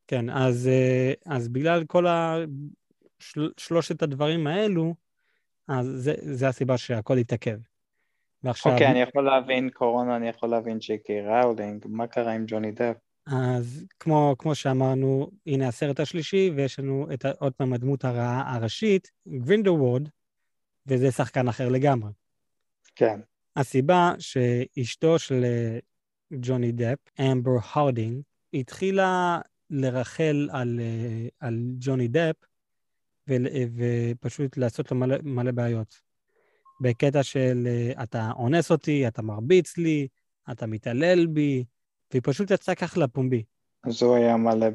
כן, 0.06 0.30
אז, 0.30 0.68
אה, 0.68 1.12
אז 1.26 1.48
בגלל 1.48 1.84
כל 1.84 2.06
השלושת 2.06 4.02
הדברים 4.02 4.46
האלו, 4.46 4.94
אז 5.68 5.86
זה, 5.86 6.14
זה 6.18 6.48
הסיבה 6.48 6.78
שהכל 6.78 7.18
התעכב. 7.18 7.58
ועכשיו... 8.42 8.72
אוקיי, 8.72 8.86
אני 8.86 9.02
יכול 9.02 9.24
להבין 9.24 9.70
קורונה, 9.70 10.16
אני 10.16 10.28
יכול 10.28 10.48
להבין 10.48 10.78
ג'יי 10.78 11.02
קיי 11.02 11.20
ראולינג, 11.20 11.84
מה 11.88 12.06
קרה 12.06 12.32
עם 12.32 12.44
ג'וני 12.46 12.72
דפ? 12.72 12.96
אז 13.26 13.84
כמו, 14.00 14.34
כמו 14.38 14.54
שאמרנו, 14.54 15.30
הנה 15.46 15.68
הסרט 15.68 16.00
השלישי, 16.00 16.50
ויש 16.56 16.78
לנו 16.78 17.06
את, 17.14 17.24
עוד 17.38 17.52
פעם 17.52 17.72
הדמות 17.72 18.04
הרעה 18.04 18.54
הראשית, 18.54 19.10
גרינדלוולד, 19.28 20.08
וזה 20.86 21.10
שחקן 21.10 21.48
אחר 21.48 21.68
לגמרי. 21.68 22.10
כן. 22.94 23.20
הסיבה 23.56 24.12
שאשתו 24.18 25.18
של 25.18 25.44
אה, 25.44 25.78
ג'וני 26.32 26.72
דפ, 26.72 26.98
אמבר 27.20 27.50
הרד, 27.72 28.22
התחילה 28.54 29.40
לרכל 29.70 30.48
על, 30.52 30.80
אה, 30.80 31.28
על 31.40 31.58
ג'וני 31.78 32.08
דפ, 32.08 32.36
ו, 33.28 33.32
ופשוט 33.76 34.56
לעשות 34.56 34.90
לו 34.90 34.96
מלא, 34.96 35.16
מלא 35.22 35.50
בעיות. 35.50 36.00
בקטע 36.80 37.22
של 37.22 37.66
אה, 37.66 38.02
אתה 38.02 38.30
אונס 38.36 38.70
אותי, 38.70 39.08
אתה 39.08 39.22
מרביץ 39.22 39.78
לי, 39.78 40.08
אתה 40.52 40.66
מתעלל 40.66 41.26
בי, 41.26 41.64
והיא 42.10 42.22
פשוט 42.24 42.50
יצאה 42.50 42.74
ככה 42.74 43.00
לפומבי. 43.00 43.42
אז 43.84 44.02
הוא 44.02 44.16
היה 44.16 44.36
מלא 44.36 44.66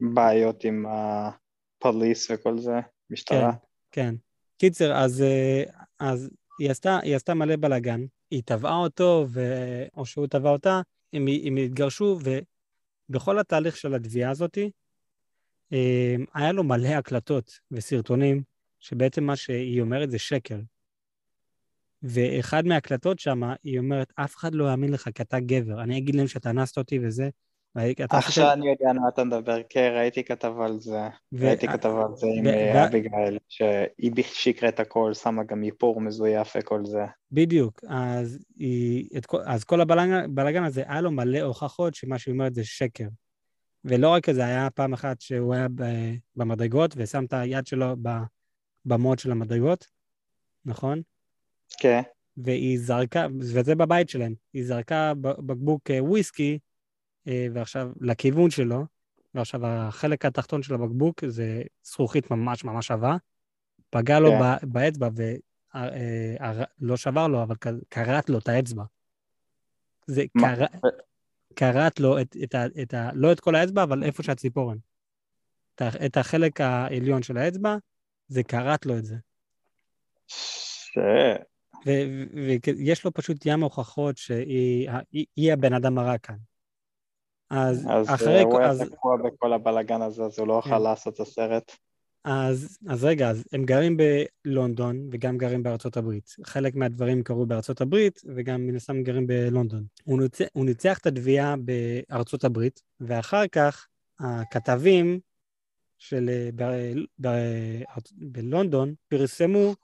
בבעיות 0.00 0.64
עם 0.64 0.86
הפוליס 0.88 2.30
וכל 2.30 2.58
זה, 2.58 2.80
משטרה. 3.10 3.52
כן, 3.52 3.58
כן. 3.92 4.14
קיצר, 4.58 4.96
אז, 4.96 5.22
אה, 5.22 5.62
אז 5.98 6.30
היא, 6.58 6.70
עשתה, 6.70 6.98
היא 7.02 7.16
עשתה 7.16 7.34
מלא 7.34 7.56
בלאגן, 7.56 8.00
היא 8.30 8.42
תבעה 8.46 8.76
אותו, 8.76 9.26
ו... 9.28 9.40
או 9.96 10.06
שהוא 10.06 10.26
תבע 10.26 10.50
אותה, 10.50 10.80
הם, 11.12 11.26
הם 11.44 11.56
התגרשו, 11.56 12.18
ובכל 13.10 13.38
התהליך 13.38 13.76
של 13.76 13.94
התביעה 13.94 14.30
הזאת, 14.30 14.58
אה, 14.58 14.66
היה 16.34 16.52
לו 16.52 16.64
מלא 16.64 16.88
הקלטות 16.88 17.60
וסרטונים, 17.70 18.42
שבעצם 18.80 19.24
מה 19.24 19.36
שהיא 19.36 19.80
אומרת 19.80 20.10
זה 20.10 20.18
שקר. 20.18 20.58
ואחד 22.02 22.66
מההקלטות 22.66 23.18
שם, 23.18 23.42
היא 23.64 23.78
אומרת, 23.78 24.12
אף 24.16 24.36
אחד 24.36 24.54
לא 24.54 24.70
יאמין 24.70 24.92
לך 24.92 25.08
כי 25.14 25.22
אתה 25.22 25.40
גבר, 25.40 25.82
אני 25.82 25.98
אגיד 25.98 26.14
להם 26.14 26.26
שאתה 26.26 26.50
אנסת 26.50 26.78
אותי 26.78 26.98
וזה. 27.02 27.28
עכשיו 28.10 28.52
אני 28.52 28.70
יודע 28.70 28.90
על 28.90 28.98
מה 28.98 29.08
אתה 29.08 29.24
מדבר, 29.24 29.58
כן, 29.68 29.92
ראיתי 29.96 30.24
כתבה 30.24 30.64
על 30.64 30.80
זה, 30.80 31.00
ראיתי 31.32 31.68
כתבה 31.68 32.04
על 32.04 32.16
זה 32.16 32.26
עם 32.38 32.46
אה, 32.46 32.86
אביגיל, 32.86 33.38
שהיא 33.48 34.24
שקרה 34.24 34.68
את 34.68 34.80
הכל, 34.80 35.14
שמה 35.14 35.44
גם 35.44 35.64
איפור 35.64 36.00
מזויף 36.00 36.56
וכל 36.58 36.84
זה. 36.84 37.04
בדיוק, 37.32 37.80
אז 39.46 39.64
כל 39.64 39.80
הבלאגן 39.80 40.64
הזה, 40.64 40.82
היה 40.86 41.00
לו 41.00 41.10
מלא 41.10 41.40
הוכחות 41.40 41.94
שמה 41.94 42.18
שהיא 42.18 42.32
אומרת 42.32 42.54
זה 42.54 42.64
שקר. 42.64 43.06
ולא 43.84 44.08
רק 44.08 44.30
זה, 44.30 44.44
היה 44.44 44.70
פעם 44.70 44.92
אחת 44.92 45.20
שהוא 45.20 45.54
היה 45.54 45.66
במדרגות 46.36 46.94
ושם 46.96 47.24
את 47.24 47.32
היד 47.32 47.66
שלו 47.66 47.96
במוד 48.84 49.18
של 49.18 49.30
המדרגות, 49.30 49.86
נכון? 50.64 51.02
כן. 51.78 52.02
והיא 52.36 52.78
זרקה, 52.80 53.26
וזה 53.40 53.74
בבית 53.74 54.08
שלהם, 54.08 54.34
היא 54.52 54.64
זרקה 54.64 55.12
בקבוק 55.20 55.90
אה, 55.90 56.04
וויסקי, 56.04 56.58
אה, 57.28 57.46
ועכשיו 57.52 57.90
לכיוון 58.00 58.50
שלו, 58.50 58.84
ועכשיו 59.34 59.66
החלק 59.66 60.24
התחתון 60.24 60.62
של 60.62 60.74
הבקבוק 60.74 61.24
זה 61.26 61.62
זכוכית 61.84 62.30
ממש 62.30 62.64
ממש 62.64 62.90
עבה, 62.90 63.16
פגע 63.90 64.20
לו 64.20 64.30
כן. 64.30 64.72
באצבע 64.72 65.08
ולא 65.14 66.92
אה, 66.92 66.96
שבר 66.96 67.28
לו, 67.28 67.42
אבל 67.42 67.56
קרט 67.88 68.30
לו 68.30 68.38
את 68.38 68.48
האצבע. 68.48 68.84
זה 70.06 70.24
קרט 71.54 72.00
לו 72.00 72.20
את, 72.20 72.36
את, 72.44 72.54
את, 72.54 72.78
את 72.82 72.94
ה... 72.94 73.10
לא 73.14 73.32
את 73.32 73.40
כל 73.40 73.54
האצבע, 73.54 73.82
אבל 73.82 74.04
איפה 74.04 74.22
שהציפורן. 74.22 74.76
את 76.06 76.16
החלק 76.16 76.60
העליון 76.60 77.22
של 77.22 77.36
האצבע, 77.36 77.76
זה 78.28 78.42
קרט 78.42 78.86
לו 78.86 78.98
את 78.98 79.04
זה. 79.04 79.16
ש... 80.26 80.98
ויש 82.64 83.04
לו 83.04 83.12
פשוט 83.12 83.46
ים 83.46 83.62
הוכחות 83.62 84.16
שהיא 84.16 85.52
הבן 85.52 85.72
אדם 85.72 85.98
הרע 85.98 86.18
כאן. 86.18 86.36
אז, 87.50 87.86
אז 87.90 88.14
אחרי... 88.14 88.42
הוא 88.42 88.60
היה 88.60 88.72
תקוע 88.90 89.16
בכל 89.16 89.52
הבלאגן 89.52 90.02
הזה, 90.02 90.24
אז 90.24 90.38
הוא 90.38 90.48
לא 90.48 90.54
יוכל 90.54 90.70
כן. 90.70 90.82
לעשות 90.82 91.14
את 91.14 91.20
הסרט. 91.20 91.76
אז, 92.24 92.78
אז 92.88 93.04
רגע, 93.04 93.30
אז 93.30 93.44
הם 93.52 93.64
גרים 93.64 93.96
בלונדון 93.96 95.08
וגם 95.12 95.38
גרים 95.38 95.62
בארצות 95.62 95.96
הברית. 95.96 96.36
חלק 96.44 96.74
מהדברים 96.74 97.22
קרו 97.22 97.46
בארצות 97.46 97.80
הברית 97.80 98.22
וגם 98.36 98.66
מן 98.66 98.76
הסתם 98.76 99.02
גרים 99.02 99.26
בלונדון. 99.26 99.84
הוא, 100.04 100.20
ניצח, 100.20 100.44
הוא 100.52 100.64
ניצח 100.64 100.98
את 100.98 101.06
התביעה 101.06 101.54
בארצות 101.56 102.44
הברית, 102.44 102.82
ואחר 103.00 103.46
כך 103.46 103.86
הכתבים 104.20 105.20
של, 105.98 106.28
אה, 106.28 106.50
ב, 106.54 106.64
ב, 107.20 107.28
בלונדון 108.12 108.94
פרסמו 109.08 109.74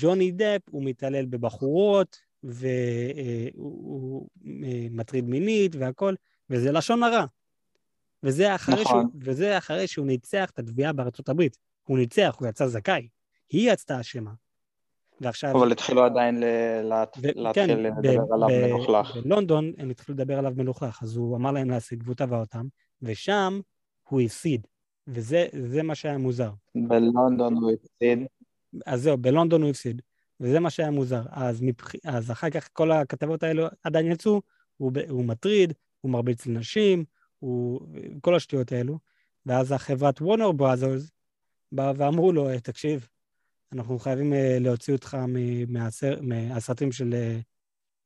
ג'וני 0.00 0.30
דפ 0.30 0.60
הוא 0.70 0.84
מתעלל 0.84 1.26
בבחורות 1.26 2.16
והוא 2.44 4.28
אה, 4.46 4.86
מטריד 4.90 5.24
מינית 5.24 5.76
והכל, 5.76 6.14
וזה 6.50 6.72
לשון 6.72 7.02
הרע. 7.02 7.24
וזה 8.22 8.54
אחרי, 8.54 8.74
נכון. 8.80 8.84
שהוא, 8.84 9.20
וזה 9.20 9.58
אחרי 9.58 9.86
שהוא 9.86 10.06
ניצח 10.06 10.50
את 10.50 10.58
התביעה 10.58 10.92
בארצות 10.92 11.28
הברית. 11.28 11.56
הוא 11.84 11.98
ניצח, 11.98 12.36
הוא 12.40 12.48
יצא 12.48 12.66
זכאי. 12.66 13.08
היא 13.50 13.72
יצאה 13.72 14.00
אשמה. 14.00 14.32
ועכשיו... 15.20 15.50
אבל 15.50 15.72
התחילו 15.72 16.04
עדיין 16.04 16.40
ל... 16.40 16.44
להתחיל 17.22 17.66
כן, 17.66 17.82
לדבר 17.82 18.16
עליו 18.32 18.48
מלוכלך. 18.48 19.16
בלונדון 19.16 19.72
הם 19.78 19.90
התחילו 19.90 20.14
לדבר 20.18 20.38
עליו 20.38 20.52
מלוכלך, 20.56 21.02
אז 21.02 21.16
הוא 21.16 21.36
אמר 21.36 21.50
להם 21.50 21.70
להשיג 21.70 22.02
והוא 22.04 22.14
תבע 22.14 22.40
אותם, 22.40 22.66
ושם 23.02 23.60
הוא 24.08 24.20
הפסיד. 24.20 24.66
וזה 25.06 25.82
מה 25.82 25.94
שהיה 25.94 26.18
מוזר. 26.18 26.50
בלונדון 26.74 27.54
הוא 27.54 27.70
הפסיד? 27.70 28.18
אז 28.86 29.02
זהו, 29.02 29.18
בלונדון 29.18 29.62
הוא 29.62 29.70
הפסיד. 29.70 30.02
וזה 30.40 30.60
מה 30.60 30.70
שהיה 30.70 30.90
מוזר. 30.90 31.22
אז, 31.30 31.62
מבח... 31.62 31.92
אז 32.04 32.30
אחר 32.30 32.50
כך 32.50 32.68
כל 32.72 32.92
הכתבות 32.92 33.42
האלו 33.42 33.66
עדיין 33.84 34.12
יצאו, 34.12 34.40
הוא, 34.76 34.92
הוא 35.08 35.24
מטריד, 35.24 35.72
הוא 36.00 36.10
מרביץ 36.10 36.46
לנשים, 36.46 37.04
הוא... 37.38 37.80
כל 38.20 38.34
השטויות 38.34 38.72
האלו. 38.72 38.98
ואז 39.46 39.72
החברת 39.72 40.20
וונר 40.20 40.52
בראזרס 40.52 41.02
באה 41.02 41.21
ואמרו 41.72 42.32
לו, 42.32 42.48
תקשיב, 42.62 43.08
אנחנו 43.72 43.98
חייבים 43.98 44.32
אה, 44.32 44.56
להוציא 44.60 44.94
אותך 44.94 45.16
מהסר... 45.68 46.20
מהסרטים 46.22 46.92
של, 46.92 47.14
אה, 47.14 47.38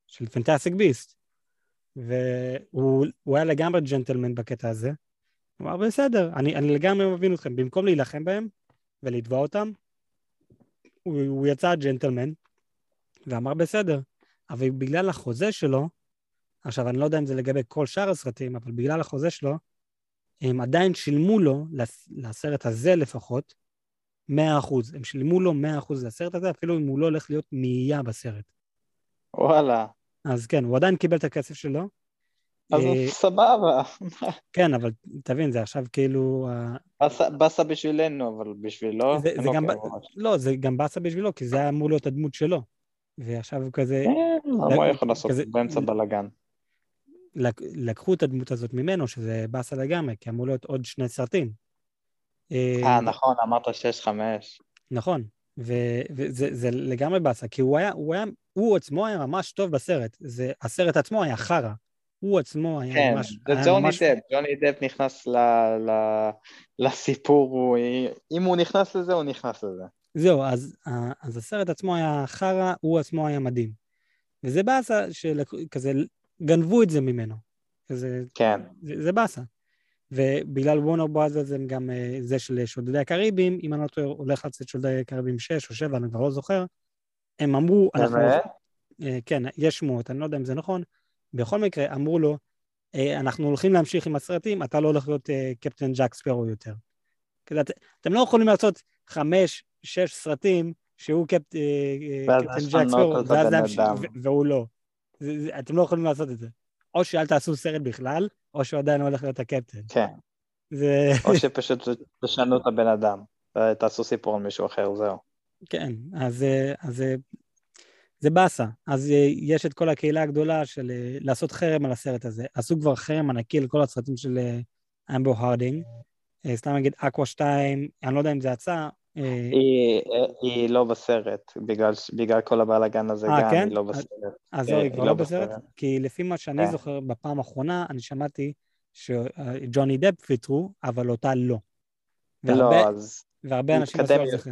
של 0.07 0.27
פנטסטיק 0.27 0.75
ביסט. 0.75 1.15
והוא 1.97 3.07
היה 3.37 3.45
לגמרי 3.45 3.81
ג'נטלמן 3.81 4.35
בקטע 4.35 4.69
הזה. 4.69 4.93
הוא 5.59 5.69
אמר, 5.69 5.77
בסדר, 5.77 6.33
אני, 6.37 6.57
אני 6.57 6.75
לגמרי 6.75 7.07
מבין 7.07 7.35
אתכם. 7.35 7.57
במקום 7.57 7.85
להילחם 7.85 8.25
בהם 8.25 8.49
ולתבוע 9.03 9.39
אותם, 9.39 9.71
הוא, 11.03 11.23
הוא 11.27 11.47
יצא 11.47 11.75
ג'נטלמן 11.75 12.31
ואמר, 13.27 13.55
בסדר. 13.55 14.01
אבל 14.51 14.71
בגלל 14.71 15.09
החוזה 15.09 15.53
שלו, 15.53 15.89
עכשיו, 16.65 16.89
אני 16.89 16.99
לא 16.99 17.05
יודע 17.05 17.19
אם 17.19 17.27
זה 17.27 17.35
לגבי 17.35 17.61
כל 17.69 17.87
שאר 17.87 18.11
הסרטים, 18.11 18.57
אבל 18.57 18.73
בגלל 18.73 19.01
החוזה 19.01 19.31
שלו, 19.31 19.59
הם 20.41 20.61
עדיין 20.61 20.95
שילמו 20.95 21.39
לו, 21.39 21.67
לסרט 22.17 22.67
הזה 22.67 22.97
לפחות, 22.97 23.55
100%. 24.31 24.35
הם 24.95 25.05
שילמו 25.05 25.41
לו 25.41 25.53
100% 25.53 25.95
לסרט 26.07 26.35
הזה, 26.35 26.51
אפילו 26.51 26.79
אם 26.79 26.87
הוא 26.87 26.99
לא 26.99 27.07
הולך 27.07 27.31
להיות 27.31 27.47
מאייה 27.53 28.03
בסרט. 28.03 28.45
וואלה. 29.37 29.87
אז 30.25 30.47
כן, 30.47 30.65
הוא 30.65 30.77
עדיין 30.77 30.97
קיבל 30.97 31.17
את 31.17 31.25
הכסף 31.25 31.55
שלו, 31.55 31.89
אז 32.73 32.81
אה, 32.85 33.07
סבבה. 33.09 33.83
כן, 34.53 34.75
אבל 34.75 34.91
תבין, 35.25 35.53
זה 35.53 35.63
עכשיו 35.63 35.85
כאילו... 35.93 36.49
באסה 37.39 37.65
בשבילנו, 37.65 38.37
אבל 38.37 38.53
בשבילו... 38.61 39.19
זה, 39.21 39.35
זה 39.43 39.49
גם, 39.55 39.67
לא, 40.17 40.39
זה 40.39 40.57
גם 40.57 40.77
באסה 40.77 41.01
בשבילו, 41.01 41.35
כי 41.35 41.47
זה 41.47 41.57
היה 41.57 41.69
אמור 41.69 41.89
להיות 41.89 42.07
הדמות 42.07 42.35
שלו. 42.35 42.63
ועכשיו 43.19 43.63
הוא 43.63 43.71
כזה... 43.73 44.05
כן, 44.05 44.51
מה 44.51 44.75
הוא 44.75 44.85
יכול 44.85 45.09
לעשות 45.09 45.31
באמצע 45.51 45.81
בלאגן? 45.81 46.27
לקחו 47.75 48.15
את 48.15 48.23
הדמות 48.23 48.51
הזאת 48.51 48.73
ממנו, 48.73 49.09
שזה 49.09 49.47
באסה 49.51 49.77
לגמרי, 49.77 50.15
כי 50.21 50.31
אמור 50.31 50.47
להיות 50.47 50.65
עוד 50.65 50.85
שני 50.85 51.09
סרטים. 51.09 51.51
אה, 52.53 52.81
אה 52.85 53.01
נכון, 53.01 53.35
אמרת 53.43 53.75
שש 53.75 54.01
חמש. 54.01 54.61
נכון, 54.91 55.25
וזה 55.59 56.71
לגמרי 56.71 57.21
באסה, 57.21 57.49
כי 57.49 57.61
הוא 57.61 57.79
היה, 57.79 57.93
הוא 57.93 58.15
היה, 58.15 58.25
הוא 58.53 58.77
עצמו 58.77 59.07
היה 59.07 59.19
ממש 59.19 59.53
טוב 59.53 59.71
בסרט. 59.71 60.17
זה, 60.21 60.53
הסרט 60.63 60.97
עצמו 60.97 61.23
היה 61.23 61.37
חרא. 61.37 61.73
הוא 62.21 62.39
עצמו 62.39 62.81
היה 62.81 62.95
כן, 62.95 63.13
ממש... 63.15 63.39
כן, 63.47 63.63
זה 63.63 63.71
ג'וני 63.71 63.81
ממש... 63.81 64.03
דפ, 64.03 64.19
ג'וני 64.33 64.57
דפ 64.57 64.83
נכנס 64.83 65.27
ל, 65.27 65.37
ל, 65.79 65.91
לסיפור, 66.79 67.51
הוא, 67.51 67.79
אם 68.33 68.43
הוא 68.43 68.57
נכנס 68.57 68.95
לזה, 68.95 69.13
הוא 69.13 69.23
נכנס 69.23 69.65
לזה. 69.65 69.83
זהו, 70.15 70.43
אז, 70.43 70.77
אז 71.23 71.37
הסרט 71.37 71.69
עצמו 71.69 71.97
היה 71.97 72.25
חרא, 72.27 72.75
הוא 72.81 72.99
עצמו 72.99 73.27
היה 73.27 73.39
מדהים. 73.39 73.71
וזה 74.45 74.63
באסה 74.63 75.13
שכזה 75.13 75.93
גנבו 76.43 76.83
את 76.83 76.91
זה 76.91 77.01
ממנו. 77.01 77.35
כזה, 77.89 78.23
כן. 78.35 78.61
זה, 78.83 79.03
זה 79.03 79.13
באסה. 79.13 79.41
ובגלל 80.13 80.79
וונר 80.79 81.07
בראזרס 81.07 81.53
הם 81.53 81.67
גם 81.67 81.91
אה, 81.91 82.19
זה 82.21 82.39
של 82.39 82.67
שודדי 82.67 82.99
הקריבים, 82.99 83.59
אם 83.63 83.75
אני 83.75 83.83
לא 83.83 83.87
טועה, 83.87 84.07
הולך 84.07 84.45
לצאת 84.45 84.69
שודדי 84.69 85.01
הקריבים 85.01 85.39
6 85.39 85.71
או 85.71 85.75
7, 85.75 85.97
אני 85.97 86.09
כבר 86.11 86.21
לא 86.21 86.31
זוכר. 86.31 86.65
הם 87.39 87.55
אמרו, 87.55 87.91
אנחנו... 87.95 88.19
אה, 89.03 89.19
כן, 89.27 89.43
יש 89.57 89.79
שמועות, 89.79 90.11
אני 90.11 90.19
לא 90.19 90.25
יודע 90.25 90.37
אם 90.37 90.45
זה 90.45 90.55
נכון. 90.55 90.83
בכל 91.35 91.61
מקרה, 91.61 91.95
אמרו 91.95 92.19
לו, 92.19 92.39
אה, 92.95 93.21
אנחנו 93.21 93.47
הולכים 93.47 93.73
להמשיך 93.73 94.07
עם 94.07 94.17
הסרטים, 94.17 94.63
אתה 94.63 94.81
לא 94.81 94.89
הולך 94.89 95.09
להיות 95.09 95.31
קפטן 95.61 95.93
ג'אק 95.93 96.15
ספרו 96.15 96.47
יותר. 96.49 96.75
אתם 98.01 98.13
לא 98.13 98.21
יכולים 98.21 98.47
לעשות 98.47 98.83
חמש, 99.07 99.65
שש 99.83 100.15
סרטים 100.15 100.73
שהוא 100.97 101.27
ואז 102.29 102.43
קפטן 102.45 102.83
ג'ק 102.85 102.89
ספרו, 102.89 103.15
ואז 103.27 103.53
להמשיך- 103.53 103.81
והוא 104.23 104.47
לא. 104.47 104.67
זה- 105.21 105.41
זה- 105.41 105.59
אתם 105.59 105.77
לא 105.77 105.83
יכולים 105.83 106.05
לעשות 106.05 106.31
את 106.31 106.39
זה. 106.39 106.49
או 106.95 107.05
שאל 107.05 107.27
תעשו 107.27 107.57
סרט 107.57 107.83
בכלל, 107.83 108.29
או 108.55 108.65
שהוא 108.65 108.79
עדיין 108.79 109.01
הולך 109.01 109.23
להיות 109.23 109.41
הקפטן. 109.41 109.79
כן, 109.89 110.07
זה... 110.71 111.13
או 111.25 111.37
שפשוט 111.37 111.89
תשנו 112.25 112.57
את 112.57 112.67
הבן 112.67 112.87
אדם, 112.87 113.23
ותעשו 113.59 114.05
סיפור 114.05 114.37
על 114.37 114.43
מישהו 114.43 114.67
אחר, 114.67 114.95
זהו. 114.95 115.19
כן, 115.71 115.93
אז, 116.15 116.43
אה, 116.43 116.75
אז 116.79 117.03
אה, 117.03 117.15
זה 118.19 118.31
באסה. 118.31 118.65
אז 118.87 119.11
אה, 119.11 119.27
יש 119.37 119.67
את 119.67 119.75
כל 119.75 119.89
הקהילה 119.89 120.23
הגדולה 120.23 120.67
של 120.67 120.93
לעשות 121.21 121.53
חרם 121.53 121.85
על 121.85 121.93
הסרט 121.93 122.25
הזה. 122.25 122.47
עשו 122.55 122.81
כבר 122.81 122.95
חרם 122.95 123.31
ענקי 123.31 123.61
לכל 123.61 123.83
הסרטים 123.83 124.17
של 124.17 124.39
אמבו 125.17 125.35
הרדינג. 125.37 125.85
סתם 126.55 126.71
נגיד 126.77 126.93
אקווה 126.99 127.27
2, 127.27 127.89
אני 128.05 128.15
לא 128.15 128.19
יודע 128.21 128.33
אם 128.33 128.41
זה 128.41 128.49
יצא. 128.49 128.89
אה, 129.17 129.49
היא, 129.53 130.03
היא 130.43 130.71
לא 130.71 130.85
בסרט, 130.85 131.53
בגלל, 131.57 131.93
בגלל 132.13 132.41
כל 132.41 132.61
הבלאגן 132.61 133.11
הזה 133.11 133.27
אה, 133.27 133.43
גם, 133.43 133.51
כן? 133.51 133.69
היא 133.69 133.75
לא 133.75 133.83
בסרט. 133.83 134.07
אז 134.53 134.61
אה, 134.61 134.65
זהו, 134.65 134.77
היא 134.77 134.85
היא 134.85 134.93
כבר 134.93 135.05
לא 135.05 135.07
לא 135.07 135.15
בסרט? 135.15 135.51
כי 135.77 135.99
לפי 135.99 136.23
מה 136.23 136.37
שאני 136.37 136.65
כן. 136.65 136.71
זוכר, 136.71 137.01
בפעם 137.01 137.39
האחרונה, 137.39 137.87
אני 137.91 138.01
שמעתי 138.01 138.53
שג'וני 138.93 139.99
דפ 139.99 140.31
ויתרו, 140.31 140.73
אבל 140.85 141.11
אותה 141.11 141.35
לא. 141.35 141.59
והרבה, 142.45 142.83
לא, 142.83 142.89
אז 142.89 143.25
והרבה 143.45 143.77
אנשים 143.77 144.01
עשו 144.01 144.15
על 144.15 144.27
זה. 144.31 144.51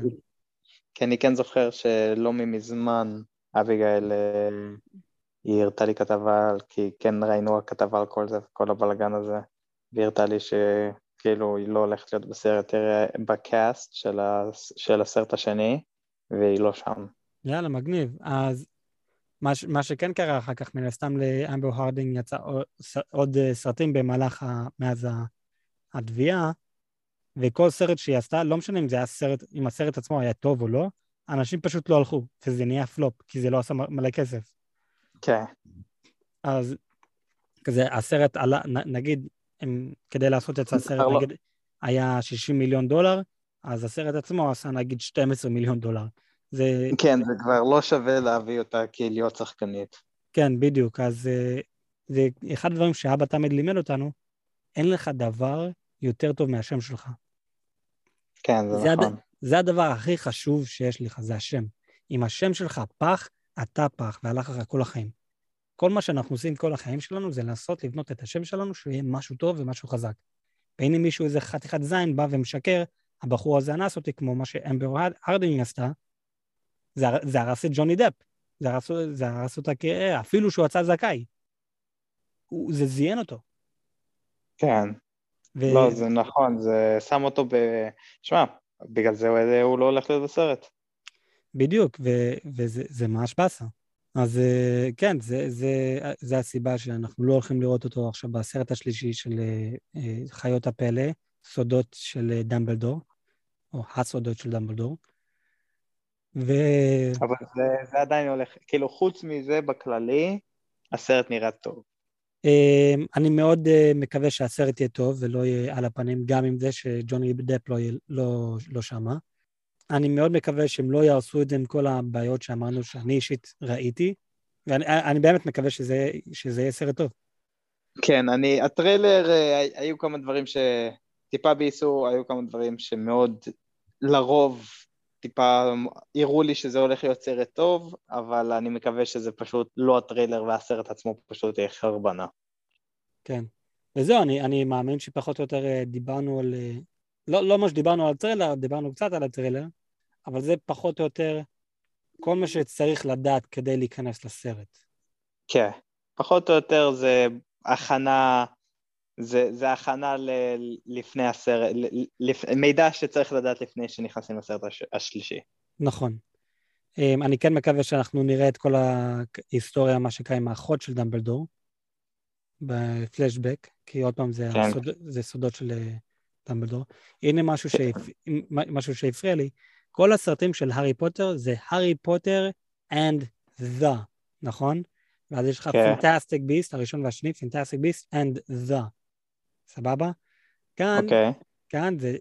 כי 0.95 1.05
אני 1.05 1.19
כן 1.19 1.35
זוכר 1.35 1.71
שלא 1.71 2.33
מזמן 2.33 3.21
אביגיל, 3.55 4.13
אה, 4.13 4.49
היא 5.45 5.63
הראתה 5.63 5.85
לי 5.85 5.95
כתבה, 5.95 6.51
כי 6.69 6.91
כן 6.99 7.25
ראינו 7.25 7.67
כתבה 7.67 8.01
על 8.01 8.07
כל 8.07 8.29
זה, 8.29 8.39
כל 8.53 8.71
הבלאגן 8.71 9.15
הזה, 9.15 9.39
והיא 9.93 10.05
הראתה 10.05 10.27
לי 10.27 10.37
שכאילו 11.25 11.57
היא 11.57 11.69
לא 11.69 11.79
הולכת 11.79 12.13
להיות 12.13 12.27
בסרט, 12.27 12.75
אה, 12.75 13.07
בקאסט 13.19 13.95
של, 13.95 14.21
ה, 14.21 14.45
של 14.77 15.01
הסרט 15.01 15.33
השני, 15.33 15.83
והיא 16.31 16.61
לא 16.61 16.73
שם. 16.73 17.07
יאללה, 17.45 17.69
מגניב. 17.69 18.17
אז 18.21 18.67
מה, 19.41 19.55
ש- 19.55 19.65
מה 19.65 19.83
שכן 19.83 20.13
קרה 20.13 20.39
אחר 20.39 20.55
כך, 20.55 20.75
מן 20.75 20.87
הסתם 20.87 21.17
לאמבר 21.17 21.69
הרדינג 21.75 22.17
יצא 22.17 22.37
עוד, 22.43 22.65
עוד 23.09 23.37
אה, 23.37 23.55
סרטים 23.55 23.93
במהלך, 23.93 24.43
ה, 24.43 24.67
מאז 24.79 25.07
התביעה, 25.95 26.53
וכל 27.37 27.71
סרט 27.71 27.99
שהיא 27.99 28.17
עשתה, 28.17 28.45
לא 28.45 28.57
משנה 28.57 28.79
אם 28.79 28.89
זה 28.89 28.97
היה 28.97 29.07
סרט, 29.07 29.45
אם 29.55 29.67
הסרט 29.67 29.99
עצמו 29.99 30.21
היה 30.21 30.33
טוב 30.33 30.63
או 30.63 30.69
לא, 30.69 30.89
אנשים 31.29 31.61
פשוט 31.61 31.89
לא 31.89 31.97
הלכו, 31.97 32.23
וזה 32.47 32.65
נהיה 32.65 32.87
פלופ, 32.87 33.15
כי 33.29 33.41
זה 33.41 33.51
לא 33.51 33.59
עשה 33.59 33.75
מלא 33.75 34.11
כסף. 34.11 34.53
כן, 35.23 35.45
אז 36.43 36.77
כזה, 37.65 37.93
הסרט 37.93 38.37
עלה, 38.37 38.61
נ, 38.67 38.97
נגיד, 38.97 39.29
הם, 39.65 39.93
כדי 40.11 40.31
לעשות 40.31 40.61
את 40.61 40.73
הסרט, 40.73 40.99
לא. 40.99 41.17
נגיד, 41.21 41.33
היה 41.83 42.23
60 42.23 42.59
מיליון 42.59 42.89
דולר, 42.89 43.21
אז 43.65 43.85
הסרט 43.85 44.15
עצמו 44.15 44.51
עשה 44.51 44.71
נגיד 44.71 45.01
12 45.01 45.51
מיליון 45.51 45.81
דולר. 45.81 46.07
זה, 46.51 46.89
כן, 46.99 47.25
זה 47.25 47.33
כבר 47.43 47.63
לא 47.63 47.83
שווה 47.83 48.21
להביא 48.21 48.59
אותה 48.59 48.87
כלהיות 48.87 49.37
שחקנית. 49.37 49.97
כן, 50.33 50.61
בדיוק. 50.61 51.01
אז 51.01 51.27
אה, 51.27 51.61
זה 52.07 52.27
אחד 52.53 52.73
הדברים 52.73 52.95
שאבא 52.95 53.27
תמיד 53.27 53.53
לימד 53.53 53.77
אותנו, 53.77 54.11
אין 54.77 54.91
לך 54.91 55.09
דבר 55.15 55.69
יותר 56.03 56.33
טוב 56.33 56.51
מהשם 56.51 56.81
שלך. 56.81 57.09
כן, 58.43 58.69
זה 58.71 58.79
זה 58.79 58.93
הד- 58.93 58.99
נכון. 59.01 59.17
זה 59.41 59.59
הדבר 59.59 59.83
הכי 59.83 60.19
חשוב 60.19 60.67
שיש 60.67 61.03
לך, 61.03 61.21
זה 61.21 61.35
השם. 61.35 61.65
אם 62.11 62.23
השם 62.23 62.55
שלך 62.55 62.81
פח, 62.99 63.29
אתה 63.63 63.87
פח, 63.89 64.21
והלך 64.23 64.51
לך 64.51 64.57
כל 64.69 64.81
החיים. 64.83 65.11
כל 65.77 65.91
מה 65.91 66.03
שאנחנו 66.03 66.35
עושים 66.35 66.57
כל 66.57 66.73
החיים 66.73 67.01
שלנו 67.01 67.33
זה 67.33 67.43
לנסות 67.43 67.85
לבנות 67.85 68.13
את 68.13 68.23
השם 68.23 68.45
שלנו, 68.45 68.75
שהוא 68.75 68.93
יהיה 68.93 69.03
משהו 69.03 69.37
טוב 69.37 69.61
ומשהו 69.61 69.89
חזק. 69.89 70.13
והנה 70.79 70.99
מישהו, 70.99 71.25
איזה 71.25 71.41
חתיכת 71.41 71.83
זין, 71.83 72.17
בא 72.17 72.27
ומשקר, 72.31 72.83
הבחור 73.23 73.59
הזה 73.59 73.75
אנס 73.75 73.97
אותי, 73.97 74.13
כמו 74.13 74.35
מה 74.35 74.45
שאמבר 74.45 74.87
הרדינג 75.27 75.61
עשתה, 75.61 75.89
זה, 76.95 77.07
זה 77.23 77.41
הרס 77.41 77.65
את 77.65 77.71
ג'וני 77.75 77.97
דפ. 77.97 78.13
זה 78.61 78.71
הרס, 78.71 78.91
זה 79.11 79.29
הרס 79.29 79.57
אותה 79.57 79.73
כ... 79.79 79.85
אפילו 80.21 80.51
שהוא 80.51 80.67
יצא 80.67 80.83
זכאי. 80.83 81.25
הוא, 82.47 82.73
זה 82.75 82.87
זיין 82.87 83.19
אותו. 83.19 83.39
כן, 84.57 84.89
ו... 85.57 85.75
לא, 85.75 85.91
זה 85.91 86.09
נכון, 86.09 86.59
זה 86.59 86.97
שם 87.01 87.25
אותו 87.25 87.45
ב... 87.45 87.55
שמע, 88.23 88.45
בגלל 88.83 89.15
זה 89.15 89.29
הוא- 89.29 89.63
הוא 89.63 89.79
לא 89.79 89.85
הולך 89.85 90.11
להיות 90.11 90.23
בסרט. 90.25 90.67
בדיוק, 91.55 91.97
ו- 92.01 92.35
וזה 92.57 92.83
זה 92.89 93.09
ממש 93.09 93.35
באסה. 93.39 93.65
אז 94.15 94.39
אה, 94.39 94.89
כן, 94.97 95.21
זה, 95.21 95.51
זה, 95.51 95.99
זה 96.19 96.39
הסיבה 96.39 96.79
שאנחנו 96.79 97.25
לא 97.25 97.33
הולכים 97.33 97.63
לראות 97.63 97.85
אותו 97.85 98.09
עכשיו 98.09 98.31
בסרט 98.33 98.71
השלישי 98.71 99.13
של 99.13 99.33
אה, 99.39 99.71
אה, 99.97 100.19
חיות 100.31 100.67
הפלא, 100.67 101.03
סודות 101.45 101.87
של 101.93 102.41
דמבלדור, 102.45 103.01
או 103.73 103.83
הסודות 103.95 104.39
של 104.39 104.51
דמבלדור. 104.51 104.97
ו... 106.37 106.53
אבל 107.21 107.35
זה, 107.55 107.91
זה 107.91 108.01
עדיין 108.01 108.29
הולך, 108.29 108.49
כאילו 108.67 108.89
חוץ 108.89 109.25
מזה 109.25 109.61
בכללי, 109.61 110.39
הסרט 110.93 111.31
נראה 111.31 111.51
טוב. 111.51 111.83
אה, 112.45 112.95
אני 113.17 113.31
מאוד 113.31 113.69
מקווה 113.95 114.31
שהסרט 114.31 114.81
יהיה 114.81 114.89
טוב 114.89 115.17
ולא 115.21 115.47
יהיה 115.47 115.77
על 115.77 115.85
הפנים, 115.85 116.23
גם 116.27 116.45
עם 116.45 116.59
זה 116.59 116.73
שג'וני 116.73 117.33
דפ 117.33 117.69
לא, 117.69 117.77
לא, 118.09 118.57
לא 118.73 118.83
שמה. 118.83 119.17
אני 119.91 120.09
מאוד 120.09 120.33
מקווה 120.33 120.69
שהם 120.69 120.91
לא 120.91 121.05
יהרסו 121.05 121.43
את 121.43 121.49
זה 121.49 121.57
עם 121.57 121.65
כל 121.65 121.87
הבעיות 121.87 122.43
שאמרנו 122.43 122.85
שאני 122.85 123.15
אישית 123.15 123.55
ראיתי, 123.63 124.15
ואני 124.67 124.87
אני 124.87 125.21
באמת 125.21 125.47
מקווה 125.47 125.71
שזה, 125.71 126.11
שזה 126.33 126.61
יהיה 126.61 126.73
סרט 126.73 126.97
טוב. 126.97 127.13
כן, 128.03 128.29
אני, 128.29 128.61
הטריילר, 128.63 129.31
אה, 129.31 129.67
היו 129.75 129.99
כמה 129.99 130.19
דברים 130.19 130.45
שטיפה 130.47 131.55
בייסו, 131.55 132.07
היו 132.07 132.27
כמה 132.27 132.43
דברים 132.43 132.79
שמאוד, 132.79 133.45
לרוב, 134.03 134.69
טיפה 135.21 135.73
הראו 136.15 136.43
לי 136.43 136.55
שזה 136.55 136.79
הולך 136.79 137.05
להיות 137.05 137.23
סרט 137.23 137.49
טוב, 137.53 137.95
אבל 138.11 138.53
אני 138.53 138.69
מקווה 138.69 139.05
שזה 139.05 139.33
פשוט 139.33 139.69
לא 139.77 139.99
הטריילר 139.99 140.45
והסרט 140.45 140.91
עצמו 140.91 141.17
פשוט 141.27 141.59
יהיה 141.59 141.69
חרבנה. 141.69 142.27
כן. 143.25 143.45
וזהו, 143.97 144.23
אני, 144.23 144.41
אני 144.41 144.65
מאמין 144.65 144.99
שפחות 144.99 145.39
או 145.39 145.45
יותר 145.45 145.65
אה, 145.65 145.83
דיברנו 145.87 146.41
על... 146.41 146.55
לא, 147.29 147.49
לא 147.49 147.59
מה 147.59 147.69
שדיברנו 147.69 148.07
על 148.07 148.15
הטריילר, 148.15 148.55
דיברנו 148.55 148.95
קצת 148.95 149.13
על 149.13 149.23
הטריילר, 149.23 149.65
אבל 150.27 150.41
זה 150.41 150.55
פחות 150.67 150.99
או 150.99 151.05
יותר 151.05 151.41
כל 152.21 152.37
מה 152.37 152.47
שצריך 152.47 153.07
לדעת 153.07 153.47
כדי 153.47 153.77
להיכנס 153.77 154.25
לסרט. 154.25 154.79
כן, 155.49 155.71
פחות 156.15 156.51
או 156.51 156.55
יותר 156.55 156.93
זה 156.93 157.27
הכנה, 157.65 158.45
זה, 159.21 159.53
זה 159.53 159.73
הכנה 159.73 160.17
ל, 160.17 160.31
לפני 160.87 161.27
הסרט, 161.27 161.71
ל, 161.75 161.87
לפ, 162.21 162.45
מידע 162.57 162.93
שצריך 162.93 163.33
לדעת 163.33 163.61
לפני 163.61 163.89
שנכנסים 163.89 164.39
לסרט 164.39 164.65
הש, 164.65 164.83
השלישי. 164.93 165.41
נכון. 165.81 166.17
אה, 166.99 167.15
אני 167.23 167.39
כן 167.39 167.55
מקווה 167.55 167.83
שאנחנו 167.83 168.23
נראה 168.23 168.49
את 168.49 168.57
כל 168.57 168.75
ההיסטוריה, 168.75 169.99
מה 169.99 170.11
שקרה 170.11 170.37
עם 170.37 170.49
האחות 170.49 170.83
של 170.83 170.95
דמבלדור, 170.95 171.47
בפלשבק, 172.61 173.69
כי 173.87 174.03
עוד 174.03 174.15
פעם 174.15 174.33
זה, 174.33 174.49
כן. 174.53 174.61
הסוד, 174.61 174.89
זה 175.01 175.23
סודות 175.23 175.55
של 175.55 175.71
אה, 175.71 175.95
דמבלדור. 176.49 176.85
הנה 177.23 177.43
משהו, 177.43 177.71
שהפ... 177.71 177.97
משהו 178.51 178.95
שהפריע 178.95 179.35
לי, 179.35 179.51
כל 179.93 180.13
הסרטים 180.13 180.55
של 180.55 180.71
הארי 180.71 180.95
פוטר 180.95 181.37
זה 181.37 181.55
הארי 181.69 181.95
פוטר 181.95 182.51
and 182.95 183.25
the, 183.61 183.87
נכון? 184.43 184.83
ואז 185.31 185.47
יש 185.47 185.59
לך 185.59 185.69
כן. 185.73 185.95
Fantastic 185.95 186.43
Beasts, 186.43 186.75
הראשון 186.75 187.05
והשני, 187.05 187.33
Fantastic 187.33 187.81
Beasts 187.81 188.15
and 188.15 188.39
the. 188.71 188.81
סבבה? 189.69 190.11
כאן, 190.77 191.05
אוקיי, 191.05 191.33
כאן 191.69 191.99
זה 191.99 192.17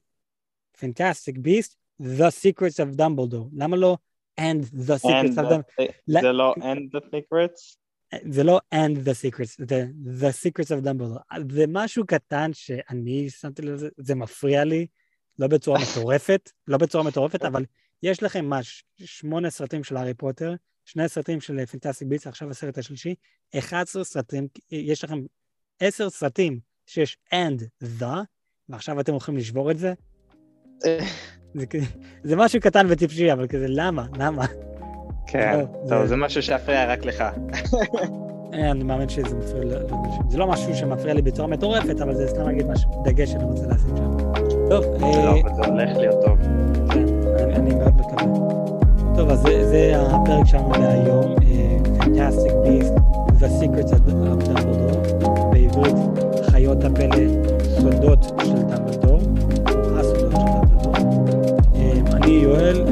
Fantastic 0.79 1.37
Beasts, 1.37 1.75
the 2.01 2.05
secrets 2.41 2.75
of 2.85 2.97
Dumbledore. 2.99 3.49
למה 3.53 3.77
לא 3.77 3.97
and 4.39 4.63
the 4.65 4.97
secrets 5.07 5.35
And 5.35 5.37
of 5.37 5.41
Dumbledore? 5.41 5.81
the- 5.81 5.91
לא- 6.07 6.21
זה 6.21 6.31
לא 6.31 6.53
and 6.57 6.95
the 6.97 6.99
secrets? 6.99 7.77
זה 8.31 8.43
לא 8.43 8.59
and 8.75 8.97
the 9.05 9.35
secrets, 9.35 9.65
זה 9.67 9.85
the 10.19 10.31
secrets 10.47 10.67
of 10.67 10.85
Dumbledore. 10.85 11.41
זה 11.51 11.65
משהו 11.67 12.05
קטן 12.05 12.51
שאני 12.53 13.29
שמתי 13.29 13.61
לזה, 13.61 13.89
זה 13.97 14.15
מפריע 14.15 14.63
לי, 14.63 14.87
לא 15.39 15.47
בצורה 15.47 15.79
מטורפת, 15.91 16.51
לא 16.67 16.77
בצורה 16.77 17.03
מטורפת, 17.03 17.45
אבל 17.45 17.65
יש 18.03 18.23
לכם 18.23 18.45
מה, 18.45 18.59
שמונה 18.97 19.49
סרטים 19.49 19.83
של 19.83 19.97
הארי 19.97 20.13
פוטר, 20.13 20.53
שני 20.85 21.09
סרטים 21.09 21.41
של 21.41 21.65
פנטסטיק 21.65 22.07
ביטס, 22.07 22.27
עכשיו 22.27 22.49
הסרט 22.49 22.77
השלישי, 22.77 23.15
11 23.57 24.03
סרטים, 24.03 24.47
יש 24.71 25.03
לכם 25.03 25.19
עשר 25.79 26.09
סרטים 26.09 26.59
שיש 26.85 27.17
and 27.33 27.85
the, 27.99 28.05
ועכשיו 28.69 28.99
אתם 28.99 29.11
הולכים 29.11 29.37
לשבור 29.37 29.71
את 29.71 29.77
זה? 29.77 29.93
זה, 31.53 31.65
כ- 31.69 31.75
זה 32.23 32.35
משהו 32.35 32.61
קטן 32.61 32.85
וטיפשי, 32.89 33.33
אבל 33.33 33.47
כזה, 33.47 33.65
למה? 33.69 34.07
למה? 34.17 34.45
כן, 35.27 35.59
לא, 35.59 35.89
טוב, 35.89 36.05
זה- 36.05 36.15
משהו 36.15 36.41
שיפריע 36.41 36.91
רק 36.93 37.05
לך. 37.05 37.23
אה, 38.53 38.71
אני 38.71 38.83
מאמין 38.83 39.09
שזה 39.09 39.35
מפריע 39.35 39.63
ל- 39.63 39.67
לאנשים. 39.73 40.21
זה 40.29 40.37
לא 40.37 40.47
משהו 40.47 40.75
שמפריע 40.75 41.13
לי 41.13 41.21
בצורה 41.21 41.47
מטורפת, 41.47 42.01
אבל 42.01 42.15
זה 42.15 42.27
סתם 42.27 42.45
להגיד 42.45 42.67
משהו, 42.67 43.03
דגש 43.05 43.29
שאני 43.31 43.43
רוצה 43.43 43.63
לשים 43.67 43.97
שם. 43.97 44.11
טוב, 44.69 44.83
אה, 45.03 45.25
לא, 45.25 45.31
אבל 45.41 45.55
זה 45.55 45.71
הולך 45.71 45.97
להיות 45.97 46.25
טוב. 46.25 46.37
כן, 46.89 47.05
אני, 47.55 47.75
מאוד 47.75 47.93
מקווה. 47.95 48.23
טוב, 49.15 49.29
אז 49.29 49.39
זה, 49.39 49.93
הפרק 49.97 50.45
שלנו 50.45 50.71
להיום, 50.71 51.35
Fantastic 51.99 52.51
Beast, 52.65 52.93
The 53.39 53.47
Secrets 53.61 53.91
of 53.91 53.99
of 54.09 54.47
Dumbledore, 54.47 55.25
בעברית 55.51 55.95
חיות 56.51 56.83
הפלא, 56.83 57.15
סודות 57.79 58.23
של 58.43 58.53
דמבלדור, 58.61 59.19
הסודות 59.99 60.31
של 60.31 60.37
דמבלדור. 60.37 60.93
אה, 61.75 61.91
אני 62.13 62.31
יואל, 62.31 62.83